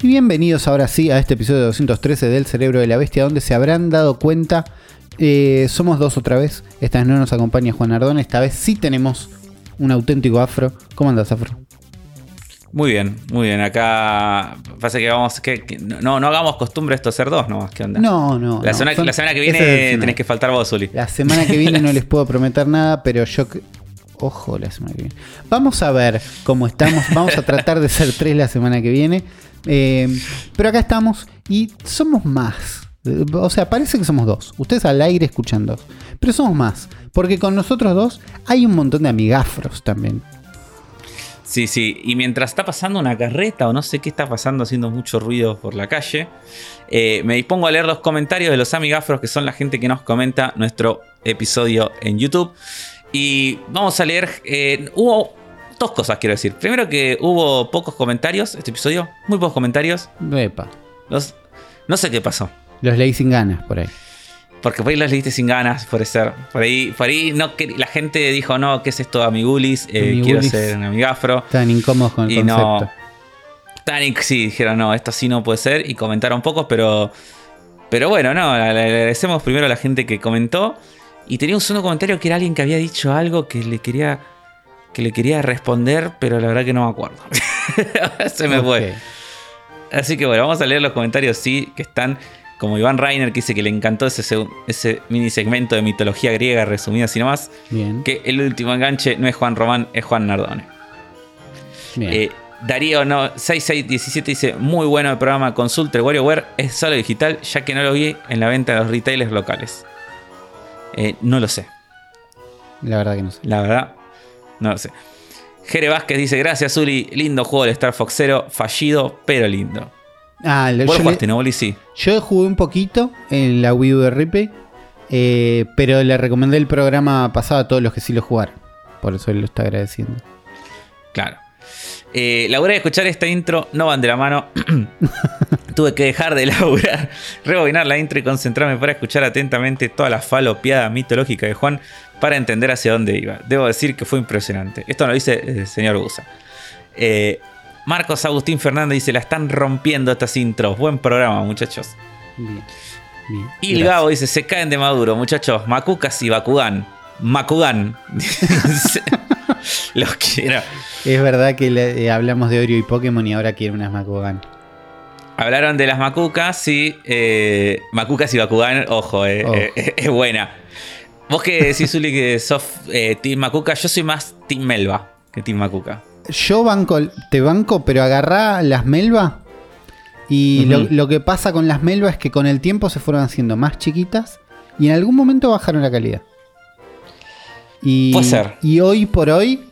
[0.09, 3.91] Bienvenidos ahora sí a este episodio 213 del Cerebro de la Bestia, donde se habrán
[3.91, 4.65] dado cuenta,
[5.19, 6.65] eh, somos dos otra vez.
[6.81, 9.29] Esta vez no nos acompaña Juan Ardón, esta vez sí tenemos
[9.79, 10.73] un auténtico afro.
[10.95, 11.59] ¿Cómo andas, afro?
[12.73, 13.61] Muy bien, muy bien.
[13.61, 17.71] Acá pasa que vamos, que, que no, no hagamos costumbre esto ser dos nomás.
[17.73, 18.01] ¿Qué onda?
[18.01, 18.63] No, no.
[18.63, 20.89] La, no, semana, son- la semana que es viene tenés que faltar vos, Uli.
[20.95, 23.47] La semana que viene no les puedo prometer nada, pero yo...
[23.47, 23.61] que-
[24.21, 25.15] Ojo, la semana que viene.
[25.51, 27.05] Vamos a ver cómo estamos.
[27.15, 29.23] Vamos a tratar de ser tres la semana que viene.
[29.67, 30.09] Eh,
[30.57, 32.89] pero acá estamos y somos más.
[33.33, 34.53] O sea, parece que somos dos.
[34.59, 35.81] Ustedes al aire escuchan dos.
[36.21, 36.89] Pero somos más.
[37.13, 40.23] Porque con nosotros dos hay un montón de amigafros también.
[41.45, 41.99] Sí, sí.
[42.05, 45.59] Y mientras está pasando una carreta o no sé qué está pasando, haciendo mucho ruido
[45.59, 46.29] por la calle,
[46.91, 49.89] eh, me dispongo a leer los comentarios de los amigafros, que son la gente que
[49.89, 52.53] nos comenta nuestro episodio en YouTube.
[53.13, 54.29] Y vamos a leer.
[54.45, 55.38] eh, hubo
[55.79, 56.55] dos cosas, quiero decir.
[56.55, 60.09] Primero, que hubo pocos comentarios este episodio, muy pocos comentarios.
[60.33, 60.69] Epa.
[61.09, 61.35] Los-
[61.87, 62.51] no sé qué pasó.
[62.83, 63.89] Los leí sin ganas por ahí.
[64.63, 66.33] Porque por ahí las leíste sin ganas, por ser.
[66.53, 69.87] Por ahí, por ahí no, que- la gente dijo, no, ¿qué es esto, amigulis?
[69.93, 70.25] Eh, Amigulis.
[70.51, 71.39] quiero ser un amigafro.
[71.39, 72.63] Estaban incómodos con el Y concepto.
[72.81, 72.91] no.
[73.85, 75.89] Tanic sí, dijeron, no, esto sí no puede ser.
[75.89, 77.11] Y comentaron pocos, pero.
[77.89, 80.75] Pero bueno, no, le le agradecemos primero a la gente que comentó.
[81.27, 84.19] Y tenía un segundo comentario que era alguien que había dicho algo que le quería.
[84.93, 87.17] Que le quería responder, pero la verdad que no me acuerdo.
[88.35, 88.95] Se me fue.
[89.93, 92.19] Así que bueno, vamos a leer los comentarios, sí, que están
[92.59, 97.05] como Iván Reiner, que dice que le encantó ese mini segmento de mitología griega resumida
[97.05, 97.51] así nomás.
[97.71, 98.03] Bien.
[98.03, 100.65] Que el último enganche no es Juan Román, es Juan Nardone.
[101.95, 102.13] bien.
[102.13, 102.31] Eh,
[102.67, 107.65] Darío no, 6617 dice, muy bueno el programa Consulta el WarioWare, es solo digital, ya
[107.65, 109.87] que no lo vi en la venta de los retailers locales.
[110.95, 111.67] Eh, no lo sé,
[112.83, 113.39] La verdad que no sé.
[113.45, 113.93] la verdad,
[114.61, 114.91] no lo sé.
[115.67, 119.91] Jere Vázquez dice, gracias Uli, lindo juego del Star Fox Zero, fallido, pero lindo.
[120.45, 121.53] Ah, lo- Vos yo, jugaste, le- ¿no, Uli?
[121.53, 121.75] Sí.
[121.97, 124.51] yo jugué un poquito en la Wii U de Ripley,
[125.11, 128.55] eh, pero le recomendé el programa pasado a todos los que sí lo jugaron.
[129.03, 130.15] Por eso él lo está agradeciendo.
[131.13, 131.37] Claro.
[132.15, 134.47] Eh, la hora de escuchar esta intro no van de la mano.
[135.75, 137.11] Tuve que dejar de laburar,
[137.45, 141.81] rebobinar la intro y concentrarme para escuchar atentamente toda la falopeada mitológica de Juan
[142.21, 143.39] para entender hacia dónde iba.
[143.49, 144.85] Debo decir que fue impresionante.
[144.87, 146.25] Esto lo dice el señor Gusa.
[146.97, 147.41] Eh,
[147.87, 150.77] Marcos Agustín Fernández dice: La están rompiendo estas intros.
[150.79, 151.91] Buen programa, muchachos.
[152.37, 152.63] Bien.
[153.29, 153.47] bien.
[153.61, 153.85] Y el.
[153.85, 155.67] Gabo dice: Se caen de maduro, muchachos.
[155.67, 156.87] Macucas y Bakugan.
[157.21, 157.97] Makugan.
[159.95, 160.61] Los quiero.
[161.05, 164.41] Es verdad que le- eh, hablamos de Oreo y Pokémon y ahora quiere unas Makugan.
[165.37, 166.99] Hablaron de las Macucas, sí.
[167.05, 170.51] Eh, Macucas y Bakugan, ojo, eh, eh, es buena.
[171.31, 175.43] Vos que decís, Uli, que sos eh, Team Macuca, yo soy más Team Melba que
[175.43, 176.03] Team Macuca.
[176.29, 176.99] Yo banco,
[177.31, 179.41] te banco, pero agarrá las Melba.
[180.31, 183.23] Y lo, lo que pasa con las Melba es que con el tiempo se fueron
[183.23, 184.41] haciendo más chiquitas
[184.79, 186.21] y en algún momento bajaron la calidad.
[187.83, 188.55] Y, Puede ser.
[188.63, 189.65] Y hoy por hoy,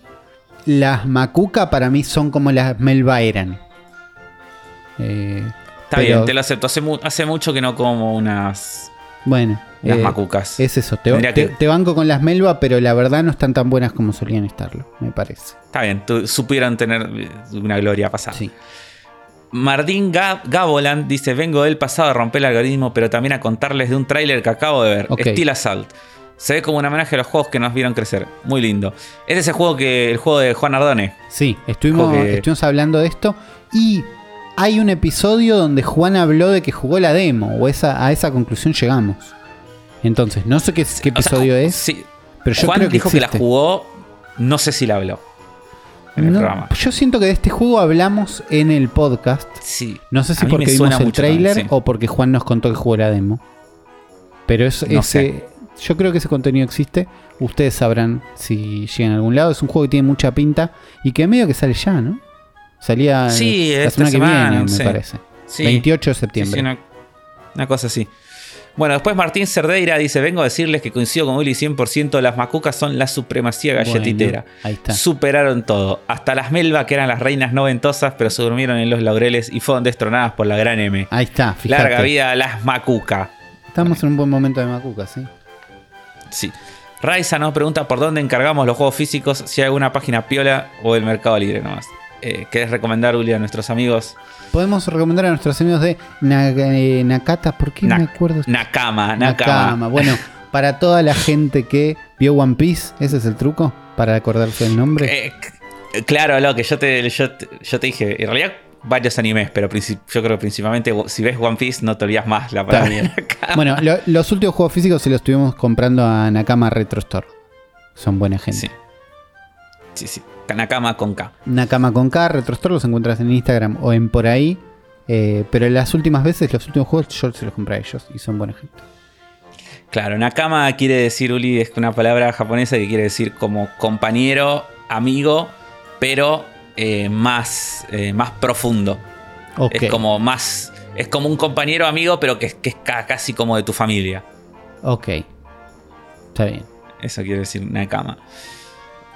[0.64, 3.60] las Macuca para mí son como las Melba eran.
[4.98, 5.42] Eh,
[5.84, 6.68] Está pero- bien, te lo acepto.
[7.02, 8.90] Hace mucho que no como unas,
[9.26, 10.58] Bueno, unas eh, Macucas.
[10.60, 10.96] es eso.
[10.96, 14.12] Te, que- te banco con las Melba, pero la verdad no están tan buenas como
[14.14, 15.56] solían estarlo, me parece.
[15.66, 18.36] Está bien, supieron tener eh, una gloria pasada.
[18.38, 18.50] Sí.
[19.52, 23.90] Martín Gab- Gaboland dice: Vengo del pasado a romper el algoritmo, pero también a contarles
[23.90, 25.06] de un tráiler que acabo de ver.
[25.08, 25.20] Ok.
[25.20, 25.88] Steel Assault.
[26.36, 28.26] Se ve como un homenaje a los juegos que nos vieron crecer.
[28.44, 28.92] Muy lindo.
[29.26, 30.10] Este es el juego que.
[30.10, 31.14] el juego de Juan Ardone.
[31.28, 33.34] Sí, estuvimos, estuvimos hablando de esto
[33.72, 34.04] y
[34.56, 38.30] hay un episodio donde Juan habló de que jugó la demo o esa, a esa
[38.30, 39.16] conclusión llegamos.
[40.02, 42.04] Entonces, no sé qué, qué O sea, episodio es, Sí.
[42.44, 43.86] pero yo Juan creo que dijo que la jugó.
[44.38, 45.18] No sé si la habló.
[46.16, 46.68] En el No, programa.
[46.74, 49.48] yo siento que de este juego hablamos en el podcast.
[49.60, 50.00] Sí.
[50.10, 51.74] No sé si porque vimos el trailer también, sí.
[51.74, 53.40] o porque Juan nos contó que jugó la demo.
[54.46, 55.44] Pero es, No ese,
[55.82, 57.06] yo creo que ese contenido existe.
[57.40, 59.50] Ustedes sabrán si llega a algún lado.
[59.50, 60.72] Es un juego que tiene mucha pinta
[61.04, 62.18] y que medio que sale ya, ¿no?
[62.86, 64.82] Salía Sí, la esta semana que semana, viene, me sí.
[64.84, 65.16] parece.
[65.46, 65.64] Sí.
[65.64, 66.60] 28 de septiembre.
[66.60, 66.78] una,
[67.56, 68.06] una cosa así.
[68.76, 72.20] Bueno, después Martín Cerdeira dice: Vengo a decirles que coincido con Willy 100%.
[72.20, 74.42] Las macucas son la supremacía galletitera.
[74.42, 74.92] Bueno, ahí está.
[74.92, 76.02] Superaron todo.
[76.06, 79.60] Hasta las Melba, que eran las reinas noventosas, pero se durmieron en los laureles y
[79.60, 81.08] fueron destronadas por la gran M.
[81.10, 81.82] Ahí está, fíjate.
[81.82, 83.30] Larga vida a las macuca.
[83.66, 85.22] Estamos en un buen momento de Macuca, ¿sí?
[86.30, 86.52] Sí.
[87.02, 90.96] Raiza nos pregunta por dónde encargamos los juegos físicos, si hay alguna página piola o
[90.96, 91.86] el Mercado Libre nomás.
[92.22, 94.16] Eh, ¿Querés recomendar, Uli, a nuestros amigos?
[94.52, 98.42] Podemos recomendar a nuestros amigos de eh, Nakata, ¿por qué Na- me acuerdo?
[98.46, 99.52] Nakama, Nakama.
[99.62, 99.88] Nakama.
[99.88, 100.16] Bueno,
[100.50, 104.76] para toda la gente que vio One Piece, ese es el truco, para acordarse del
[104.76, 105.26] nombre.
[105.26, 105.32] Eh,
[106.06, 108.52] claro, lo que yo te, yo, te- yo te dije, en realidad
[108.82, 112.52] varios animes, pero yo creo que principalmente si ves One Piece no te olvidas más
[112.52, 112.98] la para mí.
[113.56, 117.26] Bueno, lo- los últimos juegos físicos se los estuvimos comprando a Nakama Retro Store.
[117.94, 118.68] Son buena gente.
[118.68, 118.70] Sí.
[119.94, 120.22] Sí, sí.
[120.54, 121.32] Nakama con K.
[121.46, 124.58] Nakama con K, Retro Store los encuentras en Instagram o en por ahí.
[125.08, 128.18] eh, pero las últimas veces, los últimos juegos, yo se los compré a ellos y
[128.18, 128.74] son buena gente.
[129.90, 135.48] Claro, Nakama quiere decir, Uli, es una palabra japonesa que quiere decir como compañero, amigo,
[136.00, 136.44] pero
[136.76, 138.98] eh, más, eh, más profundo.
[139.70, 140.72] Es como más.
[140.96, 144.24] Es como un compañero amigo, pero que, que es ca- casi como de tu familia.
[144.82, 145.08] Ok.
[146.28, 146.64] Está bien.
[147.00, 148.18] Eso quiere decir Nakama.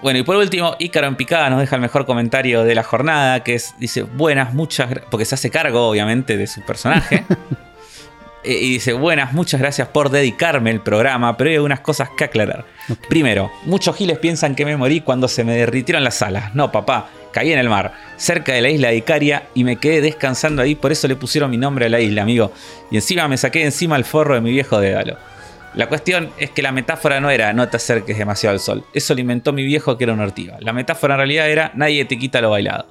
[0.02, 3.44] Bueno, y por último, Ícaro en picada nos deja el mejor comentario de la jornada,
[3.44, 7.24] que es, dice, buenas, muchas gra-", porque se hace cargo, obviamente, de su personaje.
[8.42, 12.24] Eh, y dice, buenas, muchas gracias por dedicarme el programa, pero hay algunas cosas que
[12.24, 12.64] aclarar.
[13.06, 16.54] Primero, muchos giles piensan que me morí cuando se me derritieron las alas.
[16.54, 20.00] No, papá, caí en el mar, cerca de la isla de Icaria, y me quedé
[20.00, 22.50] descansando ahí, por eso le pusieron mi nombre a la isla, amigo.
[22.90, 25.18] Y encima me saqué encima el forro de mi viejo dédalo.
[25.74, 28.84] La cuestión es que la metáfora no era no te acerques demasiado al sol.
[28.92, 30.56] Eso lo inventó mi viejo que era una ortiga.
[30.60, 32.86] La metáfora en realidad era nadie te quita lo bailado.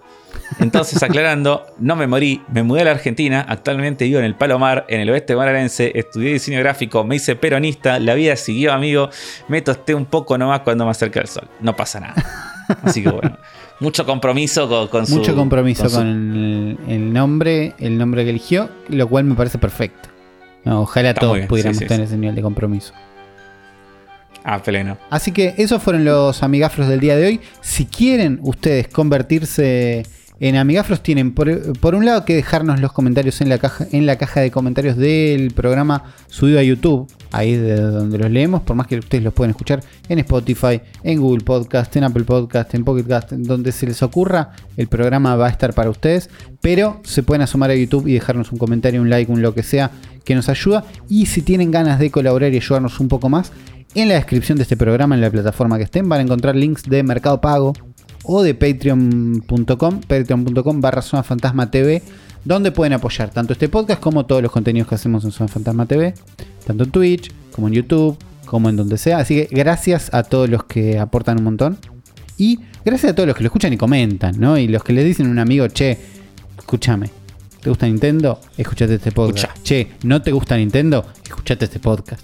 [0.60, 4.86] Entonces, aclarando, no me morí, me mudé a la Argentina, actualmente vivo en el Palomar,
[4.88, 9.10] en el oeste bonaerense, estudié diseño gráfico, me hice peronista, la vida siguió amigo,
[9.48, 11.48] me tosté un poco nomás cuando me acerqué al sol.
[11.62, 12.16] No pasa nada.
[12.84, 13.38] Así que bueno,
[13.80, 15.16] mucho compromiso con, con su...
[15.18, 19.58] Mucho compromiso con, su- el, el nombre, el nombre que eligió, lo cual me parece
[19.58, 20.09] perfecto.
[20.66, 22.94] No, ojalá Está todos bien, pudiéramos sí, sí, tener ese nivel de compromiso.
[24.44, 24.98] Ah, pleno.
[25.10, 27.42] Así que esos fueron los amigafros del día de hoy.
[27.62, 30.06] Si quieren ustedes convertirse
[30.40, 34.06] en amigafros, tienen por, por un lado que dejarnos los comentarios en la, caja, en
[34.06, 38.76] la caja de comentarios del programa subido a YouTube, ahí de donde los leemos, por
[38.78, 42.86] más que ustedes los pueden escuchar en Spotify, en Google Podcast, en Apple Podcast, en
[42.86, 46.30] Pocket Cast, en donde se les ocurra, el programa va a estar para ustedes,
[46.62, 49.64] pero se pueden asomar a YouTube y dejarnos un comentario, un like, un lo que
[49.64, 49.92] sea,
[50.30, 50.84] que nos ayuda.
[51.10, 53.52] Y si tienen ganas de colaborar y ayudarnos un poco más,
[53.96, 56.84] en la descripción de este programa, en la plataforma que estén, van a encontrar links
[56.84, 57.74] de Mercado Pago
[58.24, 62.04] o de patreon.com, patreon.com barra Zona Fantasma TV,
[62.46, 65.88] donde pueden apoyar tanto este podcast como todos los contenidos que hacemos en Zona Fantasma
[65.88, 66.14] TV,
[66.64, 68.16] tanto en Twitch, como en YouTube,
[68.46, 69.18] como en donde sea.
[69.18, 71.80] Así que gracias a todos los que aportan un montón.
[72.38, 74.60] Y gracias a todos los que lo escuchan y comentan, ¿no?
[74.60, 75.98] Y los que le dicen a un amigo, che,
[76.60, 77.10] escúchame,
[77.62, 78.40] ¿te gusta Nintendo?
[78.58, 79.62] Escuchate este podcast.
[79.64, 81.06] Che, ¿no te gusta Nintendo?
[81.24, 82.24] Escuchate este podcast.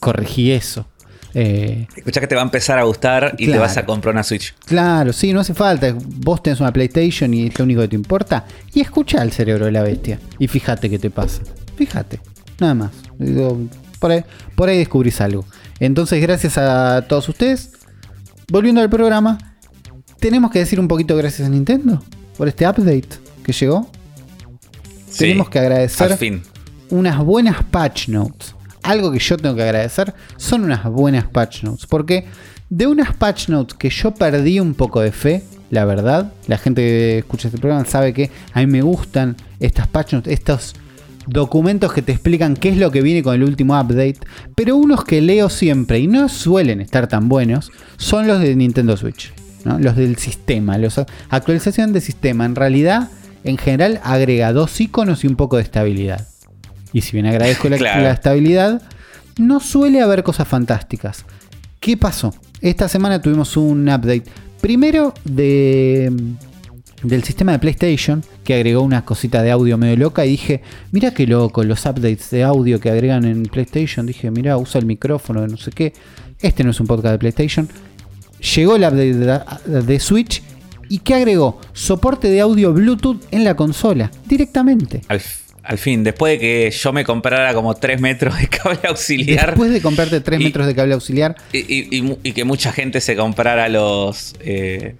[0.00, 0.86] Corregí eso.
[1.34, 4.22] Eh, Escucha que te va a empezar a gustar y te vas a comprar una
[4.22, 4.54] Switch.
[4.66, 5.94] Claro, sí, no hace falta.
[5.96, 8.44] Vos tenés una PlayStation y es lo único que te importa.
[8.74, 10.18] Y escucha el cerebro de la bestia.
[10.38, 11.42] Y fíjate qué te pasa.
[11.76, 12.20] Fíjate.
[12.58, 12.90] Nada más.
[13.98, 15.44] Por, ahí, por ahí descubrís algo.
[15.80, 17.72] Entonces, gracias a todos ustedes.
[18.50, 19.38] Volviendo al programa.
[20.20, 22.02] Tenemos que decir un poquito gracias a Nintendo.
[22.36, 23.08] Por este update
[23.42, 23.90] que llegó.
[25.12, 26.42] Sí, Tenemos que agradecer fin.
[26.90, 28.54] unas buenas patch notes.
[28.82, 31.86] Algo que yo tengo que agradecer son unas buenas patch notes.
[31.86, 32.26] Porque
[32.70, 36.82] de unas patch notes que yo perdí un poco de fe, la verdad, la gente
[36.82, 40.74] que escucha este programa sabe que a mí me gustan estas patch notes, estos
[41.26, 44.18] documentos que te explican qué es lo que viene con el último update.
[44.54, 48.96] Pero unos que leo siempre y no suelen estar tan buenos son los de Nintendo
[48.96, 49.32] Switch.
[49.64, 49.78] ¿no?
[49.78, 51.00] Los del sistema, los
[51.30, 52.44] actualización de sistema.
[52.44, 53.08] En realidad,
[53.44, 56.26] en general, agrega dos iconos y un poco de estabilidad.
[56.92, 58.02] Y si bien agradezco la, Claro.
[58.02, 58.82] la estabilidad,
[59.38, 61.24] no suele haber cosas fantásticas.
[61.80, 62.34] ¿Qué pasó?
[62.60, 64.24] Esta semana tuvimos un update.
[64.60, 66.12] Primero de,
[67.02, 70.24] del sistema de PlayStation, que agregó una cosita de audio medio loca.
[70.24, 70.62] Y dije,
[70.92, 74.06] mira qué loco, los updates de audio que agregan en PlayStation.
[74.06, 75.92] Dije, mira, usa el micrófono de no sé qué.
[76.40, 77.68] Este no es un podcast de PlayStation.
[78.54, 80.42] Llegó el update de, de Switch.
[80.92, 81.58] ¿Y qué agregó?
[81.72, 85.00] Soporte de audio Bluetooth en la consola, directamente.
[85.08, 85.22] Al,
[85.62, 89.70] al fin, después de que yo me comprara como 3 metros de cable auxiliar Después
[89.72, 94.34] de comprarte 3 Y- metros de cable auxiliar, y, que mucha gente se comprara los,
[94.40, 94.96] eh,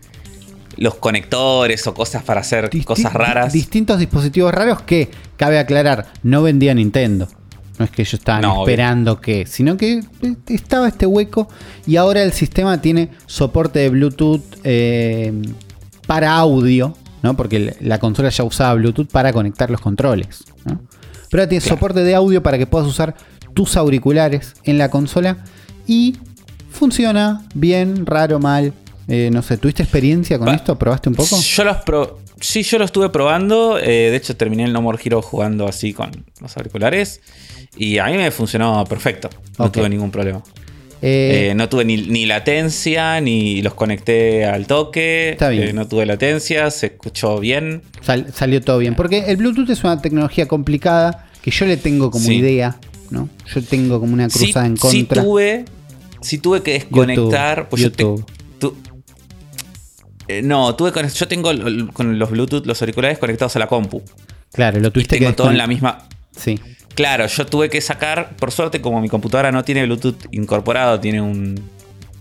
[0.79, 3.53] los conectores o cosas para hacer disti- cosas raras.
[3.53, 7.29] di- distintos dispositivos raros que, cabe aclarar, no vendía Nintendo.
[7.79, 8.63] No es que ellos estaban No, obvio.
[8.71, 11.49] esperando que, sino que eh, estaba este hueco
[11.87, 15.33] y ahora el sistema tiene soporte de Bluetooth eh,
[16.07, 17.37] para audio, ¿no?
[17.37, 20.81] Porque la- la consola ya usaba Bluetooth para conectar los controles, ¿no?
[21.31, 21.77] Pero ahora tiene Claro.
[21.77, 23.15] soporte de audio para que puedas usar
[23.55, 25.39] tus auriculares en la consola
[25.87, 26.17] y
[26.71, 28.73] funciona bien, raro, mal.
[29.09, 30.79] Eh, no sé, ¿tuviste experiencia con Va- esto?
[30.79, 31.37] ¿Probaste un poco?
[31.41, 33.79] Yo los pro- sí, yo lo estuve probando.
[33.79, 37.21] eh, de hecho, terminé el No More Hero jugando así con los auriculares.
[37.77, 39.29] Y a mí me funcionó perfecto.
[39.59, 39.73] No Ok.
[39.73, 40.43] tuve ningún problema.
[41.05, 45.31] Eh, Eh, no tuve ni, ni latencia, ni los conecté al toque.
[45.31, 45.69] Está bien.
[45.69, 47.83] Eh, no tuve latencia, se escuchó bien.
[48.03, 48.95] sal- salió todo bien.
[48.95, 52.35] Porque el Bluetooth es una tecnología complicada que yo le tengo como Sí.
[52.37, 52.77] idea,
[53.11, 53.29] ¿no?
[53.53, 55.23] Yo tengo como una Sí, cruzada en sí contra.
[55.25, 55.65] tuve,
[56.21, 57.57] sí tuve que desconectar.
[57.59, 58.05] YouTube, pues yo te-
[58.61, 58.77] tu-
[60.45, 61.51] no, tuve con, yo tengo
[61.93, 64.03] con los Bluetooth, los auriculares conectados a la compu.
[64.53, 66.07] Claro, lo Y tuviste que tengo todo en la misma.
[66.37, 66.59] Sí.
[66.95, 71.21] Claro, yo tuve que sacar, por suerte, como mi computadora no tiene Bluetooth incorporado, tiene
[71.23, 71.55] un,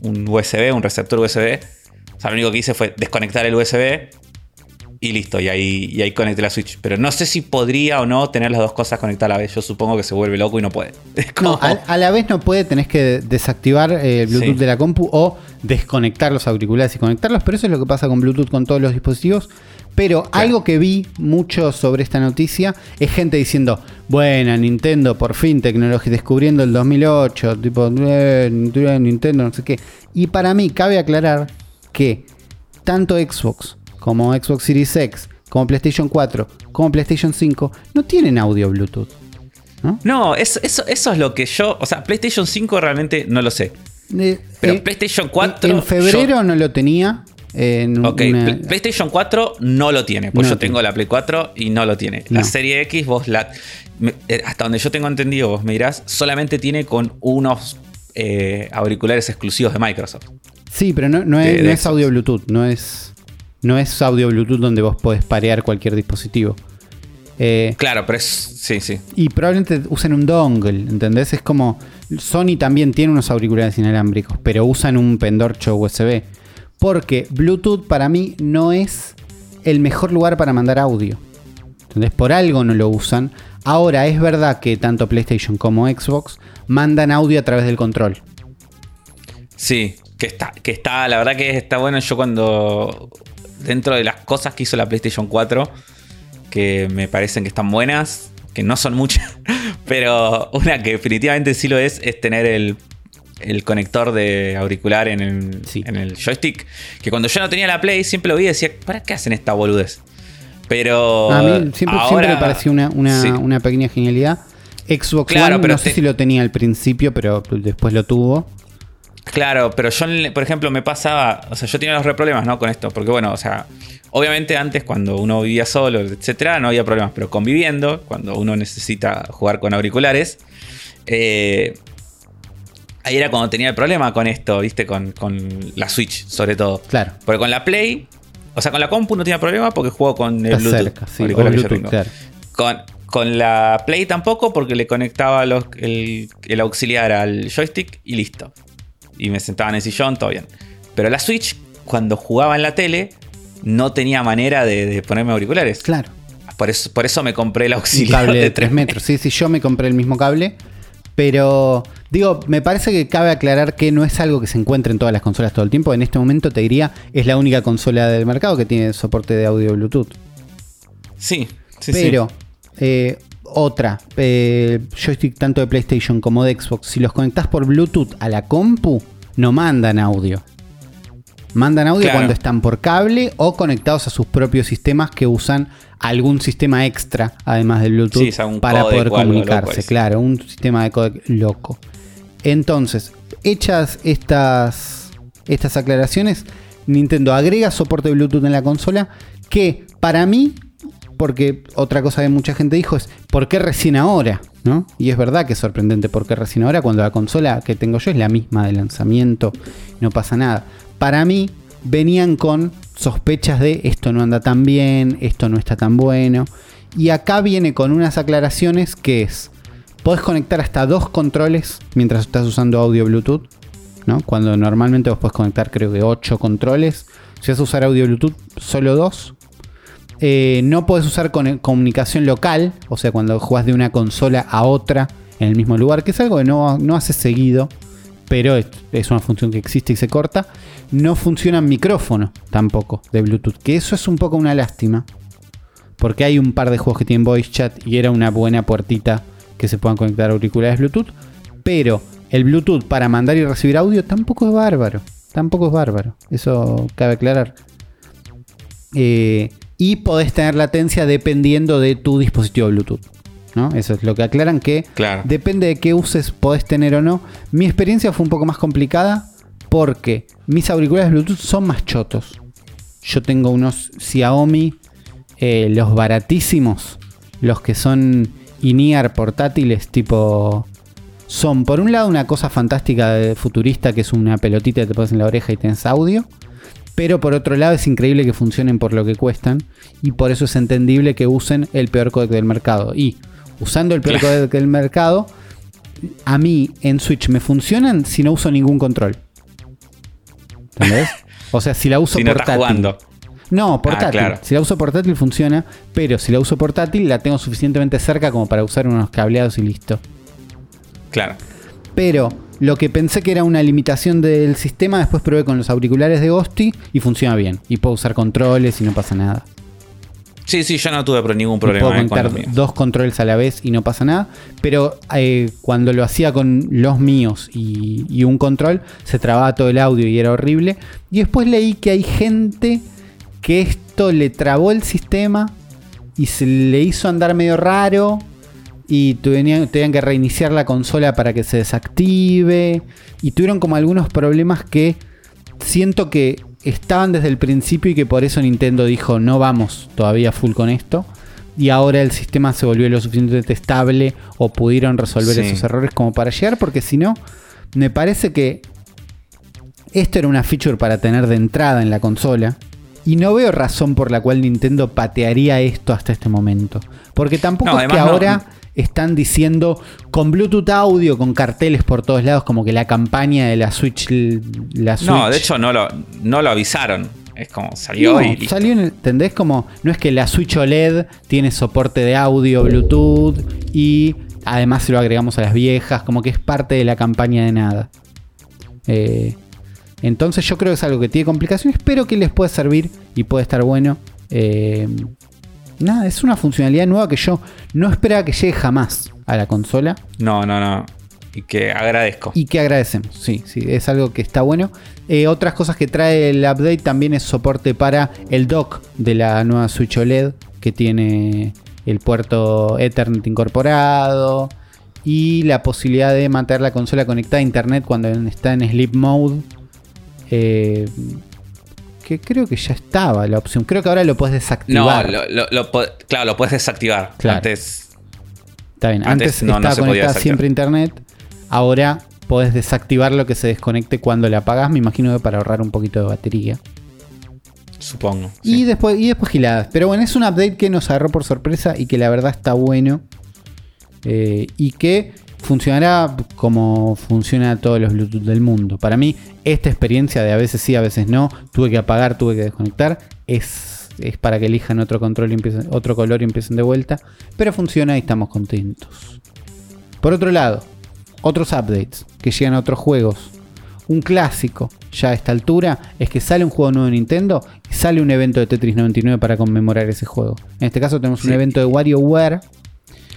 [0.02, 1.60] USB, un receptor USB.
[2.16, 4.10] O sea, lo único que hice fue desconectar el USB
[5.04, 6.78] y listo, y ahí, y ahí conecté la Switch.
[6.80, 9.56] Pero no sé si podría o no tener las dos cosas conectadas a la vez.
[9.56, 10.92] Yo supongo que se vuelve loco y no puede.
[11.36, 14.60] Como- No, a, a la vez no puede, tenés que desactivar eh, el Bluetooth Sí.
[14.60, 18.08] de la compu o desconectar los auriculares y conectarlos, pero eso es lo que pasa
[18.08, 19.50] con Bluetooth con todos los dispositivos.
[19.96, 25.62] Pero algo que vi mucho sobre esta noticia es gente diciendo, bueno, Nintendo por fin
[25.62, 29.80] tecnología descubriendo el 2008, tipo, eh, Nintendo, no sé qué.
[30.14, 31.48] Y para mí cabe aclarar
[31.92, 32.24] que
[32.86, 38.70] tanto Xbox como Xbox Series X, como PlayStation 4, como PlayStation 5, no tienen audio
[38.70, 39.08] Bluetooth.
[39.84, 40.00] ¿no?
[40.04, 41.78] No, eso, eso, eso es lo que yo.
[41.80, 43.72] O sea, PlayStation 5 realmente no lo sé.
[44.18, 45.70] Eh, Pero eh, PlayStation 4.
[45.70, 47.24] En, en febrero no lo tenía.
[47.54, 50.90] en Ok, una- PlayStation 4 no lo tiene, pues No yo tengo tiene.
[50.90, 52.24] la Play 4 y no lo tiene.
[52.30, 53.50] La serie X, vos la.
[54.28, 57.78] eh, hasta donde yo tengo entendido, vos me dirás, solamente tiene con unos
[58.16, 60.26] eh, auriculares exclusivos de Microsoft.
[60.72, 62.44] sí, pero no, no es, audio Bluetooth.
[62.52, 63.11] No es,
[63.62, 66.56] no es audio Bluetooth donde vos podés parear cualquier dispositivo.
[67.40, 68.24] Eh, Claro, pero es.
[68.26, 69.00] Sí, sí.
[69.16, 71.34] y probablemente usen un dongle, ¿entendés?
[71.34, 71.80] Es como.
[72.18, 76.24] Sony también tiene unos auriculares inalámbricos, pero usan un pendorcho USB.
[76.78, 79.16] Porque Bluetooth para mí no es
[79.64, 81.18] el mejor lugar para mandar audio.
[81.84, 82.12] ¿Entendés?
[82.12, 83.32] Por algo no lo usan.
[83.64, 88.22] Ahora es verdad que tanto PlayStation como Xbox mandan audio a través del control.
[89.56, 92.00] Sí, que está, que está, la verdad que está bueno.
[92.00, 93.10] Yo cuando.
[93.64, 95.70] Dentro de las cosas que hizo la PlayStation 4,
[96.50, 99.38] que me parecen que están buenas, que no son muchas,
[99.86, 102.76] pero una que definitivamente sí lo es, es tener el,
[103.40, 105.84] el conector de auricular en el, Sí.
[105.86, 106.66] en el joystick.
[107.02, 109.34] Que cuando yo no tenía la Play, siempre lo vi y decía, ¿para qué hacen
[109.34, 110.00] esta boludez?
[110.68, 111.32] Pero.
[111.32, 113.28] A mí siempre, siempre me pareció una, una- Sí.
[113.30, 114.40] una pequeña genialidad.
[114.88, 118.04] Xbox Claro, One pero no sé te- si lo tenía al principio, pero después lo
[118.04, 118.50] tuvo.
[119.24, 122.58] Claro, pero yo, por ejemplo, me pasaba, o sea, yo tenía los re problemas, ¿no?
[122.60, 123.66] Con esto, porque bueno, o sea,
[124.10, 129.26] obviamente antes cuando uno vivía solo, etcétera, no había problemas, pero conviviendo, cuando uno necesita
[129.30, 130.40] jugar con auriculares,
[131.06, 131.76] eh,
[133.04, 134.86] ahí era cuando tenía el problema con esto, ¿viste?
[134.86, 136.82] Con, con la Switch, sobre todo.
[136.90, 137.14] Claro.
[137.26, 138.08] Porque con la Play,
[138.56, 140.84] o sea, con la compu no tenía problema porque juego con el Está Bluetooth.
[140.84, 142.10] cerca, sí, Bluetooth, claro.
[142.54, 148.16] Con, con la Play tampoco porque le conectaba los- el, el auxiliar al joystick y
[148.16, 148.52] listo.
[149.18, 150.46] Y me sentaba en el sillón, todo bien.
[150.96, 151.56] Pero la Switch,
[151.86, 153.10] cuando jugaba en la tele,
[153.64, 155.84] no tenía manera de, de ponerme auriculares.
[155.84, 156.10] Claro.
[156.58, 159.04] Por eso, por eso me compré el Un auxiliar cable de tres 3 metros.
[159.04, 160.58] Sí, sí, yo me compré el mismo cable.
[161.16, 165.00] Pero, digo, me parece que cabe aclarar que no es algo que se encuentre en
[165.00, 165.94] todas las consolas todo el tiempo.
[165.94, 169.46] En este momento te diría, es la única consola del mercado que tiene soporte de
[169.46, 170.08] audio Bluetooth.
[171.18, 171.48] Sí,
[171.80, 172.28] sí, Pero,
[172.78, 173.18] eh,
[173.54, 178.30] otra, eh, joystick tanto de PlayStation como de Xbox, si los conectás por Bluetooth a
[178.30, 179.02] la compu,
[179.36, 180.42] no mandan audio.
[181.54, 182.18] Mandan audio Claro.
[182.20, 185.68] cuando están por cable o conectados a sus propios sistemas que usan
[186.00, 188.32] algún sistema extra, además del Bluetooth, Sí,
[188.62, 189.84] para poder comunicarse.
[189.84, 191.78] Claro, un sistema de codec loco.
[192.44, 193.12] Entonces,
[193.44, 195.12] hechas estas,
[195.48, 196.46] estas aclaraciones,
[196.88, 199.10] Nintendo agrega soporte de Bluetooth en la consola
[199.50, 200.56] que para mí,
[201.22, 204.42] porque otra cosa que mucha gente dijo es, ¿por qué recién ahora?
[204.64, 204.88] ¿No?
[204.98, 206.82] Y es verdad que es sorprendente, ¿por qué recién ahora?
[206.82, 209.54] Cuando la consola que tengo yo es la misma de lanzamiento,
[210.00, 210.66] no pasa nada.
[210.98, 211.48] Para mí,
[211.84, 216.46] venían con sospechas de esto no anda tan bien, esto no está tan bueno.
[216.98, 219.52] Y acá viene con unas aclaraciones que es,
[220.02, 223.44] podés conectar hasta dos controles mientras estás usando audio Bluetooth,
[224.08, 224.22] ¿no?
[224.26, 227.06] Cuando normalmente vos podés conectar creo que 8 controles.
[227.42, 229.36] Si vas a usar audio Bluetooth, solo dos.
[230.22, 234.64] Eh, no podés usar con- comunicación local, o sea, cuando jugás de una consola a
[234.64, 235.08] otra
[235.40, 237.68] en el mismo lugar, que es algo que no, no hace seguido,
[238.30, 240.46] pero es, es una función que existe y se corta.
[240.92, 245.06] No funciona micrófono tampoco de Bluetooth, que eso es un poco una lástima,
[245.98, 249.24] porque hay un par de juegos que tienen voice chat y era una buena puertita
[249.58, 251.08] que se puedan conectar auriculares Bluetooth,
[251.64, 256.88] pero el Bluetooth para mandar y recibir audio tampoco es bárbaro, tampoco es bárbaro, eso
[256.96, 257.56] cabe aclarar.
[258.96, 259.50] Eh,
[259.84, 263.02] y podés tener latencia dependiendo de tu dispositivo Bluetooth.
[263.56, 263.70] ¿no?
[263.74, 265.24] Eso es lo que aclaran que Claro.
[265.26, 267.20] depende de qué uses podés tener o no.
[267.52, 269.32] Mi experiencia fue un poco más complicada
[269.70, 272.40] porque mis auriculares Bluetooth son más chotos.
[273.02, 274.76] Yo tengo unos Xiaomi,
[275.38, 277.00] eh, los baratísimos,
[277.42, 278.28] los que son
[278.62, 280.68] in-ear portátiles tipo...
[281.26, 284.94] Son por un lado una cosa fantástica de futurista que es una pelotita que te
[284.94, 286.24] pones en la oreja y tienes audio.
[286.96, 289.60] Pero por otro lado es increíble que funcionen por lo que cuestan.
[290.02, 292.94] Y por eso es entendible que usen el peor codec del mercado.
[292.96, 293.18] Y
[293.60, 294.36] usando el peor Claro.
[294.38, 295.28] codec del mercado,
[296.26, 299.18] a mí en Switch me funcionan si no uso ningún control.
[300.76, 301.10] ¿Entendés?
[301.52, 302.62] O sea, si la uso Si no estás portátil.
[302.84, 302.98] jugando.
[303.50, 304.20] No, portátil.
[304.20, 304.40] claro.
[304.42, 308.48] Si la uso portátil funciona, pero si la uso portátil la tengo suficientemente cerca como
[308.48, 310.00] para usar unos cableados y listo.
[311.10, 311.36] Claro.
[311.94, 312.30] Pero
[312.62, 316.30] lo que pensé que era una limitación del sistema, después probé con los auriculares de
[316.30, 317.60] Ghosty y funciona bien.
[317.68, 319.44] Y puedo usar controles y no pasa nada.
[320.46, 323.20] Sí, sí, yo no tuve pro- ningún Y puedo problema eh, con conectar dos controles
[323.20, 324.28] a la vez y no pasa nada.
[324.62, 329.70] Pero eh, cuando lo hacía con los míos y, y un control, se trababa todo
[329.70, 330.78] el audio y era horrible.
[331.10, 332.82] Y después leí que hay gente
[333.42, 335.50] que esto le trabó el sistema
[336.18, 338.20] y se le hizo andar medio raro.
[338.94, 342.82] Y tenían que reiniciar la consola para que se desactive.
[343.22, 344.98] Y tuvieron como algunos problemas que
[345.64, 350.34] siento que estaban desde el principio y que por eso Nintendo dijo no vamos todavía
[350.34, 351.06] full con esto.
[351.58, 355.40] Y ahora el sistema se volvió lo suficientemente estable o pudieron resolver Sí.
[355.42, 356.58] esos errores como para llegar.
[356.58, 357.14] Porque si no,
[357.76, 358.62] me parece que
[359.94, 362.58] esto era una feature para tener de entrada en la consola.
[363.06, 366.80] Y no veo razón por la cual Nintendo patearía esto hasta este momento.
[367.14, 368.46] Porque tampoco No, es que no- ahora
[368.76, 373.56] están diciendo con Bluetooth audio, con carteles por todos lados, como que la campaña de
[373.58, 374.08] la Switch.
[374.74, 375.88] La Switch No, de hecho no lo,
[376.24, 377.10] no lo avisaron.
[377.36, 378.56] Es como salió no, y listo.
[378.56, 379.34] salió ¿entendés?
[379.34, 383.40] Como no es que la Switch OLED tiene soporte de audio, Bluetooth
[383.74, 384.16] y
[384.46, 387.52] además se lo agregamos a las viejas, como que es parte de la campaña de
[387.52, 387.90] nada.
[388.88, 389.36] Eh,
[390.02, 393.24] entonces yo creo que es algo que tiene complicaciones, pero que les puede servir y
[393.24, 393.98] puede estar bueno.
[394.30, 394.88] Eh,
[395.80, 397.40] nada, es una funcionalidad nueva que yo
[397.74, 399.96] no esperaba que llegue jamás a la consola.
[400.20, 400.86] No, no, no.
[401.34, 402.32] Y que agradezco.
[402.36, 404.72] Y que agradecemos, sí, sí, es algo que está bueno.
[405.08, 409.44] Eh, otras cosas que trae el update también es soporte para el dock de la
[409.44, 411.54] nueva Switch OLED, que tiene
[411.86, 414.50] el puerto Ethernet incorporado
[415.04, 419.42] y la posibilidad de mantener la consola conectada a internet cuando está en sleep mode.
[420.32, 420.88] Eh,
[422.06, 423.64] que creo que ya estaba la opción.
[423.64, 425.10] Creo que ahora lo puedes no, desactivar.
[425.10, 427.14] lo, lo- lo po- claro, lo puedes desactivar.
[427.18, 427.38] Claro.
[427.38, 427.90] Antes.
[428.74, 431.02] Está bien, Antes antes, no- no estaba conectada siempre a internet.
[431.50, 434.70] Ahora podés desactivar lo que se desconecte cuando la apagas.
[434.72, 436.58] Me imagino que para ahorrar un poquito de batería.
[437.80, 438.32] Supongo.
[438.44, 438.64] Y sí.
[438.66, 439.68] después, y después giladas.
[439.72, 442.54] Pero bueno, es un update que nos agarró por sorpresa y que la verdad está
[442.54, 443.02] bueno.
[444.06, 448.78] Eh, y que funcionará como funciona todos los Bluetooth del mundo.
[448.78, 452.36] Para mí, esta experiencia de a veces sí, a veces no, tuve que apagar, tuve
[452.36, 456.56] que desconectar, es, es para que elijan otro control y empiecen, otro color y empiecen
[456.56, 456.98] de vuelta.
[457.38, 459.22] Pero funciona y estamos contentos.
[460.00, 460.64] Por otro lado,
[461.22, 463.32] otros updates que llegan a otros juegos.
[463.88, 467.74] Un clásico ya a esta altura es que sale un juego nuevo de Nintendo y
[467.74, 470.36] sale un evento de Tetris 99 para conmemorar ese juego.
[470.60, 472.40] En este caso tenemos un evento de WarioWare.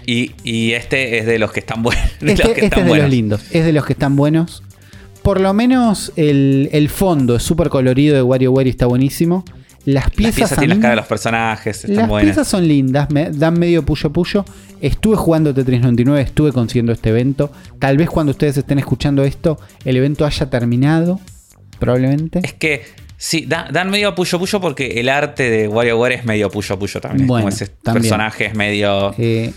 [0.06, 2.04] Y, y este es de los que están buenos.
[2.20, 3.04] Este, los que este están es de buenos.
[3.06, 4.62] los lindos, es de los que están buenos.
[5.22, 9.44] Por lo menos el, el fondo es súper colorido de WarioWare y está buenísimo.
[9.86, 11.76] Las Las piezas, piezas a tienen las caras de los personajes.
[11.84, 12.26] Están las buenas.
[12.34, 14.44] piezas son lindas, me dan medio puyo puyo.
[14.80, 17.50] Estuve jugando Tetris 99, estuve consiguiendo este evento.
[17.78, 21.20] Tal vez cuando ustedes estén escuchando esto, el evento haya terminado.
[21.78, 22.40] Probablemente.
[22.42, 22.82] Es que
[23.16, 27.00] sí, da- dan medio puyo puyo porque el arte de WarioWare es medio puyo puyo
[27.00, 27.26] también.
[27.26, 28.02] Bueno, como ese también.
[28.02, 29.52] personaje es medio, Eh,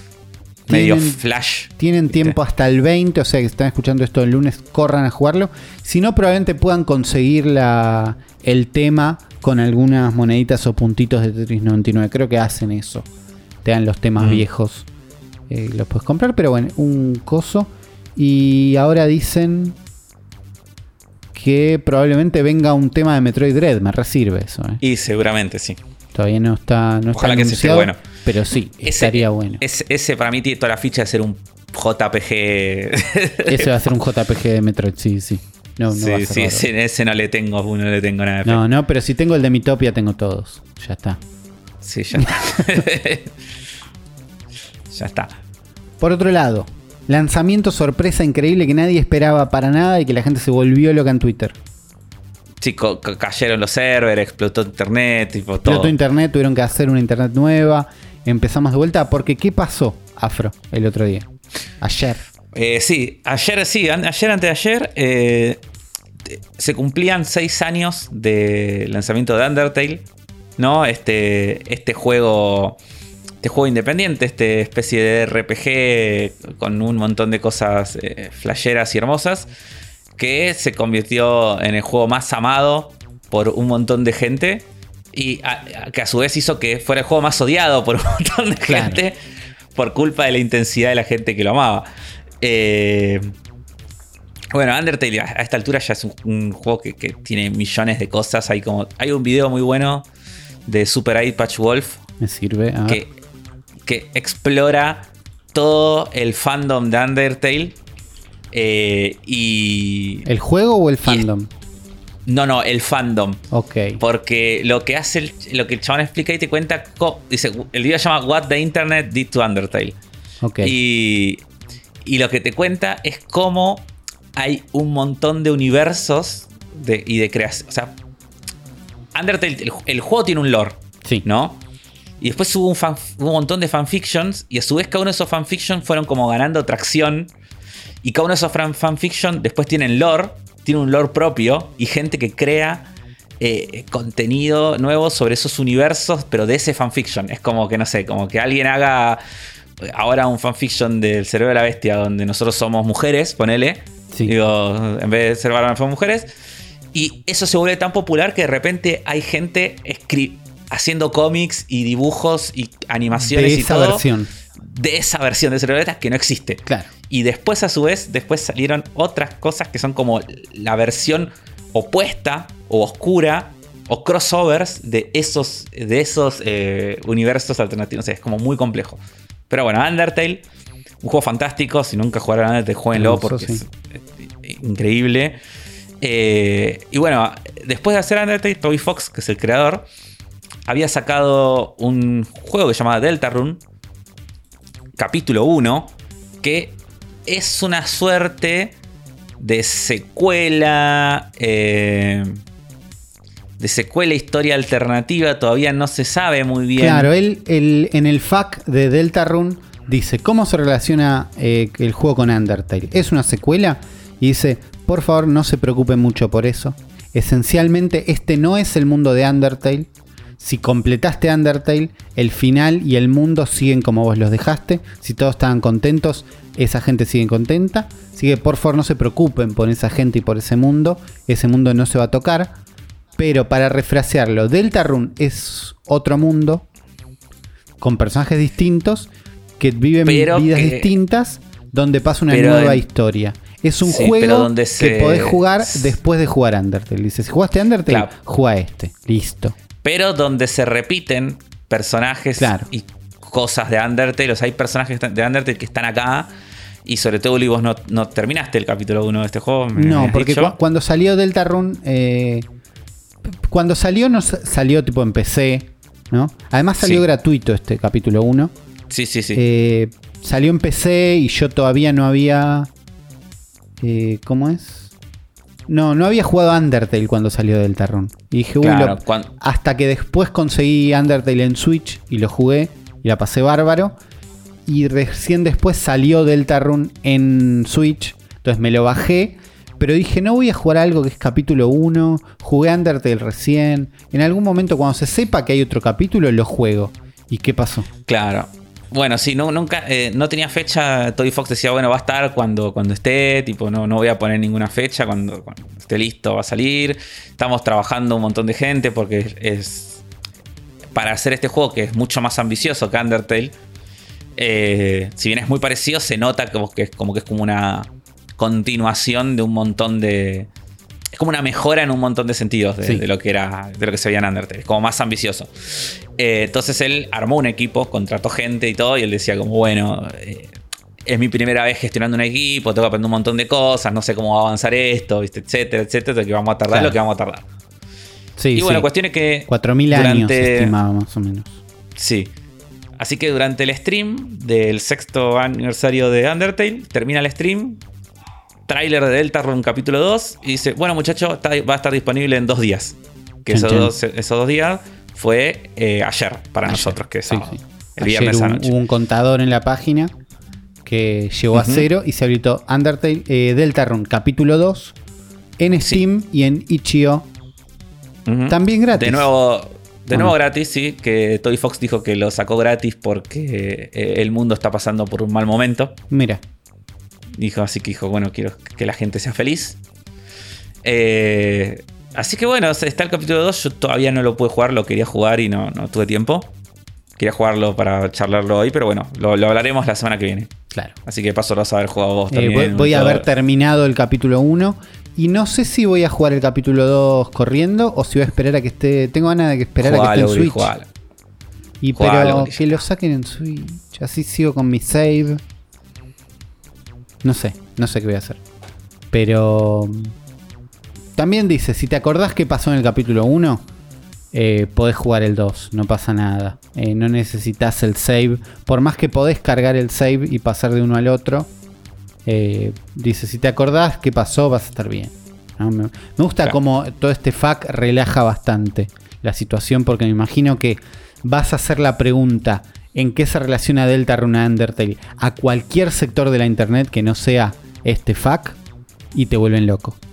[0.69, 1.67] medio flash.
[1.77, 5.09] Tienen tiempo hasta el 20, o sea que están escuchando esto el lunes, corran a
[5.09, 5.49] jugarlo.
[5.83, 11.61] Si no, probablemente puedan conseguir la, el tema con algunas moneditas o puntitos de Tetris
[11.63, 12.09] 99.
[12.09, 13.03] Creo que hacen eso.
[13.63, 14.29] Te dan los temas Mm.
[14.29, 14.85] viejos.
[15.49, 17.67] eh, los puedes comprar, pero bueno, un coso.
[18.17, 19.73] Y ahora dicen
[21.33, 23.79] que probablemente venga un tema de Metroid Dread.
[23.81, 24.63] Me resirve eso.
[24.63, 24.77] eh.
[24.81, 25.75] Y seguramente sí.
[26.13, 27.95] Todavía no está, no está Ojalá que ese esté bueno.
[28.27, 29.57] Pero sí, Ese- estaría bueno.
[29.61, 31.35] Ese, ese para mí tiene toda la ficha de ser un
[31.73, 32.31] JPG.
[33.47, 35.39] Ese va a ser un JPG de Metroid, sí, sí.
[35.79, 38.43] No, no sí, va a sí, ese, ese no le tengo, no le tengo nada
[38.43, 38.51] de.
[38.51, 40.61] No, no, pero si tengo el de Mitopia, tengo todos.
[40.87, 41.17] Ya está.
[41.79, 42.35] Sí, ya está.
[44.97, 45.27] ya está.
[45.99, 46.65] Por otro lado,
[47.07, 51.11] lanzamiento sorpresa increíble que nadie esperaba para nada y que la gente se volvió loca
[51.11, 51.53] en Twitter.
[52.59, 55.73] Chico, ca- cayeron los servers, explotó internet, tipo todo.
[55.75, 57.87] Explotó internet, tuvieron que hacer una internet nueva.
[58.27, 59.95] Empezamos de vuelta porque ¿qué pasó?
[60.17, 61.21] Afro el otro día.
[61.79, 62.17] Ayer.
[62.55, 65.59] Eh, sí, ayer sí, ayer antes de ayer eh,
[66.57, 70.01] se cumplían seis años de lanzamiento de Undertale,
[70.57, 70.85] ¿no?
[70.85, 72.75] Este, este juego,
[73.35, 78.97] este juego independiente, este especie de RPG con un montón de cosas eh, flasheras y
[78.97, 79.47] hermosas,
[80.17, 82.91] que se convirtió en el juego más amado
[83.29, 84.63] por un montón de gente
[85.17, 85.41] y
[85.91, 88.57] que a su vez hizo que fuera el juego más odiado por un montón de
[88.57, 89.13] gente
[89.75, 91.85] por culpa de la intensidad de la gente que lo amaba.
[92.39, 93.19] Eh,
[94.53, 98.49] bueno, Undertale a esta altura ya es un, juego que, tiene millones de cosas.
[98.49, 100.03] Hay, como, hay un video muy bueno
[100.67, 101.97] de Super 8 Patch Wolf.
[102.19, 102.73] Me sirve.
[102.87, 103.07] Que,
[103.85, 105.01] que, explora
[105.51, 107.73] todo el fandom de Undertale.
[108.51, 110.21] Eh, y.
[110.25, 111.47] ¿El juego o el fandom?
[112.27, 113.33] No, no, el fandom.
[113.51, 113.75] Ok.
[113.99, 116.83] Porque lo que hace, el, lo que el chabón explica y te cuenta.
[117.29, 119.93] Dice, el video se llama What the Internet Did to Undertale.
[120.41, 120.59] Ok.
[120.65, 121.39] Y,
[122.03, 123.81] y lo que te cuenta es cómo
[124.35, 126.49] hay un montón de universos
[126.85, 127.69] y de creación.
[127.69, 127.95] O sea,
[129.17, 130.71] Undertale, el, juego tiene un lore.
[131.05, 131.23] Sí.
[131.23, 131.57] ¿No?
[132.19, 132.77] Y después hubo un,
[133.25, 134.45] un, montón de fanfictions.
[134.49, 137.27] Y a su vez, cada uno de esos fanfictions fueron como ganando tracción.
[138.03, 140.29] Y cada uno de esos fanfictions después tienen lore.
[140.67, 141.69] Tiene un lore propio.
[141.77, 142.93] Y gente que crea
[143.39, 147.31] eh, contenido nuevo sobre esos universos, pero de ese fanfiction.
[147.31, 149.17] Es como que, no sé, como que alguien haga
[149.93, 153.81] ahora un fanfiction del cerebro de la bestia donde nosotros somos mujeres, ponele
[154.17, 156.25] Digo, en vez de ser varones, son mujeres.
[156.91, 159.77] Y eso se vuelve tan popular que de repente hay gente
[160.69, 163.87] haciendo cómics y dibujos y animaciones de y esa todo.
[163.91, 164.27] Versión.
[164.57, 166.57] De esa versión de Cerebretas que no existe.
[166.57, 166.89] Claro.
[167.09, 170.19] Y después, a su vez, después salieron otras cosas que son como
[170.53, 171.31] la versión
[171.73, 173.51] opuesta o oscura
[173.89, 178.07] o crossovers de esos, de esos eh, universos alternativos.
[178.09, 178.99] es como muy complejo.
[179.47, 180.41] Pero bueno, Undertale
[181.01, 181.83] un juego fantástico.
[181.83, 183.65] Si nunca jugaron antes, jueguenlo porque es,
[184.61, 185.39] increíble.
[186.01, 187.31] Eh, y bueno,
[187.65, 189.85] después de hacer Undertale, Toby Fox, que es el creador,
[190.65, 193.55] había sacado un juego que se llama Deltarune,
[194.97, 195.87] capítulo 1,
[196.41, 196.73] que
[197.27, 198.73] es una suerte
[199.39, 201.31] de secuela.
[201.37, 202.23] Eh,
[203.59, 206.81] de secuela historia alternativa, todavía no se sabe muy bien.
[206.81, 209.55] Claro, él, en el FAQ de Deltarune
[209.87, 212.89] dice, ¿cómo se relaciona eh, el juego con Undertale?
[212.91, 213.79] ¿Es una secuela?
[214.19, 216.75] Y dice, por favor no se preocupen mucho por eso.
[217.13, 219.85] Esencialmente este no es el mundo de Undertale.
[220.37, 224.79] Si completaste Undertale, el final y el mundo siguen como vos los dejaste.
[224.99, 226.25] Si todos estaban contentos,
[226.57, 227.87] esa gente sigue contenta.
[228.13, 230.99] Así que por favor no se preocupen por esa gente y por ese mundo.
[231.27, 232.53] Ese mundo no se va a tocar.
[233.17, 236.67] Pero para refrasearlo, Deltarune es otro mundo
[237.79, 239.09] con personajes distintos
[239.59, 241.41] que viven vidas distintas
[241.71, 243.33] donde pasa una nueva historia.
[243.63, 247.01] Es un juego que podés jugar después de jugar Undertale.
[247.01, 248.93] Dice, si jugaste Undertale, juega este.
[249.07, 249.53] Listo.
[249.87, 251.37] Pero donde se repiten
[251.69, 252.41] personajes
[252.71, 252.83] y
[253.21, 254.33] cosas de Undertale.
[254.33, 256.27] O sea, hay personajes de Undertale que están acá.
[256.83, 259.69] Y sobre todo, Uli, vos no, terminaste el capítulo 1 de este juego.
[259.69, 261.77] No, porque cuando salió Deltarune.
[261.85, 262.41] Eh,
[263.49, 265.69] cuando salió, no salió tipo en PC.
[266.11, 266.29] ¿no?
[266.51, 268.49] Además salió gratuito este capítulo 1.
[268.89, 269.35] Sí, sí, sí.
[269.37, 269.89] Eh,
[270.21, 272.67] salió en PC y yo todavía no había.
[273.83, 274.86] Eh, ¿Cómo es?
[275.67, 278.09] No, no había jugado Undertale cuando salió del Tarrón.
[278.31, 278.59] Y dije,
[279.39, 282.69] hasta que después conseguí Undertale en Switch y lo jugué
[283.03, 283.95] y la pasé bárbaro.
[284.65, 288.15] Y recién después salió Deltarune en Switch.
[288.37, 289.37] Entonces me lo bajé.
[289.77, 292.19] Pero dije, no voy a jugar algo que es capítulo 1.
[292.41, 293.89] Jugué Undertale recién.
[294.11, 296.91] En algún momento, cuando se sepa que hay otro capítulo, lo juego.
[297.29, 297.83] ¿Y qué pasó?
[298.05, 298.47] Claro.
[298.89, 301.13] Bueno, sí, no, nunca, eh, no tenía fecha.
[301.15, 304.17] Toby Fox decía, bueno, va a estar cuando, cuando esté, tipo, no, no voy a
[304.17, 305.43] poner ninguna fecha, cuando,
[305.77, 306.97] esté listo va a salir.
[307.27, 310.03] Estamos trabajando un montón de gente porque es,
[310.93, 313.51] para hacer este juego que es mucho más ambicioso que Undertale.
[314.37, 317.81] Eh, si bien es muy parecido, se nota como que, como que es como una
[318.35, 320.47] continuación de un montón de,
[321.11, 323.91] es como una mejora en un montón de sentidos de, lo que era de lo
[323.91, 325.47] que se veía en Undertale, como más ambicioso.
[326.17, 330.07] Eh, entonces él armó un equipo, contrató gente y todo, y él decía como, bueno,
[330.19, 330.49] eh,
[331.05, 334.01] es mi primera vez gestionando un equipo, tengo que aprender un montón de cosas, no
[334.01, 337.15] sé cómo va a avanzar esto, etcétera, etcétera, que vamos a tardar lo que vamos
[337.15, 337.43] a tardar.
[338.35, 339.45] Sí, y bueno, cuestión es que...
[339.47, 341.43] 4.000 años estimado más o menos.
[341.95, 342.27] Sí.
[342.99, 347.77] Así que durante el stream del sexto aniversario de Undertale, termina el stream,
[348.67, 352.59] tráiler de Deltarune capítulo 2 y dice, bueno muchachos, va a estar disponible en dos
[352.59, 352.95] días.
[353.43, 354.81] Que esos, Dos, esos dos días
[355.15, 357.39] fue eh, ayer para nosotros, que es El
[357.95, 358.69] Ayer viernes hubo, anoche.
[358.69, 360.07] hubo un contador en la página
[360.83, 364.93] que llegó a cero y se habilitó Undertale eh, Deltarune capítulo 2
[365.59, 367.23] en Steam y en Itch.io.
[368.49, 369.07] También gratis.
[369.07, 369.61] De nuevo,
[370.05, 370.91] de ¿O nuevo gratis, sí.
[370.91, 375.23] Que Toy Fox dijo que lo sacó gratis porque eh, el mundo está pasando por
[375.23, 375.93] un mal momento.
[376.09, 376.39] Mira,
[377.37, 379.77] Dijo, así que dijo, bueno, quiero que la gente sea feliz.
[380.83, 381.83] Eh,
[382.15, 383.63] así que bueno, está el capítulo 2.
[383.63, 386.43] Yo todavía no lo pude jugar, lo quería jugar y no, no tuve tiempo.
[387.17, 390.47] Quería jugarlo para charlarlo hoy, pero bueno, lo, lo hablaremos la semana que viene.
[390.69, 390.93] claro.
[391.05, 392.53] Así que paso a haber jugado vos Eh, también.
[392.53, 394.75] voy, voy a haber terminado el capítulo 1
[395.17, 398.25] y no sé si voy a jugar el capítulo 2 corriendo o si voy a
[398.25, 399.07] esperar a que esté.
[399.07, 400.51] Tengo ganas de que esperar a que esté en Switch.
[400.51, 400.83] jugalo.
[401.81, 404.01] Y Jugalo, pero que lo saquen en Switch.
[404.01, 405.37] Así sigo con mi save.
[407.23, 408.37] No sé, no sé qué voy a hacer.
[409.11, 410.03] Pero mm,
[411.15, 413.59] también dice, si te acordás qué pasó en el capítulo 1,
[414.33, 416.59] eh, podés jugar el 2, no pasa nada.
[416.75, 418.37] Eh, no necesitas el save.
[418.65, 421.45] Por más que podés cargar el save y pasar de uno al otro.
[422.29, 425.09] eh, dice, si te acordás qué pasó, vas a estar bien.
[425.59, 425.71] ¿no?
[425.71, 426.51] Me, gusta Claro.
[426.51, 428.87] como todo este FAQ relaja bastante
[429.21, 430.77] la situación porque me imagino que
[431.23, 432.63] vas a hacer la pregunta
[432.97, 437.13] en qué se relaciona Deltarune a Undertale a cualquier sector de la internet que no
[437.13, 437.53] sea
[437.83, 438.53] este FAQ
[439.15, 439.95] y te vuelven loco.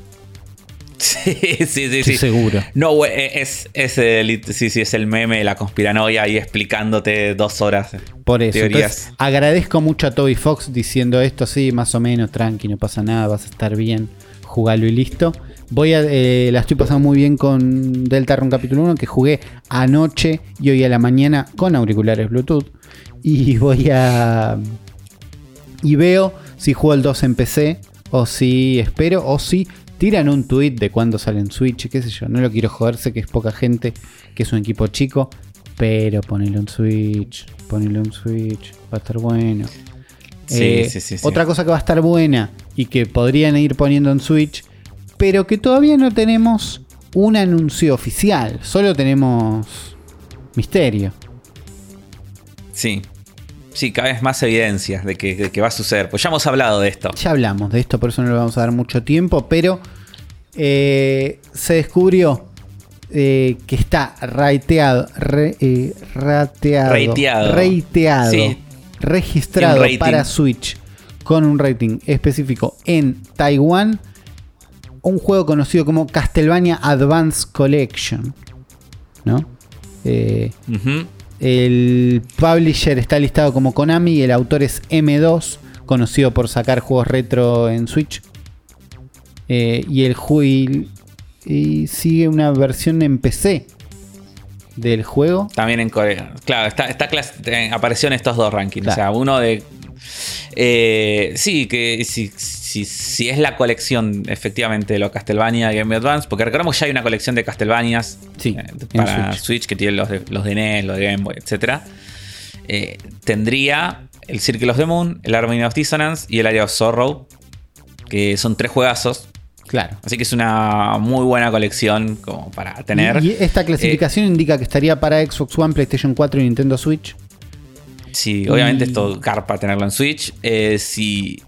[0.97, 1.98] Sí, sí, sí.
[1.98, 2.16] Estoy sí.
[2.16, 2.62] seguro.
[2.74, 7.35] No, güey, es, es el, sí, sí, es el meme de la conspiranoia ahí explicándote
[7.35, 7.97] dos horas.
[8.24, 8.59] Por eso.
[8.59, 8.98] Teorías.
[8.98, 13.02] Entonces, agradezco mucho a Toby Fox diciendo esto, sí, más o menos, tranqui, no pasa
[13.02, 14.09] nada, vas a estar bien,
[14.43, 15.32] jugalo y listo.
[15.75, 20.41] Voy a, eh, la estoy pasando muy bien con Deltarune capítulo 1, que jugué anoche
[20.61, 22.71] y hoy a la mañana con auriculares Bluetooth.
[23.25, 24.57] Y voy a...
[25.83, 27.81] Y veo si juego el 2 en PC,
[28.13, 29.67] o si espero, o si
[29.99, 32.29] tiran un tweet de cuándo sale en Switch, qué sé yo.
[32.29, 33.95] No lo quiero joder, sé que es poca gente,
[34.37, 35.29] que es un equipo chico,
[35.77, 39.67] pero ponelo en Switch, ponelo en Switch, va a estar bueno.
[40.47, 41.27] Sí, Eh, sí, sí, sí.
[41.27, 44.63] Otra cosa que va a estar buena y que podrían ir poniendo en Switch,
[45.25, 46.83] pero que todavía no tenemos
[47.15, 49.67] un anuncio oficial, solo tenemos
[50.55, 51.15] misterio.
[52.75, 53.01] Sí.
[53.73, 56.11] Sí, cada vez más evidencias de que, de que va a suceder.
[56.11, 57.11] Pues ya hemos hablado de esto.
[57.15, 59.81] Ya hablamos de esto, por eso no le vamos a dar mucho tiempo, pero
[60.57, 62.45] eh, se descubrió
[63.11, 67.53] eh, que está rateado, re- eh, rateado, Rateado.
[67.55, 68.59] rateado, Sí.
[69.01, 70.77] registrado para Switch
[71.25, 73.99] con un rating específico en Taiwán,
[75.05, 78.35] un juego conocido como Castlevania Advance Collection,
[79.25, 79.45] ¿no?
[80.05, 80.51] Eh,
[81.41, 87.07] el publisher está listado como Konami y el autor es M2, conocido por sacar juegos
[87.07, 88.23] retro en Switch.
[89.49, 90.87] Eh, y el juego
[91.45, 93.67] y sigue una versión en PC
[94.77, 95.49] del juego.
[95.55, 96.33] También en Corea.
[96.45, 97.09] Claro, está, está
[97.47, 98.85] eh, apareció en estos dos rankings.
[98.85, 98.93] Claro.
[98.93, 99.63] O sea, uno de.
[100.57, 105.97] Eh, sí, que si, si, si es la colección efectivamente de los Castlevania Game Boy
[105.97, 108.65] Advance, porque recordemos que ya hay una colección de Castlevanias Sí, eh,
[108.95, 109.45] para Switch.
[109.45, 109.67] Switch.
[109.67, 111.81] que tiene los de, los de NES, los de Game Boy, etc.
[113.25, 117.27] tendría el Circle of the Moon, el Harmony of Dissonance y el Area of Sorrow,
[118.09, 119.29] que son tres juegazos.
[119.67, 119.97] Claro.
[120.05, 123.25] Así que es una muy buena colección como para tener.
[123.25, 127.17] Y, y esta clasificación indica que estaría para Xbox One, PlayStation 4 y Nintendo Switch.
[128.15, 130.32] Sí, obviamente Y- esto carpa tenerlo en Switch.
[130.43, 131.43] Eh, si,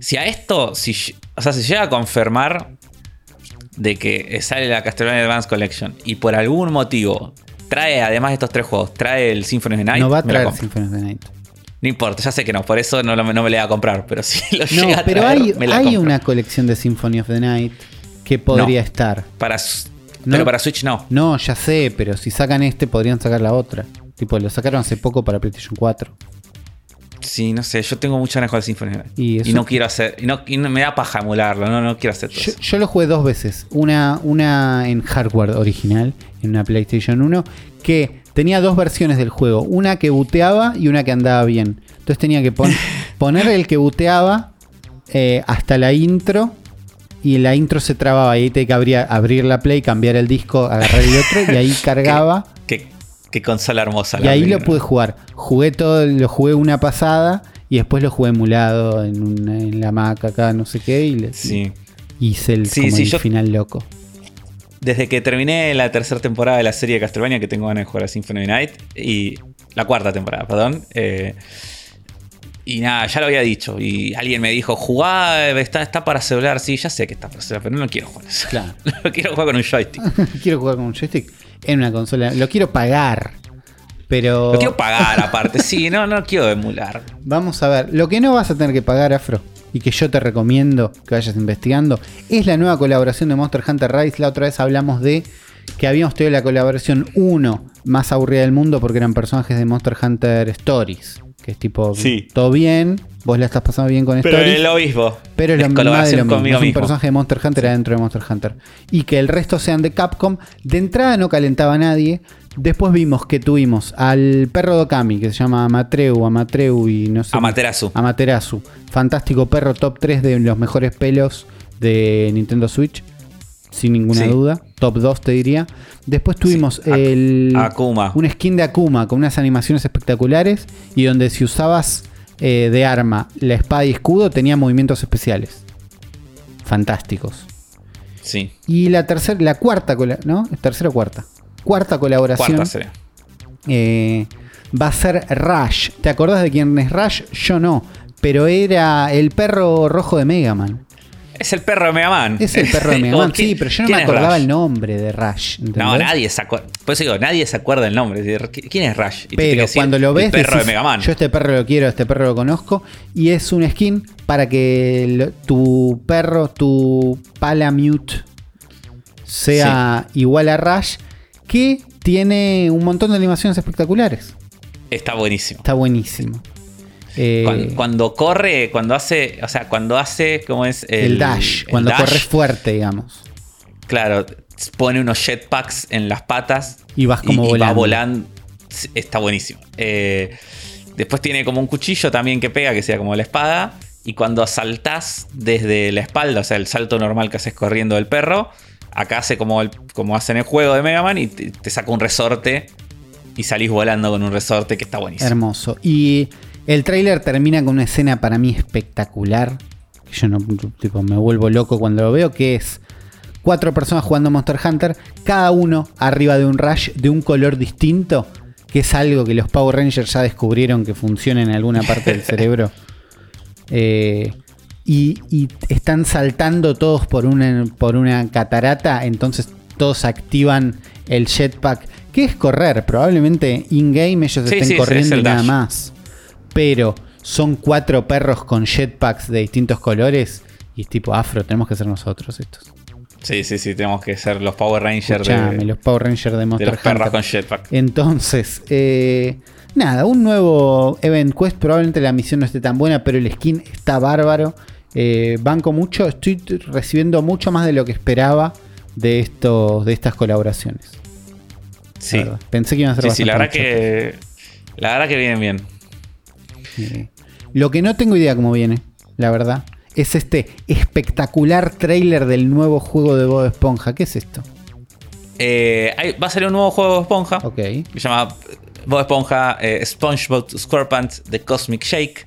[0.00, 0.94] si a esto, si,
[1.36, 2.70] o sea, si llega a confirmar
[3.76, 7.32] de que sale la Castlevania Advance Collection y por algún motivo
[7.68, 10.22] trae, además de estos tres juegos, trae el Symphony of the Night, no va a
[10.22, 10.52] traer.
[10.52, 11.24] Symphony of the Night.
[11.80, 13.68] No importa, ya sé que no, por eso no, lo- no me la voy a
[13.68, 16.00] comprar, pero si lo No, llega a pero traer, hay, me la hay compro.
[16.02, 17.72] una colección de Symphony of the Night
[18.24, 18.86] que podría No.
[18.86, 19.24] estar.
[19.38, 19.56] Para.
[20.24, 21.04] Pero para Switch no.
[21.10, 23.84] No, ya sé, pero si sacan este podrían sacar la otra.
[24.16, 26.14] Tipo, lo sacaron hace poco para PlayStation 4.
[27.20, 29.10] Sí, no sé, yo tengo muchas ganas de jugar Symphony.
[29.16, 31.96] Y Y, no quiero hacer, y, no, y no- me da paja emularlo, no, no
[31.96, 32.60] quiero hacer todo Yo, eso.
[32.60, 33.66] yo lo jugué dos veces.
[33.70, 36.12] Una, una en hardware original,
[36.42, 37.42] en una PlayStation 1,
[37.82, 39.62] que tenía dos versiones del juego.
[39.62, 41.80] Una que buteaba y una que andaba bien.
[41.92, 42.70] Entonces tenía que pon-
[43.18, 44.52] poner el que buteaba
[45.08, 46.52] eh, hasta la intro.
[47.22, 50.28] Y la intro se trababa y ahí tenía que abrir, abrir la play, cambiar el
[50.28, 52.44] disco, agarrar el otro y ahí cargaba.
[53.34, 54.18] Qué, consola hermosa.
[54.20, 55.16] Y la ahí lo pude jugar.
[55.34, 59.90] Jugué todo, lo jugué una pasada y después lo jugué emulado en, una- en la
[59.92, 61.72] Mac acá, no sé qué, y le, Sí.
[62.20, 63.82] hice el, Sí, como sí, el yo- final loco.
[64.80, 67.86] Desde que terminé la tercera temporada de la serie de Castlevania, que tengo ganas de
[67.86, 69.34] jugar a Symphony Night, y
[69.74, 70.84] la cuarta temporada, perdón.
[70.94, 71.34] eh,
[72.66, 73.78] y nada, ya lo había dicho.
[73.78, 76.60] Y alguien me dijo, jugá, está, está para celular.
[76.60, 78.48] Sí, ya sé que está para celular, pero no quiero jugar eso.
[78.54, 78.74] Claro.
[79.04, 80.02] Lo quiero jugar con un joystick.
[80.42, 81.32] quiero jugar con un joystick
[81.64, 82.32] en una consola.
[82.32, 83.32] Lo quiero pagar.
[84.08, 84.52] Pero.
[84.52, 87.02] Lo quiero pagar aparte, sí, no, no quiero emular.
[87.22, 87.88] Vamos a ver.
[87.92, 89.40] Lo que no vas a tener que pagar, Afro,
[89.72, 93.92] y que yo te recomiendo que vayas investigando, es la nueva colaboración de Monster Hunter
[93.92, 94.20] Rise.
[94.20, 95.24] La otra vez hablamos de
[95.78, 99.96] que habíamos tenido la colaboración 1 más aburrida del mundo porque eran personajes de Monster
[100.00, 101.23] Hunter Stories.
[101.44, 102.26] Que es tipo, Sí.
[102.32, 104.56] todo bien, vos la estás pasando bien con Pero Stories.
[104.56, 105.14] es lo mismo.
[105.36, 106.48] Pero es, lo más de colaboración lo mismo.
[106.48, 106.80] Es un mismo.
[106.80, 108.54] personaje de Monster Hunter adentro de Monster Hunter.
[108.90, 110.38] Y que el resto sean de Capcom.
[110.62, 112.22] De entrada no calentaba a nadie.
[112.56, 117.24] Después vimos que tuvimos al perro de Okami, que se llama Amatreu, Amatreu y no
[117.24, 117.36] sé.
[117.36, 117.90] Amaterasu.
[117.92, 118.62] Amaterasu.
[118.90, 121.46] Fantástico perro, top 3 de los mejores pelos
[121.78, 123.02] de Nintendo Switch.
[123.74, 124.28] Sin ninguna Sí.
[124.28, 124.60] duda.
[124.76, 125.66] Top 2 te diría.
[126.06, 127.52] Después tuvimos el.
[127.56, 128.12] Akuma.
[128.14, 130.66] Un skin de Akuma con unas animaciones espectaculares.
[130.94, 132.04] Y donde si usabas
[132.40, 135.64] eh, de arma la espada y escudo tenía movimientos especiales.
[136.64, 137.46] Fantásticos.
[138.22, 138.52] Sí.
[138.66, 140.48] Y la tercera, la cuarta, ¿no?
[140.60, 141.24] Tercera o cuarta.
[141.62, 142.92] Cuarta colaboración Cuarta
[143.66, 144.26] eh,
[144.80, 145.90] va a ser Rush.
[146.00, 147.22] ¿Te acordás de quién es Rush?
[147.32, 147.84] Yo no.
[148.20, 150.83] Pero era el perro rojo de Mega Man.
[151.38, 152.36] Es el perro de Mega Man.
[152.40, 153.30] Es el perro de Mega Man.
[153.32, 155.58] ¿Quién- Sí, pero yo no me acordaba el nombre de Rush.
[155.60, 156.66] No, nadie se acuerda.
[156.84, 158.22] Por eso digo, nadie se acuerda el nombre.
[158.50, 159.26] ¿Quién es Rush?
[159.30, 161.00] Y Pero decir, cuando lo ves, El perro decís, de Mega Man.
[161.00, 162.82] yo este perro lo quiero, este perro lo conozco.
[163.14, 168.14] Y es un skin para que lo- tu perro, tu Palamute,
[169.24, 170.96] sea igual a Rush,
[171.46, 174.34] que tiene un montón de animaciones espectaculares.
[174.90, 175.58] Está buenísimo.
[175.58, 176.40] Está buenísimo.
[177.16, 180.84] Eh, Cuando, cuando corre, cuando hace, o sea, cuando hace, ¿cómo es?
[180.88, 183.22] el, dash, el cuando dash, corres fuerte, digamos.
[183.86, 184.26] Claro,
[184.76, 187.66] pone unos jetpacks en las patas Y vas como y, y volando.
[187.66, 188.26] va volando.
[188.94, 189.60] Está buenísimo.
[189.76, 190.36] Eh,
[190.96, 193.74] después tiene como un cuchillo también que pega, que sea como la espada.
[194.04, 198.06] Y cuando saltás desde la espalda, o sea, el salto normal que haces corriendo del
[198.06, 198.50] perro,
[198.90, 201.70] acá hace como, el, como hace en el juego de Mega Man y te, te
[201.70, 202.66] saca un resorte
[203.36, 205.28] y salís volando con un resorte que está buenísimo.
[205.28, 205.78] Hermoso.
[205.82, 206.28] Y
[206.66, 209.58] el tráiler termina con una escena para mí espectacular.
[210.04, 210.38] que Yo no
[210.80, 212.80] tipo, me vuelvo loco cuando lo veo, que es
[213.42, 218.26] cuatro personas jugando Monster Hunter, cada uno arriba de un rush de un color distinto,
[218.66, 222.22] que es algo que los Power Rangers ya descubrieron que funciona en alguna parte del
[222.22, 222.70] cerebro.
[223.70, 224.30] Eh,
[224.84, 230.76] y, y están saltando todos por una, por una catarata, entonces todos activan
[231.08, 232.84] el jetpack, que es correr.
[232.84, 235.93] Probablemente in-game ellos Sí, estén sí, corriendo y nada más.
[236.54, 240.42] Pero son cuatro perros con jetpacks de distintos colores.
[240.76, 242.72] Y es tipo afro, tenemos que ser nosotros estos.
[243.22, 246.46] Sí, sí, sí, tenemos que ser los Power Rangers de, los Power Rangers de de
[246.46, 247.72] Monster los perros con jetpack.
[247.72, 249.38] Entonces, eh,
[249.74, 251.56] nada, un nuevo Event Quest.
[251.56, 254.54] Probablemente la misión no esté tan buena, pero el skin está bárbaro.
[254.94, 256.36] Eh, banco mucho, estoy
[256.66, 258.52] recibiendo mucho más de lo que esperaba
[258.94, 260.92] de, estos, de estas colaboraciones.
[260.92, 261.00] la
[261.98, 262.22] Sí.
[262.50, 264.14] Pensé que iban a ser sí, sí, la verdad que.
[264.76, 265.73] La verdad que vienen bien.
[266.78, 267.08] Eh,
[267.52, 268.78] Lo que no tengo idea cómo viene,
[269.16, 269.64] la verdad,
[269.94, 273.94] es este espectacular trailer del nuevo juego de Bob Esponja.
[273.94, 274.42] ¿Qué es esto?
[275.38, 277.38] Eh, hay- va a salir un nuevo juego de Esponja.
[277.42, 277.54] Ok.
[277.56, 278.28] Que se llama
[278.86, 282.26] Bob Esponja eh, SpongeBob SquarePants The Cosmic Shake.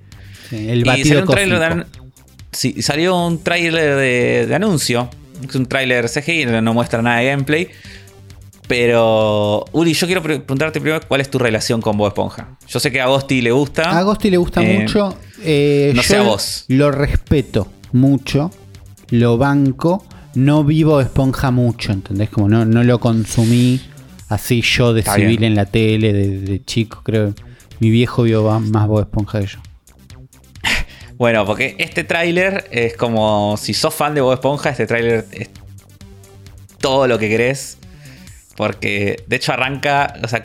[0.50, 1.86] Sí, el y batido salió un trailer de,
[2.52, 5.10] sí, salió un trailer de, de anuncio.
[5.48, 7.68] Es un trailer CGI, no muestra nada de gameplay.
[8.68, 12.58] Pero, Uri, yo quiero pre- preguntarte primero cuál es tu relación con Bob Esponja.
[12.68, 13.90] Yo sé que a Agosti le gusta.
[13.90, 15.16] A Agosti le gusta Eh, mucho.
[15.42, 16.66] eh, no yo sé a vos.
[16.68, 18.52] Lo respeto mucho.
[19.10, 20.04] Lo banco.
[20.36, 22.30] No vivo Esponja mucho, ¿entendés?
[22.30, 23.80] Como no, no lo consumí
[24.30, 25.44] así yo de Está civil bien.
[25.52, 27.34] en la tele, de, de chico, creo.
[27.80, 29.60] Mi viejo vio más Bob Esponja que yo.
[31.18, 35.50] Bueno, porque este tráiler es como si sos fan de Bob Esponja, este tráiler es
[36.80, 37.78] todo lo que querés.
[38.58, 40.44] Porque de hecho arranca, o sea,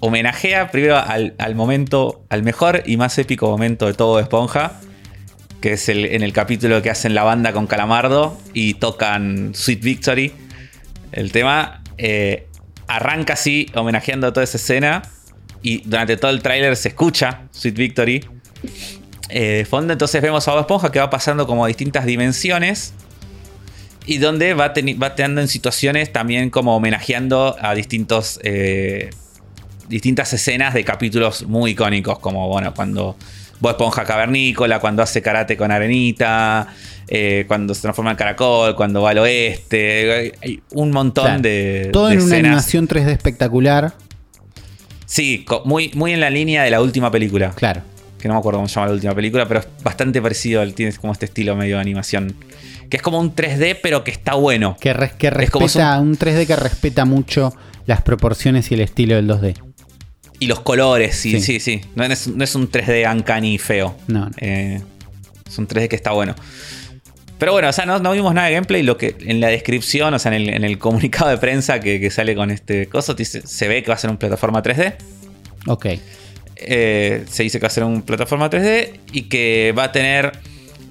[0.00, 4.80] homenajea primero al, momento, al mejor y más épico momento de todo Esponja,
[5.60, 9.80] que es el, en el capítulo que hacen la banda con Calamardo y tocan Sweet
[9.80, 10.32] Victory,
[11.12, 11.82] el tema.
[11.98, 12.48] eh,
[12.88, 15.02] arranca así, homenajeando toda esa escena,
[15.62, 18.24] y durante todo el tráiler se escucha Sweet Victory
[19.28, 19.92] eh, de fondo.
[19.92, 22.92] Entonces vemos a Bob Esponja que va pasando como distintas dimensiones.
[24.06, 28.40] Y donde va, teniendo en situaciones también como homenajeando a distintos.
[28.42, 29.10] eh,
[29.88, 32.18] distintas escenas de capítulos muy icónicos.
[32.18, 33.16] Como bueno, cuando
[33.60, 36.68] Bob Esponja cavernícola, cuando hace karate con arenita.
[37.08, 40.32] eh, cuando se transforma en caracol, cuando va al oeste.
[40.42, 41.42] Hay un montón Claro.
[41.42, 41.90] de.
[41.92, 43.92] Todo de en una animación 3D espectacular.
[45.04, 47.50] Sí, muy, muy en la línea de la última película.
[47.50, 47.82] Claro.
[48.18, 50.74] que no me acuerdo cómo se llama la última película, pero es bastante parecido, al-
[50.74, 52.36] tiene como este estilo medio de animación.
[52.92, 54.76] Que es como un 3D, pero que está bueno.
[54.78, 57.54] Que, res- que Es como respeta, un 3D que respeta mucho
[57.86, 59.54] las proporciones y el estilo del 2D.
[60.40, 61.40] Y los colores, sí, Sí.
[61.40, 61.80] sí, sí.
[61.94, 63.96] No, es, no es un 3D uncanny feo.
[64.08, 64.30] No, no.
[64.36, 64.82] Eh,
[65.48, 66.34] es un 3D que está bueno.
[67.38, 68.82] Pero bueno, o sea, no, no vimos nada de gameplay.
[68.82, 71.98] Lo que en la descripción, o sea, en el, en el comunicado de prensa que,
[71.98, 74.96] que sale con este coso, se ve que va a ser una plataforma 3D.
[75.66, 75.86] Ok.
[76.56, 80.32] Eh, se dice que va a ser una plataforma 3D y que va a tener.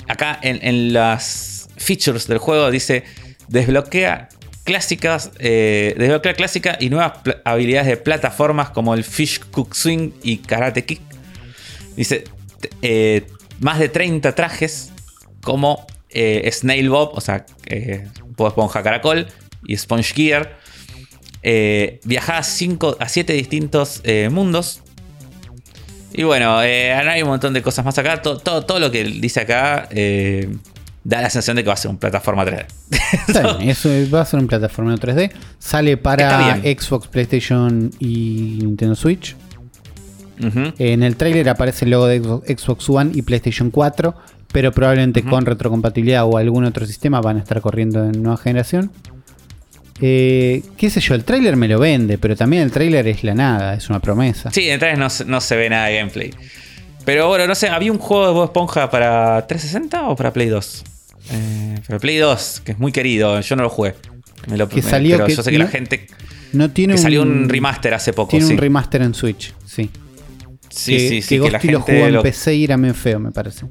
[0.07, 3.03] Acá en, en las features del juego dice
[3.47, 4.29] desbloquea
[4.63, 7.13] clásicas, eh, desbloquea clásica y nuevas
[7.43, 11.01] habilidades de plataformas como el Fish Cook Swing y Karate Kick.
[11.95, 12.23] Dice
[12.81, 13.25] eh,
[13.59, 14.91] más de 30 trajes
[15.41, 19.27] como eh, Snail Bob, o sea, eh, Bob Esponja Caracol
[19.65, 20.57] y Sponge Gear.
[21.43, 24.81] Eh, viajar a 5 a 7 distintos eh, mundos.
[26.13, 28.21] Y bueno, eh, hay un montón de cosas más acá.
[28.21, 30.49] Todo, todo, todo lo que dice acá eh,
[31.03, 32.65] da la sensación de que va a ser una plataforma 3D.
[33.27, 35.31] Está bien, eso va a ser una plataforma 3D.
[35.59, 36.29] Sale para.
[36.61, 39.35] Xbox, PlayStation y Nintendo Switch.
[40.79, 44.15] En el tráiler aparece el logo de Xbox- One y PlayStation 4,
[44.51, 48.91] pero probablemente con retrocompatibilidad o algún otro sistema van a estar corriendo en nueva generación.
[50.03, 53.35] Eh, qué sé yo, el tráiler me lo vende, pero también el tráiler es la
[53.35, 54.49] nada, es una promesa.
[54.51, 56.33] Sí, en 3 no, se- no se ve nada de gameplay.
[57.05, 60.49] Pero bueno, no sé, ¿había un juego de Bob Esponja para 360 o para Play
[60.49, 60.83] 2?
[61.31, 63.95] Eh, para Play 2, que es muy querido, yo no lo jugué.
[64.47, 66.07] Me lo, Que salió pero que yo sé que no- la gente.
[66.53, 68.31] No tiene Que salió un remaster hace poco.
[68.31, 68.53] Tiene sí.
[68.53, 69.89] un remaster en Switch, sí.
[70.69, 71.93] sí, que, sí, que sí, que la Ghosty lo gente.
[71.93, 73.65] jugó en lo- PC y era medio feo, me parece.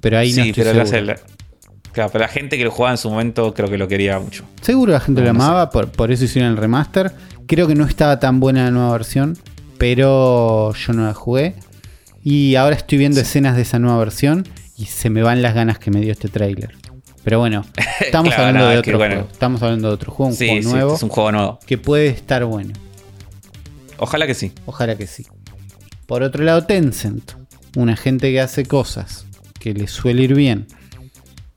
[0.00, 1.06] Pero ahí no sí, estoy pero, seguro.
[1.14, 1.20] la-
[1.92, 4.44] claro, pero la gente que lo jugaba en su momento creo que lo quería mucho.
[4.60, 7.12] Seguro la gente No, lo no amaba, por, por eso hicieron el remaster.
[7.46, 9.36] Creo que no estaba tan buena la nueva versión,
[9.78, 11.54] pero yo no la jugué.
[12.28, 15.78] Y ahora estoy viendo escenas de esa nueva versión y se me van las ganas
[15.78, 16.74] que me dio este tráiler.
[17.22, 17.64] Pero bueno,
[18.00, 19.14] estamos Claro, hablando no, de es que otro bueno.
[19.14, 19.28] juego.
[19.30, 21.58] Estamos hablando de otro juego, un sí, juego sí, nuevo es un juego nuevo.
[21.64, 22.72] que puede estar bueno.
[23.98, 24.50] Ojalá que sí.
[24.66, 25.24] Ojalá que sí.
[26.06, 27.30] Por otro lado, Tencent,
[27.76, 29.24] una gente que hace cosas
[29.60, 30.66] que le suele ir bien,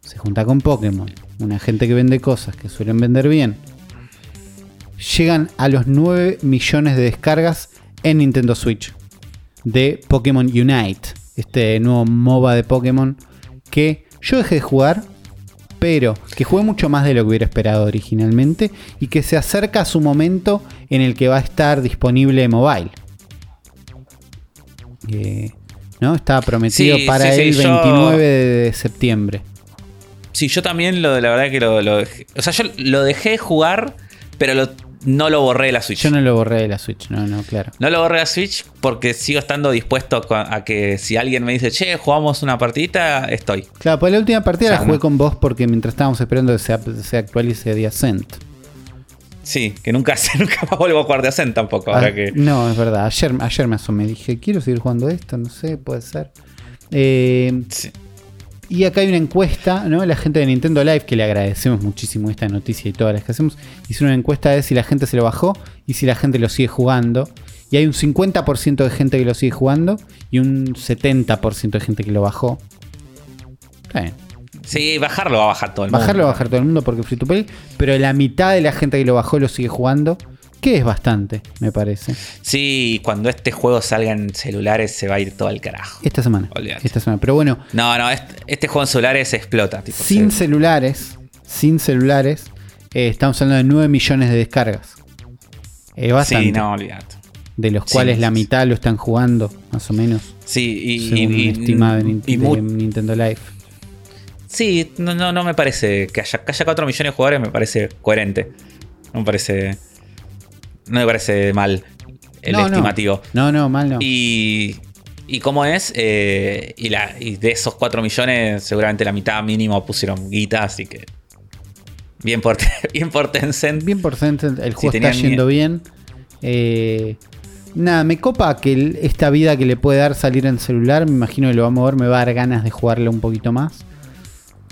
[0.01, 1.09] se junta con Pokémon,
[1.39, 3.55] una gente que vende cosas que suelen vender bien.
[5.17, 7.69] Llegan a los 9 millones de descargas
[8.03, 8.93] en Nintendo Switch
[9.63, 13.17] de Pokémon Unite, este nuevo MOBA de Pokémon
[13.69, 15.03] que yo dejé de jugar,
[15.79, 19.81] pero que jugué mucho más de lo que hubiera esperado originalmente y que se acerca
[19.81, 22.89] a su momento en el que va a estar disponible mobile.
[25.07, 25.51] Eh,
[26.01, 26.15] ¿No?
[26.15, 29.41] Estaba prometido Sí, para sí, sí, el yo- 29 de septiembre.
[30.31, 32.25] Sí, yo también lo, la verdad que lo, lo dejé.
[32.37, 33.95] O sea, yo lo dejé jugar,
[34.37, 34.69] pero lo-
[35.05, 36.01] no lo borré de la Switch.
[36.03, 37.71] Yo no lo borré de la Switch, no, no, claro.
[37.79, 41.53] No lo borré de la Switch porque sigo estando dispuesto a que si alguien me
[41.53, 43.63] dice, che, jugamos una partidita, estoy.
[43.79, 44.99] Claro, pues la última partida O sea, la jugué no.
[45.01, 48.25] con vos porque mientras estábamos esperando que se, se actualice The Ascent.
[49.41, 51.91] Sí, que nunca, nunca más vuelvo a jugar de Ascent tampoco.
[51.93, 52.31] Ahora Ah, que.
[52.35, 53.05] No, es verdad.
[53.05, 54.05] Ayer, ayer me asomé.
[54.05, 55.37] Dije, quiero seguir jugando esto.
[55.37, 56.31] No sé, puede ser.
[56.91, 57.91] Eh, Sí.
[58.69, 60.05] Y acá hay una encuesta, ¿no?
[60.05, 63.31] La gente de Nintendo Live, que le agradecemos muchísimo esta noticia y todas las que
[63.31, 63.57] hacemos,
[63.89, 66.49] hizo una encuesta de si la gente se lo bajó y si la gente lo
[66.49, 67.27] sigue jugando.
[67.71, 69.97] Y hay un 50% de gente que lo sigue jugando
[70.29, 72.59] y un 70% de gente que lo bajó.
[73.87, 74.13] Está bien.
[74.63, 75.99] Sí, bajarlo va a bajar todo el mundo.
[75.99, 77.47] Bajarlo va a bajar todo el mundo porque es free to play,
[77.77, 80.15] pero la mitad de la gente que lo bajó lo sigue jugando,
[80.59, 82.15] que es bastante, me parece.
[82.41, 85.99] Sí, cuando este juego salga en celulares se va a ir todo al carajo.
[86.03, 86.49] Esta semana.
[86.83, 87.19] Esta semana.
[87.21, 89.81] Pero bueno, No, no, este, este juego en celulares explota.
[89.81, 91.17] Tipo, sin se- celulares,
[91.47, 92.45] sin celulares,
[92.93, 94.95] eh, estamos hablando de 9 millones de descargas.
[95.95, 96.45] Es bastante.
[96.45, 97.15] Sí, no, olvídate.
[97.57, 100.21] De los Sí, cuales la sí, mitad lo están jugando, más o menos.
[100.45, 103.37] Sí, y, según y- estimado de, y Nintendo Live.
[104.47, 107.49] Sí, no, no, no me parece que haya, que haya 4 millones de jugadores, me
[107.49, 108.51] parece coherente.
[109.13, 109.77] No me parece.
[110.89, 111.83] No me parece mal
[112.41, 112.67] el No, no.
[112.67, 113.21] estimativo.
[113.33, 113.97] No, no, mal no.
[114.01, 114.77] Y,
[115.27, 119.85] y cómo es, eh, y, la, y de esos 4 millones, seguramente la mitad mínimo
[119.85, 121.05] pusieron guita, así que.
[122.23, 122.57] Bien por,
[122.93, 123.83] bien por Tencent.
[123.83, 125.81] Bien por Tencent, el Si juego está yendo bien.
[126.41, 127.15] Eh,
[127.75, 131.11] nada, me copa que el- esta vida que le puede dar salir en celular, me
[131.11, 133.51] imagino que lo va a mover, me va a dar ganas de jugarlo un poquito
[133.51, 133.85] más.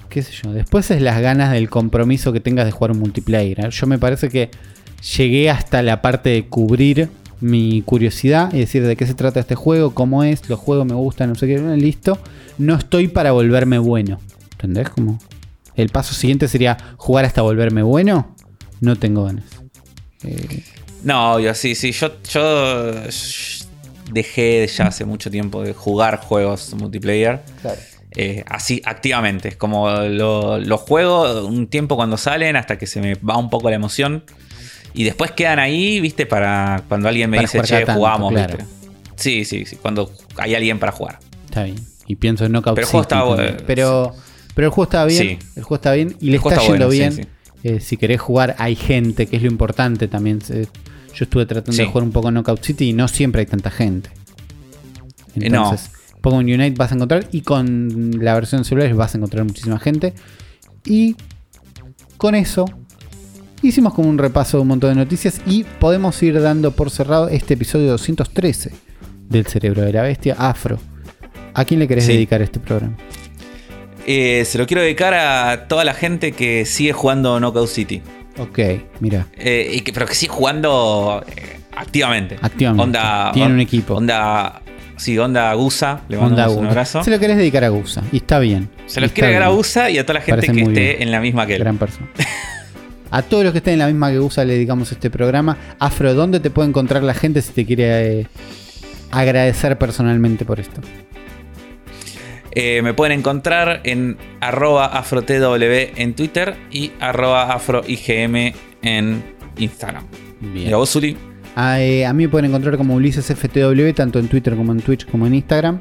[0.09, 0.51] Qué sé yo.
[0.53, 3.59] Después es las ganas del compromiso que tengas de jugar un multiplayer.
[3.59, 3.69] ¿eh?
[3.69, 4.49] Yo me parece que
[5.17, 7.09] llegué hasta la parte de cubrir
[7.39, 10.95] mi curiosidad y decir de qué se trata este juego, cómo es, los juegos me
[10.95, 12.17] gustan, no sé qué, listo.
[12.57, 14.19] No estoy para volverme bueno.
[14.53, 14.89] ¿Entendés?
[14.89, 15.19] Como
[15.75, 18.35] el paso siguiente sería jugar hasta volverme bueno.
[18.81, 19.45] No tengo ganas.
[20.23, 20.63] Eh,
[21.03, 21.91] No, yo sí, sí.
[21.91, 22.91] Yo, yo
[24.11, 27.41] dejé ya hace mucho tiempo de jugar juegos multiplayer.
[28.15, 29.49] eh, así activamente.
[29.49, 33.49] Es como lo, lo juego un tiempo cuando salen hasta que se me va un
[33.51, 34.23] poco la emoción.
[34.93, 38.57] Y después quedan ahí, viste, para cuando alguien me Para dice, che, tanto, jugamos, claro.
[38.57, 38.73] viste.
[39.15, 39.75] Sí, sí, sí.
[39.75, 41.19] Cuando hay alguien para jugar.
[41.45, 41.77] Está bien.
[42.07, 43.57] Y pienso en Knockout Pero el juego City bueno.
[43.67, 44.15] pero,
[44.55, 45.21] pero el juego estaba bien.
[45.21, 45.39] Sí.
[45.55, 47.11] El juego está bien y le está está yendo bueno, bien.
[47.11, 47.29] sí, sí.
[47.63, 50.39] Eh, si querés jugar, hay gente, que es lo importante también.
[50.49, 50.67] Eh,
[51.13, 54.09] Yo estuve tratando de jugar un poco Knockout City y no siempre hay tanta gente.
[55.35, 55.63] Eh, no.
[55.63, 55.91] Entonces,
[56.21, 60.13] Pokémon Unite vas a encontrar y con la versión celular vas a encontrar muchísima gente.
[60.85, 61.15] Y
[62.17, 62.65] con eso
[63.61, 67.29] hicimos como un repaso de un montón de noticias y podemos ir dando por cerrado
[67.29, 68.71] este episodio 213
[69.29, 70.79] del Cerebro de la Bestia Afro.
[71.53, 72.13] ¿A quién le querés Sí.
[72.13, 72.95] dedicar este programa?
[74.05, 78.01] Eh, se lo quiero dedicar a toda la gente que sigue jugando Knockout City.
[78.37, 78.59] Ok,
[78.99, 79.27] mira.
[79.37, 82.37] Eh, y que, pero que sigue jugando eh, activamente.
[82.41, 82.83] Activamente.
[82.83, 83.95] Onda, Tiene un equipo.
[83.95, 84.61] Onda.
[84.95, 86.01] Sí, onda Gusa.
[86.09, 86.69] Le Onda mandamos un Gusa.
[86.71, 87.03] abrazo.
[87.03, 88.01] Se lo querés dedicar a Gusa.
[88.11, 88.69] Y está bien.
[88.85, 89.59] Se quiere está dar a bien.
[89.59, 91.01] USA y a toda la gente Parece que esté bien.
[91.01, 91.59] en la misma que él.
[91.59, 92.07] Gran persona.
[93.09, 95.57] A todos los que estén en la misma que Gusa le dedicamos este programa.
[95.79, 98.27] Afro, ¿dónde te puede encontrar la gente si te quiere eh,
[99.11, 100.81] agradecer personalmente por esto?
[102.51, 109.23] Eh, me pueden encontrar en arroba afrotw en Twitter y arroba afroigm en
[109.57, 110.03] Instagram.
[110.41, 110.69] Bien.
[110.69, 111.15] ¿Y a vos, Zuli?
[111.55, 114.79] A, eh, a mí me pueden encontrar como Ulises FTW, tanto en Twitter como en
[114.79, 115.79] Twitch como en Instagram.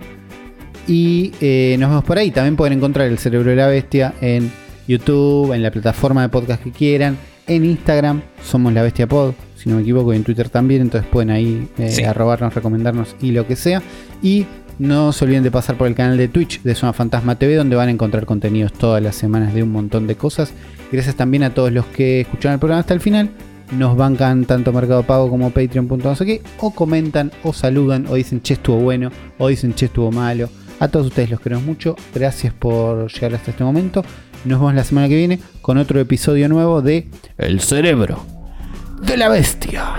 [0.87, 1.33] Y
[1.79, 2.31] nos vemos por ahí.
[2.31, 4.53] También pueden encontrar el cerebro de la bestia en
[4.87, 7.17] YouTube, en la plataforma de podcast que quieran.
[7.47, 10.83] En Instagram somos la bestia pod, si no me equivoco, y en Twitter también.
[10.83, 12.03] Entonces pueden ahí eh, Sí.
[12.05, 13.83] arrobarnos, recomendarnos y lo que sea.
[14.23, 14.47] Y
[14.79, 17.77] no se olviden de pasar por el canal de Twitch de Zona Fantasma TV, donde
[17.77, 20.53] van a encontrar contenidos todas las semanas de un montón de cosas.
[20.93, 23.31] Gracias también a todos los que escucharon el programa hasta el final
[23.73, 25.89] nos bancan tanto Mercado Pago como Patreon.
[26.03, 29.87] No sé qué, o comentan, o saludan, o dicen che estuvo bueno, o dicen che
[29.87, 30.49] estuvo malo.
[30.79, 31.97] A todos ustedes los queremos mucho.
[32.15, 34.05] Gracias por llegar hasta este momento.
[34.45, 37.09] Nos vemos la semana que viene con otro episodio nuevo de
[37.39, 38.25] El cerebro
[39.03, 39.95] de la bestia.